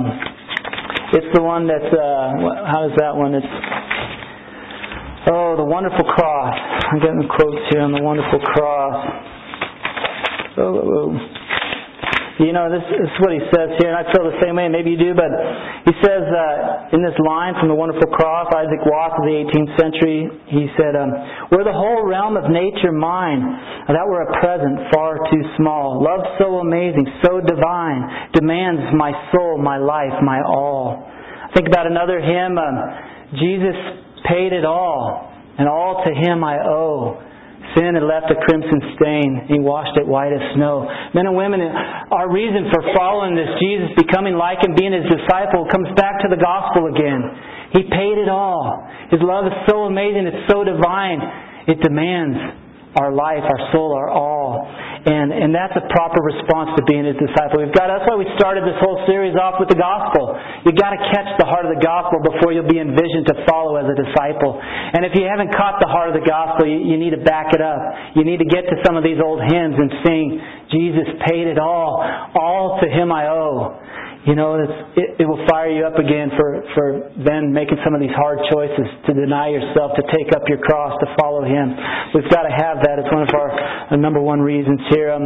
it's 1.11 1.27
the 1.35 1.43
one 1.43 1.67
that's, 1.67 1.91
uh, 1.91 2.63
how 2.63 2.87
is 2.87 2.95
that 2.95 3.11
one? 3.11 3.35
It's, 3.35 3.53
oh, 5.35 5.59
the 5.59 5.67
wonderful 5.67 6.05
cross. 6.15 6.55
I'm 6.91 6.99
getting 7.03 7.27
quotes 7.27 7.59
here 7.75 7.81
on 7.81 7.91
the 7.91 8.01
wonderful 8.01 8.39
cross. 8.39 8.95
Oh, 10.57 10.79
oh, 10.79 11.11
oh. 11.11 11.38
You 12.39 12.55
know, 12.55 12.71
this, 12.71 12.79
this, 12.87 13.03
is 13.03 13.19
what 13.19 13.35
he 13.35 13.43
says 13.51 13.75
here, 13.83 13.91
and 13.91 13.99
I 13.99 14.07
feel 14.15 14.23
the 14.23 14.39
same 14.39 14.55
way, 14.55 14.71
maybe 14.71 14.95
you 14.95 15.11
do, 15.11 15.11
but 15.11 15.27
he 15.83 15.91
says 15.99 16.23
uh, 16.23 16.95
in 16.95 17.03
this 17.03 17.19
line 17.19 17.51
from 17.59 17.67
the 17.67 17.75
Wonderful 17.75 18.07
Cross, 18.15 18.55
Isaac 18.55 18.79
Watts 18.87 19.19
of 19.19 19.27
the 19.27 19.35
18th 19.43 19.75
century, 19.75 20.31
he 20.47 20.71
said, 20.79 20.95
um, 20.95 21.11
Were 21.51 21.67
the 21.67 21.75
whole 21.75 22.07
realm 22.07 22.39
of 22.39 22.47
nature 22.47 22.95
mine, 22.95 23.43
that 23.91 24.07
were 24.07 24.23
a 24.23 24.31
present 24.39 24.87
far 24.87 25.19
too 25.27 25.43
small. 25.59 25.99
Love 25.99 26.23
so 26.39 26.63
amazing, 26.63 27.11
so 27.27 27.43
divine, 27.43 28.31
demands 28.31 28.87
my 28.95 29.11
soul, 29.35 29.59
my 29.59 29.75
life, 29.75 30.15
my 30.23 30.39
all. 30.39 31.11
Think 31.51 31.67
about 31.67 31.91
another 31.91 32.23
hymn, 32.23 32.55
um, 32.55 32.75
Jesus 33.35 33.75
paid 34.31 34.55
it 34.55 34.63
all, 34.63 35.27
and 35.59 35.67
all 35.67 36.07
to 36.07 36.11
him 36.15 36.39
I 36.47 36.55
owe. 36.63 37.19
Sin 37.77 37.93
had 37.93 38.05
left 38.05 38.33
a 38.33 38.37
crimson 38.47 38.81
stain. 38.97 39.45
He 39.45 39.61
washed 39.61 39.93
it 39.97 40.07
white 40.07 40.33
as 40.33 40.41
snow. 40.57 40.89
Men 41.13 41.29
and 41.29 41.37
women, 41.37 41.61
our 41.61 42.31
reason 42.31 42.65
for 42.73 42.81
following 42.97 43.37
this 43.37 43.49
Jesus, 43.61 43.93
becoming 43.97 44.33
like 44.33 44.65
him, 44.65 44.73
being 44.73 44.93
his 44.93 45.05
disciple, 45.05 45.69
comes 45.69 45.89
back 45.93 46.17
to 46.25 46.27
the 46.29 46.39
gospel 46.39 46.89
again. 46.89 47.21
He 47.77 47.85
paid 47.85 48.17
it 48.17 48.29
all. 48.29 48.89
His 49.13 49.21
love 49.21 49.45
is 49.45 49.53
so 49.69 49.85
amazing. 49.85 50.25
It's 50.25 50.49
so 50.49 50.65
divine. 50.65 51.21
It 51.69 51.77
demands 51.85 52.37
our 52.97 53.13
life, 53.13 53.45
our 53.45 53.61
soul, 53.71 53.93
our 53.93 54.09
all. 54.09 54.65
And, 55.09 55.33
and 55.33 55.49
that's 55.49 55.73
a 55.73 55.89
proper 55.89 56.21
response 56.21 56.77
to 56.77 56.85
being 56.85 57.01
his 57.01 57.17
disciple. 57.17 57.65
We've 57.65 57.73
got, 57.73 57.89
that's 57.89 58.05
why 58.05 58.13
we 58.13 58.29
started 58.37 58.61
this 58.61 58.77
whole 58.77 59.01
series 59.09 59.33
off 59.33 59.57
with 59.57 59.73
the 59.73 59.79
gospel. 59.79 60.37
You've 60.61 60.77
got 60.77 60.93
to 60.93 61.01
catch 61.09 61.33
the 61.41 61.49
heart 61.49 61.65
of 61.65 61.73
the 61.73 61.81
gospel 61.81 62.21
before 62.21 62.53
you'll 62.53 62.69
be 62.69 62.77
envisioned 62.77 63.25
to 63.33 63.41
follow 63.49 63.81
as 63.81 63.89
a 63.89 63.97
disciple. 63.97 64.61
And 64.61 65.01
if 65.01 65.17
you 65.17 65.25
haven't 65.25 65.49
caught 65.57 65.81
the 65.81 65.89
heart 65.89 66.13
of 66.13 66.15
the 66.21 66.25
gospel, 66.27 66.69
you, 66.69 66.93
you 66.93 67.01
need 67.01 67.17
to 67.17 67.23
back 67.25 67.57
it 67.57 67.61
up. 67.63 67.81
You 68.13 68.21
need 68.21 68.37
to 68.37 68.49
get 68.49 68.69
to 68.69 68.77
some 68.85 68.93
of 68.93 69.01
these 69.01 69.17
old 69.17 69.41
hymns 69.49 69.81
and 69.81 69.89
sing, 70.05 70.25
Jesus 70.69 71.09
paid 71.25 71.49
it 71.49 71.57
all. 71.57 72.05
All 72.37 72.77
to 72.77 72.85
him 72.85 73.09
I 73.09 73.33
owe 73.33 73.81
you 74.29 74.37
know, 74.37 74.61
it, 74.61 75.17
it 75.17 75.25
will 75.25 75.41
fire 75.49 75.73
you 75.73 75.89
up 75.89 75.97
again 75.97 76.29
for, 76.37 76.61
for 76.77 76.85
then 77.17 77.49
making 77.49 77.81
some 77.81 77.97
of 77.97 77.99
these 77.99 78.13
hard 78.13 78.37
choices 78.53 78.85
to 79.09 79.11
deny 79.17 79.49
yourself, 79.49 79.97
to 79.97 80.05
take 80.13 80.29
up 80.37 80.45
your 80.45 80.61
cross, 80.61 80.93
to 81.01 81.09
follow 81.17 81.41
Him. 81.41 81.73
We've 82.13 82.29
got 82.29 82.45
to 82.45 82.53
have 82.53 82.85
that. 82.85 83.01
It's 83.01 83.09
one 83.09 83.25
of 83.25 83.33
our 83.33 83.97
number 83.97 84.21
one 84.21 84.37
reasons 84.37 84.85
here. 84.93 85.09
Um, 85.09 85.25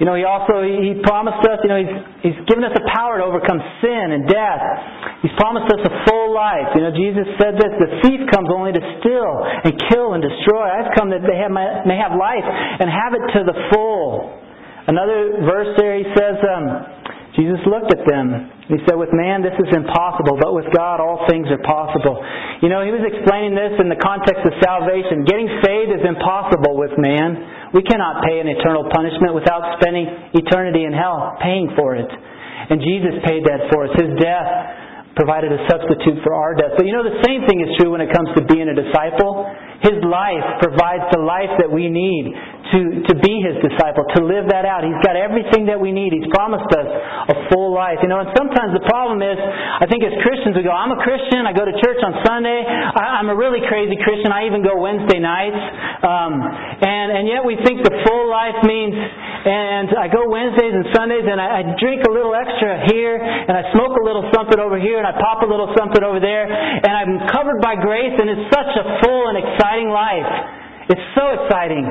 you 0.00 0.08
know, 0.08 0.16
He 0.16 0.24
also 0.24 0.64
He 0.64 0.96
promised 1.04 1.44
us. 1.44 1.60
You 1.60 1.68
know, 1.68 1.76
He's 1.76 2.32
He's 2.32 2.40
given 2.48 2.64
us 2.64 2.72
the 2.72 2.88
power 2.88 3.20
to 3.20 3.24
overcome 3.28 3.60
sin 3.84 4.16
and 4.16 4.24
death. 4.24 4.64
He's 5.20 5.36
promised 5.36 5.68
us 5.68 5.84
a 5.84 5.92
full 6.08 6.32
life. 6.32 6.72
You 6.72 6.88
know, 6.88 6.96
Jesus 6.96 7.28
said 7.36 7.60
this: 7.60 7.68
"The 7.84 8.00
thief 8.00 8.24
comes 8.32 8.48
only 8.48 8.72
to 8.72 8.80
steal 9.04 9.32
and 9.44 9.76
kill 9.92 10.16
and 10.16 10.24
destroy. 10.24 10.64
I've 10.72 10.96
come 10.96 11.12
that 11.12 11.20
they 11.28 11.36
have 11.36 11.52
my, 11.52 11.84
may 11.84 12.00
have 12.00 12.16
life 12.16 12.48
and 12.48 12.88
have 12.88 13.12
it 13.12 13.24
to 13.36 13.40
the 13.44 13.56
full." 13.76 14.40
Another 14.88 15.44
verse 15.44 15.76
there, 15.76 16.00
He 16.00 16.08
says. 16.16 16.40
Um, 16.48 16.96
Jesus 17.38 17.62
looked 17.62 17.94
at 17.94 18.02
them. 18.02 18.50
He 18.66 18.78
said, 18.86 18.98
With 18.98 19.14
man 19.14 19.42
this 19.42 19.54
is 19.54 19.70
impossible, 19.70 20.34
but 20.38 20.50
with 20.50 20.66
God 20.74 20.98
all 20.98 21.26
things 21.30 21.46
are 21.50 21.62
possible. 21.62 22.18
You 22.62 22.68
know, 22.68 22.82
he 22.82 22.90
was 22.90 23.06
explaining 23.06 23.54
this 23.54 23.78
in 23.78 23.86
the 23.86 23.98
context 23.98 24.42
of 24.42 24.52
salvation. 24.58 25.22
Getting 25.26 25.46
saved 25.62 25.94
is 25.94 26.02
impossible 26.02 26.74
with 26.74 26.94
man. 26.98 27.70
We 27.70 27.86
cannot 27.86 28.26
pay 28.26 28.42
an 28.42 28.50
eternal 28.50 28.90
punishment 28.90 29.34
without 29.34 29.78
spending 29.78 30.10
eternity 30.34 30.82
in 30.82 30.90
hell, 30.90 31.38
paying 31.38 31.70
for 31.78 31.94
it. 31.94 32.10
And 32.10 32.82
Jesus 32.82 33.14
paid 33.22 33.46
that 33.46 33.70
for 33.70 33.86
us. 33.86 33.92
His 33.94 34.10
death 34.18 35.14
provided 35.14 35.50
a 35.50 35.60
substitute 35.66 36.22
for 36.22 36.34
our 36.34 36.54
death. 36.54 36.74
But 36.78 36.86
you 36.86 36.94
know, 36.94 37.02
the 37.02 37.22
same 37.26 37.46
thing 37.46 37.62
is 37.62 37.70
true 37.78 37.94
when 37.94 38.02
it 38.02 38.10
comes 38.14 38.30
to 38.38 38.42
being 38.46 38.70
a 38.70 38.76
disciple. 38.76 39.46
His 39.82 39.98
life 40.06 40.62
provides 40.62 41.06
the 41.10 41.22
life 41.22 41.50
that 41.58 41.70
we 41.70 41.90
need 41.90 42.34
to, 42.72 42.80
to 43.10 43.14
be 43.18 43.42
His 43.42 43.58
disciple, 43.62 44.06
to 44.14 44.20
live 44.22 44.46
that 44.50 44.62
out. 44.62 44.86
He's 44.86 45.00
got 45.02 45.18
everything 45.18 45.66
that 45.66 45.78
we 45.78 45.90
need. 45.90 46.14
He's 46.14 46.30
promised 46.30 46.70
us 46.70 46.88
a 47.30 47.36
full 47.50 47.74
life. 47.74 47.98
You 48.02 48.10
know, 48.10 48.22
and 48.22 48.30
sometimes 48.38 48.74
the 48.74 48.84
problem 48.86 49.20
is, 49.22 49.36
I 49.36 49.86
think 49.90 50.06
as 50.06 50.14
Christians 50.22 50.54
we 50.54 50.62
go, 50.62 50.70
I'm 50.70 50.94
a 50.94 51.00
Christian, 51.02 51.46
I 51.46 51.52
go 51.52 51.66
to 51.66 51.74
church 51.82 51.98
on 52.02 52.22
Sunday, 52.22 52.62
I, 52.62 53.18
I'm 53.18 53.28
a 53.28 53.36
really 53.36 53.62
crazy 53.66 53.98
Christian, 53.98 54.30
I 54.30 54.46
even 54.46 54.62
go 54.62 54.78
Wednesday 54.78 55.18
nights, 55.18 55.58
um, 56.06 56.32
and, 56.40 57.08
and 57.10 57.24
yet 57.26 57.42
we 57.42 57.58
think 57.66 57.82
the 57.82 57.94
full 58.06 58.30
life 58.30 58.62
means, 58.62 58.94
and 58.94 59.90
I 59.96 60.06
go 60.06 60.28
Wednesdays 60.28 60.74
and 60.74 60.86
Sundays 60.94 61.26
and 61.26 61.40
I, 61.40 61.60
I 61.60 61.76
drink 61.80 62.06
a 62.06 62.12
little 62.12 62.36
extra 62.36 62.86
here, 62.92 63.18
and 63.18 63.54
I 63.56 63.66
smoke 63.74 63.96
a 63.98 64.04
little 64.04 64.30
something 64.30 64.60
over 64.60 64.78
here, 64.78 65.00
and 65.00 65.06
I 65.06 65.16
pop 65.18 65.42
a 65.42 65.48
little 65.48 65.72
something 65.74 66.04
over 66.04 66.20
there, 66.20 66.46
and 66.46 66.92
I'm 66.92 67.28
covered 67.32 67.58
by 67.58 67.74
grace, 67.74 68.14
and 68.14 68.28
it's 68.30 68.46
such 68.52 68.72
a 68.78 68.84
full 69.02 69.32
and 69.32 69.36
exciting 69.40 69.90
life. 69.90 70.30
It's 70.90 71.06
so 71.16 71.24
exciting. 71.40 71.86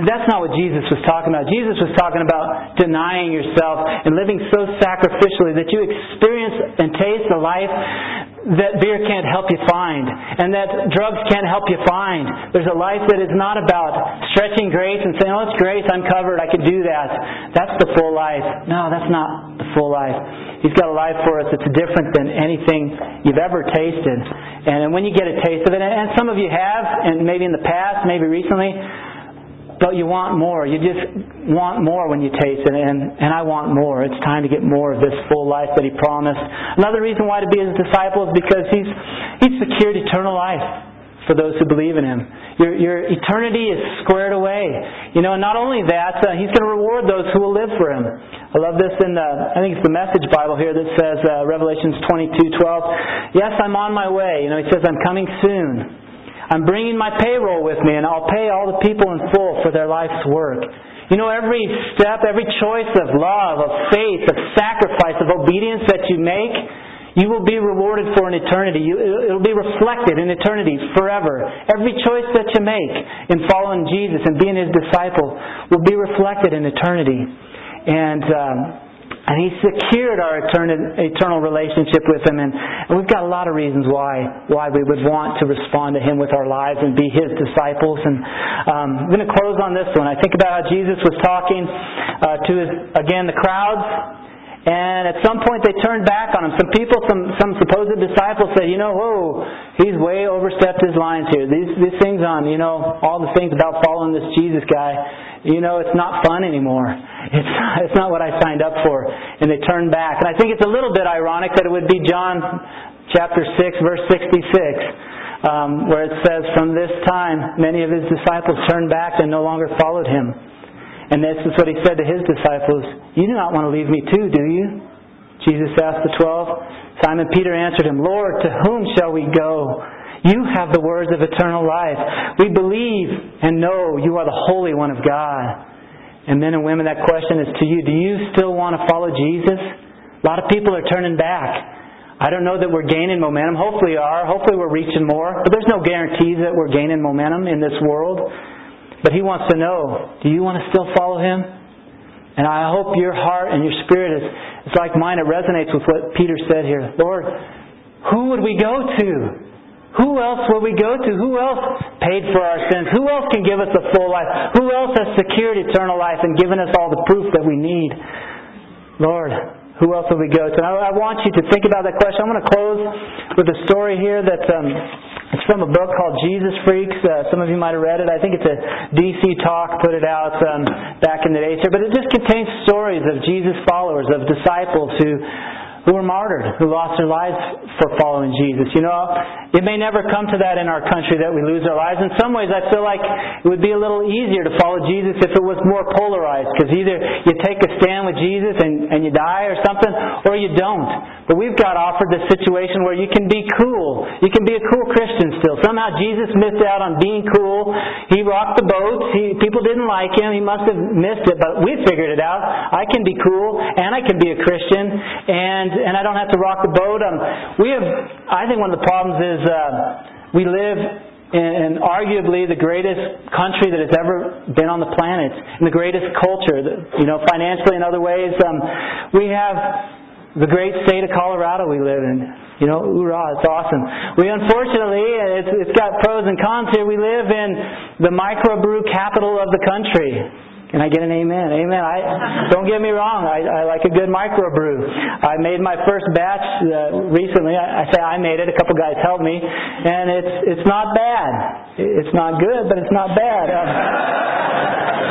That's 0.00 0.24
not 0.30 0.40
what 0.40 0.56
Jesus 0.56 0.88
was 0.88 1.04
talking 1.04 1.36
about. 1.36 1.44
Jesus 1.52 1.76
was 1.76 1.92
talking 2.00 2.24
about 2.24 2.80
denying 2.80 3.28
yourself 3.28 3.84
and 3.84 4.16
living 4.16 4.40
so 4.48 4.64
sacrificially 4.80 5.52
that 5.58 5.68
you 5.68 5.84
experience 5.84 6.80
and 6.80 6.88
taste 6.96 7.26
the 7.28 7.36
life 7.36 7.68
that 8.56 8.82
beer 8.82 8.98
can't 9.06 9.28
help 9.28 9.46
you 9.52 9.60
find 9.70 10.08
and 10.08 10.50
that 10.50 10.90
drugs 10.96 11.20
can't 11.30 11.46
help 11.46 11.68
you 11.68 11.78
find. 11.84 12.54
There's 12.56 12.70
a 12.70 12.78
life 12.78 13.04
that 13.12 13.20
is 13.20 13.30
not 13.36 13.60
about 13.60 13.94
stretching 14.34 14.72
grace 14.72 15.02
and 15.04 15.14
saying, 15.20 15.30
oh, 15.30 15.50
it's 15.50 15.58
grace, 15.60 15.86
I'm 15.92 16.08
covered, 16.08 16.40
I 16.40 16.48
can 16.48 16.64
do 16.64 16.82
that. 16.88 17.08
That's 17.54 17.76
the 17.82 17.92
full 17.94 18.16
life. 18.16 18.66
No, 18.66 18.88
that's 18.88 19.10
not 19.12 19.60
the 19.60 19.68
full 19.76 19.92
life. 19.92 20.16
He's 20.62 20.74
got 20.78 20.90
a 20.90 20.94
life 20.94 21.18
for 21.26 21.42
us 21.42 21.50
that's 21.50 21.66
different 21.74 22.14
than 22.14 22.30
anything 22.30 22.94
you've 23.26 23.42
ever 23.42 23.66
tasted. 23.66 24.18
And 24.62 24.94
when 24.94 25.02
you 25.02 25.10
get 25.10 25.26
a 25.26 25.42
taste 25.42 25.66
of 25.66 25.74
it, 25.74 25.82
and 25.82 26.14
some 26.14 26.30
of 26.30 26.38
you 26.38 26.46
have, 26.46 26.84
and 27.02 27.26
maybe 27.26 27.42
in 27.42 27.50
the 27.50 27.66
past, 27.66 28.06
maybe 28.06 28.30
recently, 28.30 28.70
but 29.82 29.98
you 29.98 30.06
want 30.06 30.38
more. 30.38 30.62
You 30.62 30.78
just 30.78 31.02
want 31.50 31.82
more 31.82 32.06
when 32.06 32.22
you 32.22 32.30
taste 32.30 32.62
it, 32.62 32.70
and, 32.70 33.18
and 33.18 33.34
I 33.34 33.42
want 33.42 33.74
more. 33.74 34.06
It's 34.06 34.14
time 34.22 34.46
to 34.46 34.50
get 34.50 34.62
more 34.62 34.94
of 34.94 35.02
this 35.02 35.12
full 35.26 35.50
life 35.50 35.74
that 35.74 35.82
He 35.82 35.90
promised. 35.98 36.38
Another 36.78 37.02
reason 37.02 37.26
why 37.26 37.42
to 37.42 37.50
be 37.50 37.58
His 37.58 37.74
disciple 37.74 38.30
is 38.30 38.32
because 38.38 38.62
He's, 38.70 38.86
he's 39.42 39.54
secured 39.58 39.98
eternal 39.98 40.38
life 40.38 40.62
for 41.26 41.34
those 41.34 41.58
who 41.58 41.66
believe 41.66 41.98
in 41.98 42.06
Him. 42.06 42.30
Your, 42.62 42.72
your 42.78 42.96
eternity 43.10 43.74
is 43.74 43.82
squared 44.06 44.30
away. 44.30 44.70
You 45.18 45.22
know, 45.26 45.34
and 45.34 45.42
not 45.42 45.58
only 45.58 45.82
that, 45.82 46.22
uh, 46.22 46.38
He's 46.38 46.54
going 46.54 46.62
to 46.62 46.72
reward 46.78 47.10
those 47.10 47.26
who 47.34 47.42
will 47.42 47.54
live 47.54 47.74
for 47.74 47.90
Him. 47.90 48.06
I 48.06 48.58
love 48.62 48.78
this 48.78 48.94
in 49.02 49.18
the, 49.18 49.28
I 49.50 49.58
think 49.66 49.82
it's 49.82 49.86
the 49.86 49.90
Message 49.90 50.22
Bible 50.30 50.54
here 50.54 50.70
that 50.70 50.88
says, 50.94 51.18
uh, 51.26 51.42
Revelations 51.42 51.98
22:12. 52.06 53.34
Yes, 53.34 53.50
I'm 53.58 53.74
on 53.74 53.90
my 53.90 54.06
way. 54.06 54.46
You 54.46 54.50
know, 54.54 54.62
He 54.62 54.70
says, 54.70 54.86
I'm 54.86 55.02
coming 55.02 55.26
soon. 55.42 56.02
I'm 56.52 56.68
bringing 56.68 57.00
my 57.00 57.16
payroll 57.16 57.64
with 57.64 57.80
me, 57.80 57.96
and 57.96 58.04
I'll 58.04 58.28
pay 58.28 58.52
all 58.52 58.76
the 58.76 58.80
people 58.84 59.08
in 59.16 59.32
full 59.32 59.64
for 59.64 59.72
their 59.72 59.88
life's 59.88 60.20
work. 60.28 60.60
You 61.08 61.16
know, 61.16 61.32
every 61.32 61.64
step, 61.96 62.20
every 62.28 62.44
choice 62.60 62.92
of 62.92 63.08
love, 63.16 63.56
of 63.64 63.72
faith, 63.88 64.28
of 64.28 64.36
sacrifice, 64.52 65.16
of 65.24 65.32
obedience 65.32 65.88
that 65.88 66.04
you 66.12 66.20
make, 66.20 66.52
you 67.16 67.32
will 67.32 67.44
be 67.44 67.56
rewarded 67.56 68.12
for 68.16 68.28
an 68.28 68.36
eternity. 68.36 68.84
it'll 68.84 69.44
be 69.44 69.56
reflected 69.56 70.20
in 70.20 70.28
eternity 70.28 70.76
forever. 70.96 71.40
Every 71.72 71.96
choice 72.04 72.28
that 72.36 72.48
you 72.52 72.60
make 72.60 72.94
in 73.32 73.48
following 73.48 73.88
Jesus 73.88 74.20
and 74.24 74.36
being 74.36 74.56
His 74.56 74.72
disciple 74.76 75.32
will 75.72 75.84
be 75.88 75.96
reflected 75.96 76.52
in 76.52 76.68
eternity. 76.68 77.20
And 77.88 78.24
um, 78.28 78.58
and 79.32 79.40
He 79.40 79.48
secured 79.64 80.20
our 80.20 80.44
eternal 80.44 81.40
relationship 81.40 82.04
with 82.04 82.20
Him. 82.28 82.36
And, 82.36 82.52
we've 82.92 83.08
got 83.08 83.24
a 83.24 83.30
lot 83.32 83.48
of 83.48 83.56
reasons 83.56 83.88
why, 83.88 84.44
why 84.52 84.68
we 84.68 84.84
would 84.84 85.00
want 85.08 85.40
to 85.40 85.48
respond 85.48 85.96
to 85.96 86.04
Him 86.04 86.20
with 86.20 86.36
our 86.36 86.44
lives 86.44 86.84
and 86.84 86.92
be 86.92 87.08
His 87.08 87.32
disciples. 87.40 87.96
And 88.04 88.20
um, 88.68 88.88
I'm 89.00 89.08
going 89.08 89.24
to 89.24 89.32
close 89.32 89.56
on 89.56 89.72
this 89.72 89.88
one. 89.96 90.04
I 90.04 90.20
think 90.20 90.36
about 90.36 90.60
how 90.60 90.64
Jesus 90.68 91.00
was 91.00 91.16
talking 91.24 91.64
uh, 91.64 92.44
to, 92.44 92.52
his, 92.60 92.70
again, 92.92 93.24
the 93.24 93.32
crowds. 93.32 93.80
And 94.68 95.10
at 95.10 95.24
some 95.24 95.40
point 95.48 95.64
they 95.64 95.74
turned 95.80 96.04
back 96.04 96.36
on 96.36 96.46
him. 96.46 96.52
Some 96.60 96.70
people, 96.76 97.00
some, 97.08 97.32
some 97.40 97.56
supposed 97.56 97.98
disciples 97.98 98.52
said, 98.54 98.68
you 98.68 98.76
know, 98.76 98.92
whoa, 98.94 99.48
he's 99.80 99.96
way 99.96 100.28
overstepped 100.28 100.78
his 100.84 100.94
lines 100.94 101.26
here. 101.32 101.48
These, 101.48 101.72
these 101.82 101.96
things 102.04 102.20
on, 102.20 102.46
you 102.46 102.60
know, 102.60 103.00
all 103.00 103.18
the 103.18 103.32
things 103.34 103.50
about 103.50 103.82
following 103.82 104.12
this 104.12 104.28
Jesus 104.36 104.62
guy 104.68 104.92
you 105.42 105.58
know, 105.58 105.82
it's 105.82 105.94
not 105.94 106.22
fun 106.22 106.46
anymore. 106.46 106.86
It's, 107.34 107.52
it's 107.86 107.96
not 107.98 108.10
what 108.10 108.22
I 108.22 108.38
signed 108.38 108.62
up 108.62 108.74
for. 108.86 109.06
And 109.10 109.50
they 109.50 109.58
turn 109.66 109.90
back. 109.90 110.22
And 110.22 110.30
I 110.30 110.38
think 110.38 110.54
it's 110.54 110.62
a 110.62 110.70
little 110.70 110.94
bit 110.94 111.06
ironic 111.06 111.50
that 111.58 111.66
it 111.66 111.72
would 111.72 111.90
be 111.90 111.98
John 112.06 112.38
chapter 113.10 113.42
6, 113.42 113.58
verse 113.82 114.02
66, 114.06 115.50
um, 115.50 115.90
where 115.90 116.06
it 116.06 116.14
says, 116.22 116.46
From 116.54 116.74
this 116.78 116.90
time, 117.10 117.58
many 117.58 117.82
of 117.82 117.90
his 117.90 118.06
disciples 118.06 118.54
turned 118.70 118.90
back 118.90 119.18
and 119.18 119.30
no 119.30 119.42
longer 119.42 119.66
followed 119.82 120.06
him. 120.06 120.30
And 121.10 121.18
this 121.18 121.36
is 121.42 121.52
what 121.58 121.66
he 121.66 121.74
said 121.82 121.98
to 121.98 122.06
his 122.06 122.22
disciples 122.24 122.86
You 123.18 123.26
do 123.26 123.34
not 123.34 123.52
want 123.52 123.66
to 123.66 123.72
leave 123.74 123.90
me 123.90 124.00
too, 124.14 124.30
do 124.30 124.44
you? 124.46 124.80
Jesus 125.42 125.74
asked 125.82 126.06
the 126.06 126.14
twelve. 126.22 126.48
Simon 127.02 127.26
Peter 127.34 127.50
answered 127.50 127.86
him, 127.86 127.98
Lord, 127.98 128.38
to 128.46 128.48
whom 128.62 128.86
shall 128.94 129.10
we 129.10 129.26
go? 129.34 129.82
You 130.22 130.46
have 130.54 130.70
the 130.70 130.80
words 130.80 131.10
of 131.10 131.18
eternal 131.18 131.66
life. 131.66 131.98
We 132.38 132.54
believe 132.54 133.10
and 133.42 133.58
know 133.58 133.98
you 133.98 134.22
are 134.22 134.26
the 134.26 134.40
Holy 134.46 134.74
One 134.74 134.94
of 134.94 135.02
God. 135.02 135.66
And 136.30 136.38
men 136.38 136.54
and 136.54 136.62
women, 136.62 136.86
that 136.86 137.02
question 137.02 137.42
is 137.42 137.50
to 137.58 137.64
you. 137.66 137.82
Do 137.82 137.90
you 137.90 138.30
still 138.30 138.54
want 138.54 138.78
to 138.78 138.86
follow 138.86 139.10
Jesus? 139.10 139.58
A 139.58 140.24
lot 140.26 140.38
of 140.38 140.46
people 140.46 140.70
are 140.78 140.86
turning 140.86 141.18
back. 141.18 141.50
I 142.22 142.30
don't 142.30 142.46
know 142.46 142.54
that 142.54 142.70
we're 142.70 142.86
gaining 142.86 143.18
momentum. 143.18 143.58
Hopefully 143.58 143.98
we 143.98 144.02
are. 144.02 144.22
Hopefully 144.22 144.54
we're 144.54 144.70
reaching 144.70 145.02
more. 145.02 145.42
But 145.42 145.50
there's 145.50 145.66
no 145.66 145.82
guarantees 145.82 146.38
that 146.38 146.54
we're 146.54 146.70
gaining 146.70 147.02
momentum 147.02 147.50
in 147.50 147.58
this 147.58 147.74
world. 147.82 148.22
But 149.02 149.10
he 149.10 149.26
wants 149.26 149.50
to 149.50 149.58
know, 149.58 150.14
do 150.22 150.30
you 150.30 150.46
want 150.46 150.62
to 150.62 150.64
still 150.70 150.86
follow 150.94 151.18
him? 151.18 151.42
And 152.38 152.46
I 152.46 152.70
hope 152.70 152.94
your 152.94 153.10
heart 153.10 153.50
and 153.50 153.66
your 153.66 153.74
spirit 153.90 154.22
is, 154.22 154.24
is 154.70 154.74
like 154.78 154.94
mine. 154.94 155.18
It 155.18 155.26
resonates 155.26 155.74
with 155.74 155.82
what 155.90 156.14
Peter 156.14 156.38
said 156.46 156.62
here. 156.62 156.94
Lord, 156.94 157.26
who 158.14 158.30
would 158.30 158.46
we 158.46 158.54
go 158.54 158.86
to? 158.86 159.50
Who 160.00 160.16
else 160.16 160.48
will 160.48 160.64
we 160.64 160.72
go 160.72 160.96
to? 160.96 161.10
Who 161.20 161.36
else 161.36 161.60
paid 162.00 162.24
for 162.32 162.40
our 162.40 162.60
sins? 162.72 162.88
Who 162.96 163.04
else 163.12 163.28
can 163.28 163.44
give 163.44 163.60
us 163.60 163.68
a 163.76 163.84
full 163.92 164.08
life? 164.08 164.56
Who 164.56 164.72
else 164.72 164.96
has 164.96 165.20
secured 165.20 165.60
eternal 165.60 166.00
life 166.00 166.24
and 166.24 166.32
given 166.40 166.56
us 166.56 166.72
all 166.80 166.88
the 166.88 167.04
proof 167.04 167.28
that 167.36 167.44
we 167.44 167.60
need? 167.60 167.92
Lord, 169.04 169.32
who 169.84 169.92
else 169.92 170.08
will 170.08 170.22
we 170.22 170.32
go 170.32 170.48
to? 170.48 170.58
I, 170.64 170.88
I 170.88 170.92
want 170.96 171.20
you 171.28 171.32
to 171.36 171.42
think 171.52 171.68
about 171.68 171.84
that 171.84 172.00
question. 172.00 172.24
I'm 172.24 172.32
going 172.32 172.40
to 172.40 172.52
close 172.54 172.80
with 173.36 173.48
a 173.52 173.58
story 173.68 174.00
here 174.00 174.24
that 174.24 174.44
um, 174.48 174.68
it's 175.36 175.44
from 175.44 175.60
a 175.60 175.68
book 175.68 175.90
called 175.92 176.16
Jesus 176.24 176.56
Freaks. 176.64 176.96
Uh, 177.04 177.28
some 177.28 177.44
of 177.44 177.52
you 177.52 177.60
might 177.60 177.76
have 177.76 177.84
read 177.84 178.00
it. 178.00 178.08
I 178.08 178.16
think 178.16 178.36
it's 178.36 178.48
a 178.48 178.56
DC 178.96 179.24
Talk 179.44 179.80
put 179.84 179.92
it 179.92 180.04
out 180.04 180.36
um, 180.40 180.64
back 181.04 181.24
in 181.28 181.36
the 181.36 181.40
days 181.40 181.60
here, 181.60 181.72
but 181.72 181.84
it 181.84 181.92
just 181.92 182.08
contains 182.12 182.48
stories 182.68 183.04
of 183.04 183.20
Jesus 183.24 183.56
followers, 183.68 184.08
of 184.12 184.24
disciples 184.24 184.92
who 185.00 185.20
who 185.84 185.98
were 185.98 186.06
martyred, 186.06 186.46
who 186.62 186.70
lost 186.70 186.94
their 186.94 187.10
lives 187.10 187.34
for 187.82 187.90
following 187.98 188.30
Jesus. 188.38 188.70
You 188.74 188.86
know, 188.86 189.02
it 189.50 189.66
may 189.66 189.74
never 189.74 190.06
come 190.06 190.30
to 190.30 190.38
that 190.38 190.54
in 190.54 190.70
our 190.70 190.86
country 190.86 191.18
that 191.18 191.34
we 191.34 191.42
lose 191.42 191.66
our 191.66 191.74
lives. 191.74 191.98
In 191.98 192.14
some 192.22 192.30
ways, 192.30 192.54
I 192.54 192.70
feel 192.70 192.86
like 192.86 193.02
it 193.02 193.48
would 193.50 193.64
be 193.64 193.74
a 193.74 193.80
little 193.80 194.06
easier 194.06 194.46
to 194.46 194.54
follow 194.62 194.86
Jesus 194.86 195.18
if 195.18 195.34
it 195.34 195.42
was 195.42 195.58
more 195.66 195.82
polarized, 195.98 196.54
because 196.54 196.70
either 196.70 196.96
you 197.26 197.34
take 197.42 197.58
a 197.66 197.70
stand 197.82 198.06
with 198.06 198.14
Jesus 198.22 198.54
and, 198.62 198.94
and 198.94 199.02
you 199.02 199.10
die 199.10 199.50
or 199.50 199.58
something, 199.66 199.90
or 200.30 200.38
you 200.38 200.54
don't. 200.54 201.26
But 201.26 201.34
we've 201.38 201.58
got 201.58 201.74
offered 201.74 202.14
this 202.14 202.26
situation 202.30 202.86
where 202.86 202.94
you 202.94 203.10
can 203.10 203.26
be 203.26 203.42
cool. 203.58 204.06
You 204.22 204.30
can 204.30 204.46
be 204.46 204.54
a 204.54 204.62
cool 204.62 204.86
Christian 204.94 205.34
still. 205.42 205.58
Somehow 205.66 205.98
Jesus 205.98 206.30
missed 206.38 206.62
out 206.62 206.78
on 206.78 207.02
being 207.02 207.26
cool. 207.34 207.74
He 208.14 208.22
rocked 208.22 208.62
the 208.62 208.66
boat. 208.66 209.10
He, 209.18 209.34
people 209.42 209.66
didn't 209.66 209.90
like 209.90 210.14
him. 210.14 210.30
He 210.30 210.42
must 210.42 210.66
have 210.70 210.78
missed 210.78 211.26
it, 211.26 211.42
but 211.42 211.62
we 211.66 211.74
figured 211.90 212.14
it 212.14 212.22
out. 212.22 212.42
I 212.70 212.86
can 212.86 213.02
be 213.02 213.18
cool, 213.18 213.58
and 213.58 213.90
I 213.94 214.02
can 214.06 214.22
be 214.22 214.30
a 214.30 214.38
Christian, 214.38 214.94
and 214.94 215.71
and 215.74 215.96
I 215.96 216.02
don't 216.02 216.16
have 216.16 216.30
to 216.32 216.40
rock 216.40 216.60
the 216.60 216.72
boat. 216.72 217.00
Um, 217.00 217.16
we 217.58 217.72
have, 217.72 217.84
I 218.28 218.44
think, 218.48 218.60
one 218.60 218.72
of 218.72 218.78
the 218.78 218.84
problems 218.84 219.16
is 219.20 219.40
uh, 219.48 220.36
we 220.36 220.44
live 220.44 220.78
in, 221.32 221.50
in 221.64 221.72
arguably 221.80 222.44
the 222.44 222.58
greatest 222.58 223.00
country 223.32 223.72
that 223.72 223.80
has 223.80 223.92
ever 223.96 224.44
been 224.52 224.68
on 224.68 224.80
the 224.80 224.92
planet, 224.96 225.32
and 225.32 225.64
the 225.64 225.72
greatest 225.72 226.12
culture. 226.20 226.60
You 227.00 227.06
know, 227.08 227.24
financially 227.28 227.76
and 227.76 227.84
other 227.84 228.00
ways, 228.00 228.36
um, 228.44 228.60
we 229.16 229.32
have 229.32 229.56
the 230.36 230.48
great 230.48 230.72
state 230.88 231.04
of 231.04 231.12
Colorado 231.12 231.68
we 231.68 231.80
live 231.80 232.00
in. 232.00 232.24
You 232.60 232.68
know, 232.68 232.80
hoorah, 232.80 233.36
it's 233.36 233.48
awesome. 233.48 233.82
We 234.16 234.28
unfortunately, 234.28 235.04
it's, 235.40 235.68
it's 235.68 235.74
got 235.76 235.98
pros 236.00 236.24
and 236.24 236.38
cons 236.38 236.70
here. 236.72 236.86
We 236.86 236.96
live 236.96 237.26
in 237.28 237.50
the 238.06 238.12
microbrew 238.12 238.86
capital 238.92 239.40
of 239.40 239.50
the 239.50 239.60
country. 239.66 240.51
Can 240.72 240.80
I 240.80 240.88
get 240.88 241.04
an 241.04 241.12
amen? 241.12 241.52
Amen. 241.52 241.84
I 241.84 242.48
don't 242.48 242.64
get 242.64 242.80
me 242.80 242.88
wrong. 242.96 243.28
I, 243.28 243.44
I 243.44 243.62
like 243.68 243.84
a 243.84 243.92
good 243.92 244.08
microbrew. 244.08 244.88
I 245.20 245.36
made 245.36 245.60
my 245.60 245.76
first 245.84 246.08
batch 246.16 246.40
uh, 246.64 247.12
recently. 247.12 247.60
I, 247.60 247.84
I 247.84 247.92
say 247.92 248.00
I 248.00 248.16
made 248.16 248.40
it. 248.40 248.48
A 248.48 248.56
couple 248.56 248.72
guys 248.72 248.96
helped 249.04 249.20
me, 249.20 249.36
and 249.36 250.08
it's 250.08 250.56
it's 250.56 250.64
not 250.64 250.96
bad. 250.96 251.76
It's 251.76 252.14
not 252.16 252.40
good, 252.40 252.72
but 252.72 252.80
it's 252.80 252.88
not 252.88 253.12
bad. 253.12 253.52
Uh, 253.52 254.32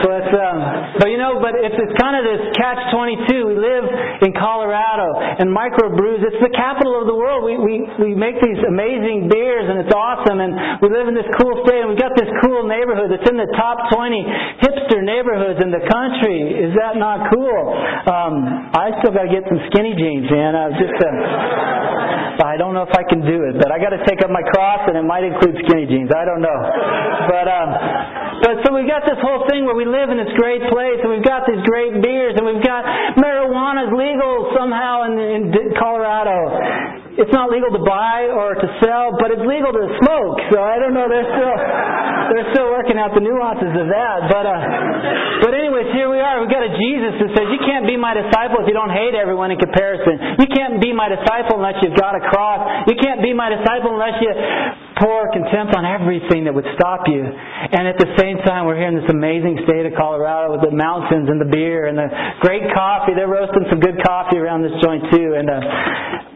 but 0.02 0.28
um, 0.34 0.58
but 0.98 1.08
you 1.14 1.22
know, 1.22 1.38
but 1.38 1.54
it's 1.54 1.78
it's 1.78 1.94
kind 2.02 2.18
of 2.18 2.26
this 2.26 2.42
catch 2.58 2.82
twenty 2.90 3.14
two. 3.30 3.54
We 3.54 3.58
live 3.62 3.86
in 4.26 4.34
Colorado, 4.34 5.14
and 5.38 5.46
microbrews. 5.46 6.26
It's 6.26 6.42
the 6.42 6.54
capital 6.58 6.98
of 6.98 7.06
the 7.06 7.14
world. 7.14 7.46
We 7.46 7.62
we 7.62 7.76
we 8.02 8.12
make 8.18 8.42
these 8.42 8.58
amazing 8.66 9.30
beers, 9.30 9.70
and 9.70 9.78
it's 9.78 9.94
awesome. 9.94 10.42
And 10.42 10.82
we 10.82 10.90
live 10.90 11.06
in 11.06 11.14
this 11.14 11.30
cool 11.38 11.54
state, 11.70 11.86
and 11.86 11.94
we've 11.94 12.02
got 12.02 12.18
this 12.18 12.30
cool 12.42 12.66
neighborhood 12.66 13.14
that's 13.14 13.30
in 13.30 13.38
the 13.38 13.50
top 13.54 13.94
twenty 13.94 14.26
hipster 14.64 15.06
neighborhoods 15.06 15.51
neighborhoods 15.52 15.64
in 15.64 15.72
the 15.72 15.84
country. 15.88 16.68
Is 16.68 16.74
that 16.80 16.96
not 16.96 17.32
cool? 17.32 17.64
Um, 18.08 18.72
I 18.74 18.96
still 19.00 19.12
got 19.12 19.28
to 19.28 19.32
get 19.32 19.44
some 19.48 19.60
skinny 19.72 19.94
jeans, 19.96 20.28
man. 20.32 20.56
I 20.56 20.70
just, 20.76 20.98
uh, 21.00 22.48
I 22.48 22.56
don't 22.58 22.74
know 22.74 22.84
if 22.84 22.96
I 22.96 23.04
can 23.04 23.22
do 23.22 23.44
it, 23.52 23.60
but 23.60 23.72
I 23.72 23.78
got 23.80 23.92
to 23.92 24.02
take 24.08 24.24
up 24.24 24.32
my 24.32 24.44
cross, 24.56 24.88
and 24.88 24.98
it 24.98 25.06
might 25.06 25.24
include 25.24 25.56
skinny 25.68 25.86
jeans. 25.86 26.10
I 26.12 26.26
don't 26.26 26.42
know, 26.42 26.60
but 27.28 27.46
um, 27.48 27.70
but 28.42 28.54
so 28.66 28.74
we've 28.74 28.90
got 28.90 29.06
this 29.06 29.20
whole 29.22 29.46
thing 29.52 29.66
where 29.66 29.78
we 29.78 29.86
live 29.86 30.10
in 30.10 30.18
this 30.18 30.34
great 30.40 30.64
place, 30.72 31.00
and 31.04 31.12
we've 31.12 31.28
got 31.28 31.46
these 31.46 31.62
great 31.68 32.02
beers, 32.02 32.34
and 32.38 32.46
we've 32.48 32.64
got 32.64 32.82
marijuana's 33.20 33.94
legal 33.94 34.52
somehow 34.58 35.06
in, 35.06 35.14
in 35.20 35.54
Colorado 35.78 37.01
it's 37.20 37.34
not 37.36 37.52
legal 37.52 37.68
to 37.76 37.84
buy 37.84 38.32
or 38.32 38.56
to 38.56 38.68
sell, 38.80 39.16
but 39.20 39.36
it's 39.36 39.44
legal 39.44 39.76
to 39.76 39.86
smoke. 40.00 40.40
So 40.48 40.64
I 40.64 40.80
don't 40.80 40.96
know. 40.96 41.12
They're 41.12 41.28
still 41.28 41.56
they're 42.32 42.50
still 42.56 42.70
working 42.72 42.96
out 42.96 43.12
the 43.12 43.20
nuances 43.20 43.76
of 43.76 43.88
that. 43.92 44.18
But 44.32 44.46
uh, 44.48 44.60
but 45.44 45.52
anyways, 45.52 45.92
here 45.92 46.08
we 46.08 46.24
are. 46.24 46.40
We've 46.40 46.54
got 46.54 46.64
a 46.64 46.72
Jesus 46.72 47.14
that 47.20 47.30
says 47.36 47.46
you 47.52 47.62
can't 47.68 47.84
be 47.84 48.00
my 48.00 48.16
disciple 48.16 48.64
if 48.64 48.68
you 48.72 48.76
don't 48.78 48.94
hate 48.94 49.12
everyone 49.12 49.52
in 49.52 49.60
comparison. 49.60 50.40
You 50.40 50.48
can't 50.48 50.80
be 50.80 50.96
my 50.96 51.12
disciple 51.12 51.60
unless 51.60 51.84
you've 51.84 52.00
got 52.00 52.16
a 52.16 52.24
cross. 52.24 52.88
You 52.88 52.96
can't 52.96 53.20
be 53.20 53.36
my 53.36 53.52
disciple 53.52 53.92
unless 53.92 54.16
you 54.24 54.32
pour 55.02 55.34
contempt 55.34 55.74
on 55.74 55.82
everything 55.82 56.46
that 56.46 56.54
would 56.54 56.70
stop 56.78 57.10
you. 57.10 57.26
And 57.26 57.90
at 57.90 57.98
the 57.98 58.14
same 58.22 58.38
time, 58.46 58.70
we're 58.70 58.78
here 58.78 58.94
in 58.94 58.98
this 59.02 59.10
amazing 59.10 59.66
state 59.66 59.90
of 59.90 59.98
Colorado 59.98 60.54
with 60.54 60.62
the 60.62 60.70
mountains 60.70 61.26
and 61.26 61.42
the 61.42 61.50
beer 61.50 61.90
and 61.90 61.98
the 61.98 62.08
great 62.46 62.62
coffee. 62.70 63.18
They're 63.18 63.32
roasting 63.32 63.66
some 63.74 63.82
good 63.82 63.98
coffee 64.06 64.38
around 64.38 64.62
this 64.62 64.78
joint 64.86 65.02
too. 65.10 65.34
And 65.34 65.50
uh, 65.50 65.58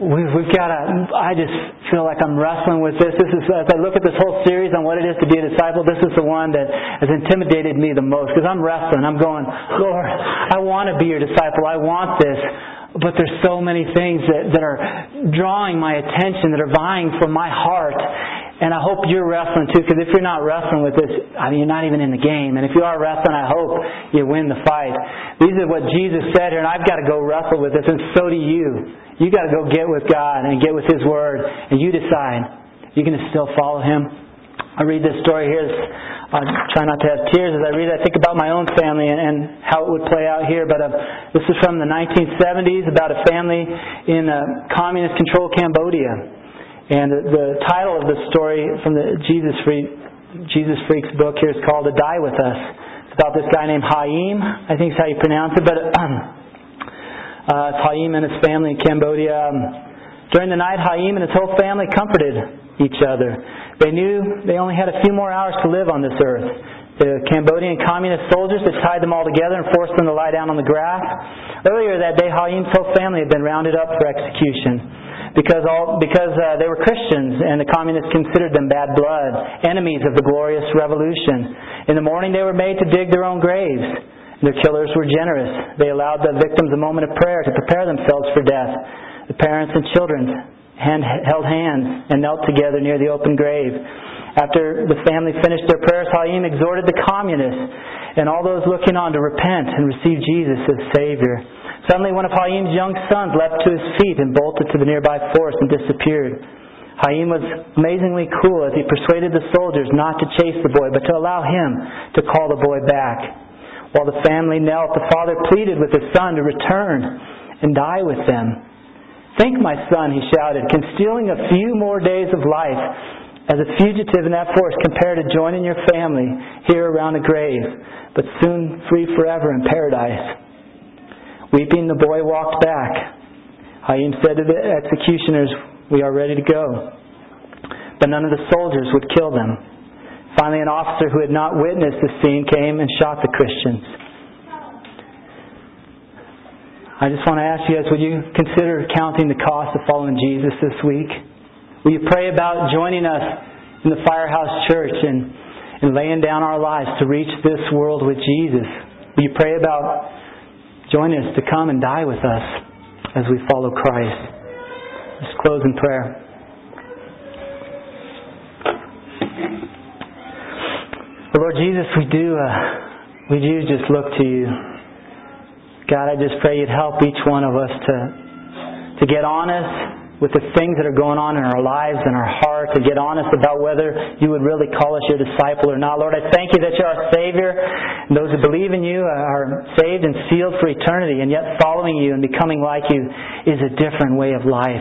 we've, 0.02 0.30
we've 0.34 0.52
got 0.52 0.74
a. 0.74 0.82
I 1.14 1.38
just 1.38 1.54
feel 1.94 2.02
like 2.02 2.18
I'm 2.18 2.34
wrestling 2.34 2.82
with 2.82 2.98
this. 2.98 3.14
This 3.14 3.30
is 3.30 3.46
as 3.46 3.70
I 3.70 3.78
look 3.78 3.94
at 3.94 4.02
this 4.02 4.18
whole 4.18 4.42
series 4.42 4.74
on 4.74 4.82
what 4.82 4.98
it 4.98 5.06
is 5.06 5.14
to 5.22 5.28
be 5.30 5.38
a 5.38 5.46
disciple. 5.46 5.86
This 5.86 6.02
is 6.02 6.10
the 6.18 6.26
one 6.26 6.50
that 6.50 6.66
has 6.66 7.08
intimidated 7.08 7.78
me 7.78 7.94
the 7.94 8.04
most 8.04 8.34
because 8.34 8.44
I'm 8.44 8.58
wrestling. 8.58 9.06
I'm 9.06 9.22
going, 9.22 9.46
Lord, 9.78 10.10
I 10.10 10.58
want 10.58 10.90
to 10.90 10.98
be 10.98 11.06
your 11.06 11.22
disciple. 11.22 11.62
I 11.62 11.78
want 11.78 12.18
this 12.18 12.40
but 12.96 13.12
there's 13.12 13.44
so 13.44 13.60
many 13.60 13.84
things 13.92 14.22
that, 14.24 14.56
that 14.56 14.62
are 14.64 14.80
drawing 15.36 15.78
my 15.78 16.00
attention, 16.00 16.48
that 16.56 16.64
are 16.64 16.72
vying 16.72 17.12
for 17.20 17.28
my 17.28 17.50
heart. 17.52 18.00
And 18.56 18.72
I 18.72 18.80
hope 18.80 19.04
you're 19.12 19.28
wrestling 19.28 19.68
too, 19.68 19.84
because 19.84 20.00
if 20.00 20.08
you're 20.16 20.24
not 20.24 20.40
wrestling 20.40 20.80
with 20.80 20.96
this, 20.96 21.12
I 21.36 21.52
mean, 21.52 21.60
you're 21.60 21.68
not 21.68 21.84
even 21.84 22.00
in 22.00 22.08
the 22.08 22.20
game. 22.20 22.56
And 22.56 22.64
if 22.64 22.72
you 22.72 22.80
are 22.88 22.96
wrestling, 22.96 23.36
I 23.36 23.44
hope 23.52 23.76
you 24.16 24.24
win 24.24 24.48
the 24.48 24.56
fight. 24.64 24.96
These 25.44 25.52
are 25.60 25.68
what 25.68 25.84
Jesus 25.92 26.24
said 26.32 26.56
here, 26.56 26.64
and 26.64 26.68
I've 26.68 26.88
got 26.88 26.96
to 26.96 27.04
go 27.04 27.20
wrestle 27.20 27.60
with 27.60 27.76
this, 27.76 27.84
and 27.84 28.16
so 28.16 28.32
do 28.32 28.38
you. 28.40 28.96
You 29.20 29.28
got 29.28 29.44
to 29.48 29.52
go 29.52 29.68
get 29.68 29.84
with 29.84 30.08
God 30.08 30.48
and 30.48 30.56
get 30.64 30.72
with 30.72 30.88
His 30.88 31.04
Word, 31.04 31.44
and 31.44 31.76
you 31.76 31.92
decide. 31.92 32.96
You're 32.96 33.04
going 33.04 33.20
to 33.20 33.28
still 33.28 33.48
follow 33.60 33.84
Him. 33.84 34.08
I 34.76 34.88
read 34.88 35.04
this 35.04 35.20
story 35.20 35.52
here. 35.52 35.68
I 36.32 36.40
try 36.72 36.88
not 36.88 36.96
to 37.00 37.08
have 37.12 37.20
tears 37.36 37.52
as 37.52 37.60
I 37.60 37.76
read 37.76 37.92
it. 37.92 37.96
I 37.96 38.02
think 38.02 38.16
about 38.16 38.40
my 38.40 38.50
own 38.56 38.64
family 38.72 39.08
and, 39.08 39.20
and 39.20 39.36
how 39.64 39.84
it 39.84 39.88
would 39.92 40.08
play 40.08 40.24
out 40.24 40.48
here. 40.48 40.64
But 40.64 40.80
uh, 40.80 40.88
this 41.36 41.44
is 41.44 41.56
from 41.60 41.76
the 41.76 41.88
1970s 41.88 42.88
about 42.88 43.12
a 43.12 43.20
family 43.28 43.68
in 44.08 44.28
uh, 44.28 44.68
communist-controlled 44.72 45.54
Cambodia. 45.56 46.45
And 46.86 47.10
the, 47.10 47.58
title 47.66 47.98
of 47.98 48.06
the 48.06 48.14
story 48.30 48.62
from 48.86 48.94
the 48.94 49.18
Jesus 49.26 49.58
Jesus 50.54 50.78
Freaks 50.86 51.10
book 51.18 51.34
here 51.42 51.50
is 51.50 51.58
called 51.66 51.82
"To 51.90 51.90
Die 51.90 52.18
with 52.22 52.38
Us." 52.38 52.58
It's 53.10 53.18
about 53.18 53.34
this 53.34 53.42
guy 53.50 53.66
named 53.66 53.82
Haim. 53.82 54.38
I 54.38 54.78
think 54.78 54.94
is 54.94 54.98
how 54.98 55.10
you 55.10 55.18
pronounce 55.18 55.58
it, 55.58 55.66
but 55.66 55.74
uh, 55.82 57.74
it's 57.74 57.82
Haim 57.82 58.14
and 58.14 58.22
his 58.30 58.38
family 58.38 58.78
in 58.78 58.78
Cambodia. 58.78 59.34
Um, 59.34 60.30
during 60.30 60.46
the 60.46 60.62
night, 60.62 60.78
Haim 60.78 61.18
and 61.18 61.26
his 61.26 61.34
whole 61.34 61.58
family 61.58 61.90
comforted 61.90 62.38
each 62.78 63.02
other. 63.02 63.34
They 63.82 63.90
knew 63.90 64.46
they 64.46 64.62
only 64.62 64.78
had 64.78 64.86
a 64.86 65.02
few 65.02 65.10
more 65.10 65.34
hours 65.34 65.58
to 65.62 65.68
live 65.68 65.90
on 65.90 66.06
this 66.06 66.14
earth. 66.22 66.46
The 67.02 67.26
Cambodian 67.26 67.82
communist 67.82 68.30
soldiers 68.30 68.62
had 68.62 68.78
tied 68.86 69.02
them 69.02 69.10
all 69.10 69.26
together 69.26 69.58
and 69.58 69.66
forced 69.74 69.98
them 69.98 70.06
to 70.06 70.14
lie 70.14 70.30
down 70.30 70.54
on 70.54 70.56
the 70.56 70.64
grass. 70.64 71.02
Earlier 71.66 71.98
that 71.98 72.14
day, 72.14 72.30
Haim's 72.30 72.70
whole 72.78 72.94
family 72.94 73.26
had 73.26 73.28
been 73.28 73.42
rounded 73.42 73.74
up 73.74 73.90
for 73.98 74.06
execution. 74.06 75.05
Because 75.36 75.62
all 75.68 76.00
because 76.00 76.32
uh, 76.32 76.56
they 76.56 76.66
were 76.66 76.80
Christians 76.80 77.38
and 77.44 77.60
the 77.60 77.68
communists 77.68 78.08
considered 78.08 78.56
them 78.56 78.72
bad 78.72 78.96
blood, 78.96 79.62
enemies 79.68 80.00
of 80.08 80.16
the 80.16 80.24
glorious 80.24 80.64
revolution. 80.72 81.92
In 81.92 81.94
the 81.94 82.02
morning 82.02 82.32
they 82.32 82.42
were 82.42 82.56
made 82.56 82.80
to 82.80 82.86
dig 82.88 83.12
their 83.12 83.22
own 83.22 83.38
graves. 83.38 83.84
Their 84.40 84.56
killers 84.64 84.92
were 84.96 85.08
generous. 85.08 85.76
They 85.80 85.92
allowed 85.92 86.24
the 86.24 86.36
victims 86.36 86.72
a 86.72 86.80
moment 86.80 87.08
of 87.08 87.16
prayer 87.20 87.44
to 87.44 87.52
prepare 87.52 87.88
themselves 87.88 88.28
for 88.32 88.44
death. 88.44 89.32
The 89.32 89.36
parents 89.36 89.72
and 89.76 89.84
children 89.96 90.28
hand, 90.76 91.04
held 91.24 91.44
hands 91.44 92.08
and 92.12 92.20
knelt 92.20 92.44
together 92.44 92.80
near 92.80 93.00
the 93.00 93.08
open 93.08 93.36
grave. 93.36 93.72
After 94.36 94.84
the 94.84 95.00
family 95.08 95.32
finished 95.40 95.64
their 95.68 95.80
prayers, 95.80 96.08
Haim 96.12 96.44
exhorted 96.44 96.84
the 96.84 96.96
communists 97.08 97.72
and 98.20 98.28
all 98.28 98.44
those 98.44 98.64
looking 98.68 98.96
on 98.96 99.12
to 99.16 99.20
repent 99.20 99.72
and 99.72 99.88
receive 99.88 100.20
Jesus 100.20 100.60
as 100.68 100.78
Savior. 100.92 101.40
Suddenly, 101.86 102.10
one 102.10 102.26
of 102.26 102.34
Haim's 102.34 102.74
young 102.74 102.90
sons 103.06 103.30
leapt 103.38 103.62
to 103.62 103.70
his 103.70 103.86
feet 104.02 104.18
and 104.18 104.34
bolted 104.34 104.66
to 104.74 104.78
the 104.78 104.88
nearby 104.88 105.22
forest 105.38 105.58
and 105.62 105.70
disappeared. 105.70 106.42
Haim 107.06 107.28
was 107.28 107.44
amazingly 107.76 108.26
cool 108.42 108.64
as 108.66 108.72
he 108.72 108.82
persuaded 108.88 109.30
the 109.30 109.44
soldiers 109.52 109.86
not 109.92 110.18
to 110.18 110.26
chase 110.40 110.56
the 110.64 110.72
boy, 110.72 110.88
but 110.90 111.04
to 111.04 111.14
allow 111.14 111.44
him 111.44 111.70
to 112.16 112.26
call 112.26 112.48
the 112.50 112.58
boy 112.58 112.80
back. 112.88 113.20
While 113.92 114.08
the 114.08 114.18
family 114.26 114.58
knelt, 114.58 114.96
the 114.96 115.06
father 115.12 115.36
pleaded 115.52 115.78
with 115.78 115.92
his 115.92 116.08
son 116.16 116.34
to 116.34 116.42
return 116.42 117.04
and 117.62 117.76
die 117.76 118.02
with 118.02 118.18
them. 118.26 118.64
Think, 119.38 119.60
my 119.60 119.76
son, 119.92 120.10
he 120.10 120.24
shouted, 120.32 120.66
can 120.72 120.82
stealing 120.96 121.28
a 121.28 121.38
few 121.52 121.76
more 121.76 122.00
days 122.00 122.32
of 122.32 122.40
life 122.48 122.82
as 123.52 123.60
a 123.60 123.68
fugitive 123.78 124.24
in 124.24 124.32
that 124.32 124.50
forest 124.56 124.80
compared 124.82 125.20
to 125.20 125.28
joining 125.30 125.62
your 125.62 125.78
family 125.92 126.26
here 126.66 126.90
around 126.90 127.14
a 127.14 127.22
grave, 127.22 127.62
but 128.16 128.24
soon 128.42 128.82
free 128.88 129.06
forever 129.14 129.52
in 129.52 129.62
paradise. 129.68 130.45
Weeping, 131.56 131.88
the 131.88 131.96
boy 131.96 132.20
walked 132.20 132.60
back. 132.60 133.16
Haim 133.88 134.12
said 134.20 134.36
to 134.36 134.44
the 134.44 134.60
executioners, 134.76 135.48
We 135.88 136.04
are 136.04 136.12
ready 136.12 136.36
to 136.36 136.44
go. 136.44 136.92
But 137.96 138.12
none 138.12 138.28
of 138.28 138.30
the 138.30 138.44
soldiers 138.52 138.84
would 138.92 139.08
kill 139.16 139.32
them. 139.32 139.56
Finally, 140.36 140.60
an 140.60 140.68
officer 140.68 141.08
who 141.08 141.24
had 141.24 141.32
not 141.32 141.56
witnessed 141.56 141.96
the 142.04 142.12
scene 142.20 142.44
came 142.44 142.76
and 142.84 142.90
shot 143.00 143.24
the 143.24 143.32
Christians. 143.32 143.80
I 147.00 147.08
just 147.08 147.24
want 147.24 147.40
to 147.40 147.46
ask 147.48 147.64
you 147.72 147.80
guys, 147.80 147.88
would 147.88 148.04
you 148.04 148.20
consider 148.36 148.84
counting 148.92 149.32
the 149.32 149.40
cost 149.40 149.72
of 149.72 149.80
following 149.88 150.20
Jesus 150.20 150.52
this 150.60 150.76
week? 150.84 151.08
Will 151.88 151.96
you 151.96 152.04
pray 152.12 152.28
about 152.28 152.68
joining 152.68 153.08
us 153.08 153.24
in 153.80 153.96
the 153.96 154.04
Firehouse 154.04 154.68
Church 154.68 154.92
and, 154.92 155.32
and 155.80 155.96
laying 155.96 156.20
down 156.20 156.44
our 156.44 156.60
lives 156.60 156.88
to 157.00 157.08
reach 157.08 157.32
this 157.40 157.64
world 157.72 158.04
with 158.04 158.20
Jesus? 158.20 158.68
Will 159.16 159.24
you 159.24 159.32
pray 159.32 159.56
about 159.56 160.12
joining 160.92 161.18
us 161.18 161.34
to 161.36 161.42
come 161.50 161.70
and 161.70 161.80
die 161.80 162.04
with 162.04 162.18
us 162.18 162.46
as 163.14 163.24
we 163.30 163.38
follow 163.50 163.70
Christ? 163.70 164.20
Let's 165.22 165.34
close 165.44 165.62
in 165.64 165.74
prayer. 165.74 166.22
Lord 171.38 171.54
Jesus, 171.56 171.86
we 171.98 172.04
do, 172.10 172.36
uh, 172.36 173.30
we 173.30 173.40
do 173.40 173.60
just 173.62 173.90
look 173.90 174.06
to 174.18 174.24
you. 174.24 174.46
God, 175.88 176.08
I 176.10 176.16
just 176.16 176.40
pray 176.40 176.58
you'd 176.58 176.68
help 176.68 177.02
each 177.02 177.20
one 177.26 177.44
of 177.44 177.54
us 177.54 177.70
to, 177.70 178.96
to 179.00 179.06
get 179.06 179.24
honest 179.24 180.05
with 180.16 180.32
the 180.32 180.40
things 180.56 180.80
that 180.80 180.88
are 180.88 180.96
going 180.96 181.20
on 181.20 181.36
in 181.36 181.44
our 181.44 181.60
lives 181.60 182.00
and 182.00 182.16
our 182.16 182.30
heart, 182.40 182.72
to 182.72 182.80
get 182.80 182.96
honest 182.96 183.28
about 183.36 183.60
whether 183.60 184.16
you 184.16 184.32
would 184.32 184.40
really 184.40 184.64
call 184.72 184.96
us 184.96 185.04
your 185.12 185.20
disciple 185.20 185.68
or 185.68 185.76
not. 185.76 186.00
Lord, 186.00 186.16
I 186.16 186.32
thank 186.32 186.56
you 186.56 186.60
that 186.64 186.72
you're 186.80 186.88
our 186.88 187.12
Savior. 187.12 187.52
And 187.52 188.16
those 188.16 188.32
who 188.32 188.40
believe 188.40 188.72
in 188.72 188.80
you 188.80 189.04
are 189.04 189.68
saved 189.76 190.08
and 190.08 190.16
sealed 190.32 190.56
for 190.56 190.72
eternity, 190.72 191.20
and 191.20 191.28
yet 191.28 191.60
following 191.60 192.00
you 192.00 192.16
and 192.16 192.24
becoming 192.24 192.64
like 192.64 192.88
you 192.88 193.04
is 193.44 193.60
a 193.60 193.76
different 193.76 194.16
way 194.16 194.32
of 194.32 194.48
life. 194.48 194.80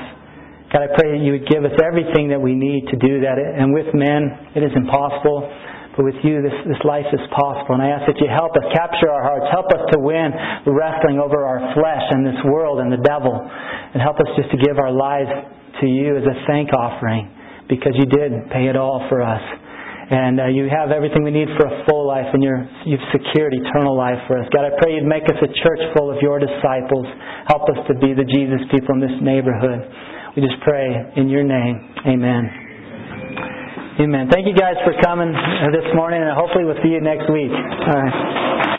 God, 0.71 0.87
I 0.87 0.89
pray 0.95 1.19
that 1.19 1.21
you 1.23 1.35
would 1.35 1.47
give 1.51 1.67
us 1.67 1.75
everything 1.83 2.31
that 2.31 2.39
we 2.39 2.55
need 2.55 2.87
to 2.91 2.97
do 2.97 3.21
that. 3.27 3.35
And 3.35 3.75
with 3.75 3.91
men, 3.91 4.55
it 4.55 4.63
is 4.63 4.71
impossible. 4.71 5.51
But 5.95 6.03
with 6.03 6.19
you, 6.27 6.43
this, 6.43 6.55
this 6.67 6.83
life 6.83 7.07
is 7.15 7.23
possible. 7.31 7.79
And 7.79 7.83
I 7.83 7.95
ask 7.95 8.03
that 8.05 8.19
you 8.19 8.27
help 8.27 8.51
us 8.59 8.67
capture 8.75 9.07
our 9.07 9.23
hearts. 9.23 9.47
Help 9.47 9.71
us 9.71 9.83
to 9.95 9.97
win 9.97 10.31
the 10.67 10.75
wrestling 10.75 11.23
over 11.23 11.43
our 11.47 11.71
flesh 11.71 12.05
and 12.11 12.27
this 12.27 12.39
world 12.51 12.83
and 12.83 12.91
the 12.91 12.99
devil. 12.99 13.31
And 13.31 14.03
help 14.03 14.19
us 14.19 14.27
just 14.35 14.51
to 14.51 14.59
give 14.59 14.75
our 14.75 14.91
lives 14.91 15.31
to 15.79 15.85
you 15.87 16.19
as 16.19 16.27
a 16.27 16.35
thank 16.47 16.75
offering 16.75 17.31
because 17.71 17.95
you 17.95 18.05
did 18.05 18.31
pay 18.51 18.67
it 18.67 18.75
all 18.75 19.07
for 19.07 19.23
us. 19.23 19.41
And 20.05 20.37
uh, 20.37 20.47
you 20.53 20.69
have 20.69 20.91
everything 20.91 21.23
we 21.23 21.31
need 21.31 21.49
for 21.57 21.65
a 21.65 21.81
full 21.89 22.05
life, 22.05 22.29
and 22.31 22.43
you're, 22.43 22.61
you've 22.85 23.01
secured 23.09 23.57
eternal 23.57 23.97
life 23.97 24.21
for 24.27 24.37
us. 24.37 24.45
God, 24.53 24.61
I 24.61 24.77
pray 24.77 24.93
you'd 24.93 25.09
make 25.09 25.23
us 25.23 25.39
a 25.41 25.49
church 25.65 25.81
full 25.97 26.13
of 26.13 26.21
your 26.21 26.37
disciples. 26.37 27.07
Help 27.47 27.63
us 27.73 27.81
to 27.87 27.95
be 27.97 28.13
the 28.13 28.27
Jesus 28.29 28.61
people 28.69 28.93
in 28.93 29.01
this 29.01 29.17
neighborhood. 29.21 29.81
We 30.35 30.43
just 30.43 30.61
pray 30.61 30.93
in 31.17 31.27
your 31.27 31.43
name. 31.43 31.95
Amen. 32.05 32.64
Amen. 33.99 34.27
Thank 34.29 34.45
you 34.45 34.53
guys 34.53 34.75
for 34.83 34.93
coming 35.01 35.33
uh, 35.33 35.71
this 35.71 35.87
morning, 35.95 36.21
and 36.21 36.31
hopefully 36.35 36.65
we'll 36.65 36.81
see 36.83 36.89
you 36.89 36.99
next 37.01 37.31
week. 37.31 37.51
All 37.51 37.95
right. 37.95 38.74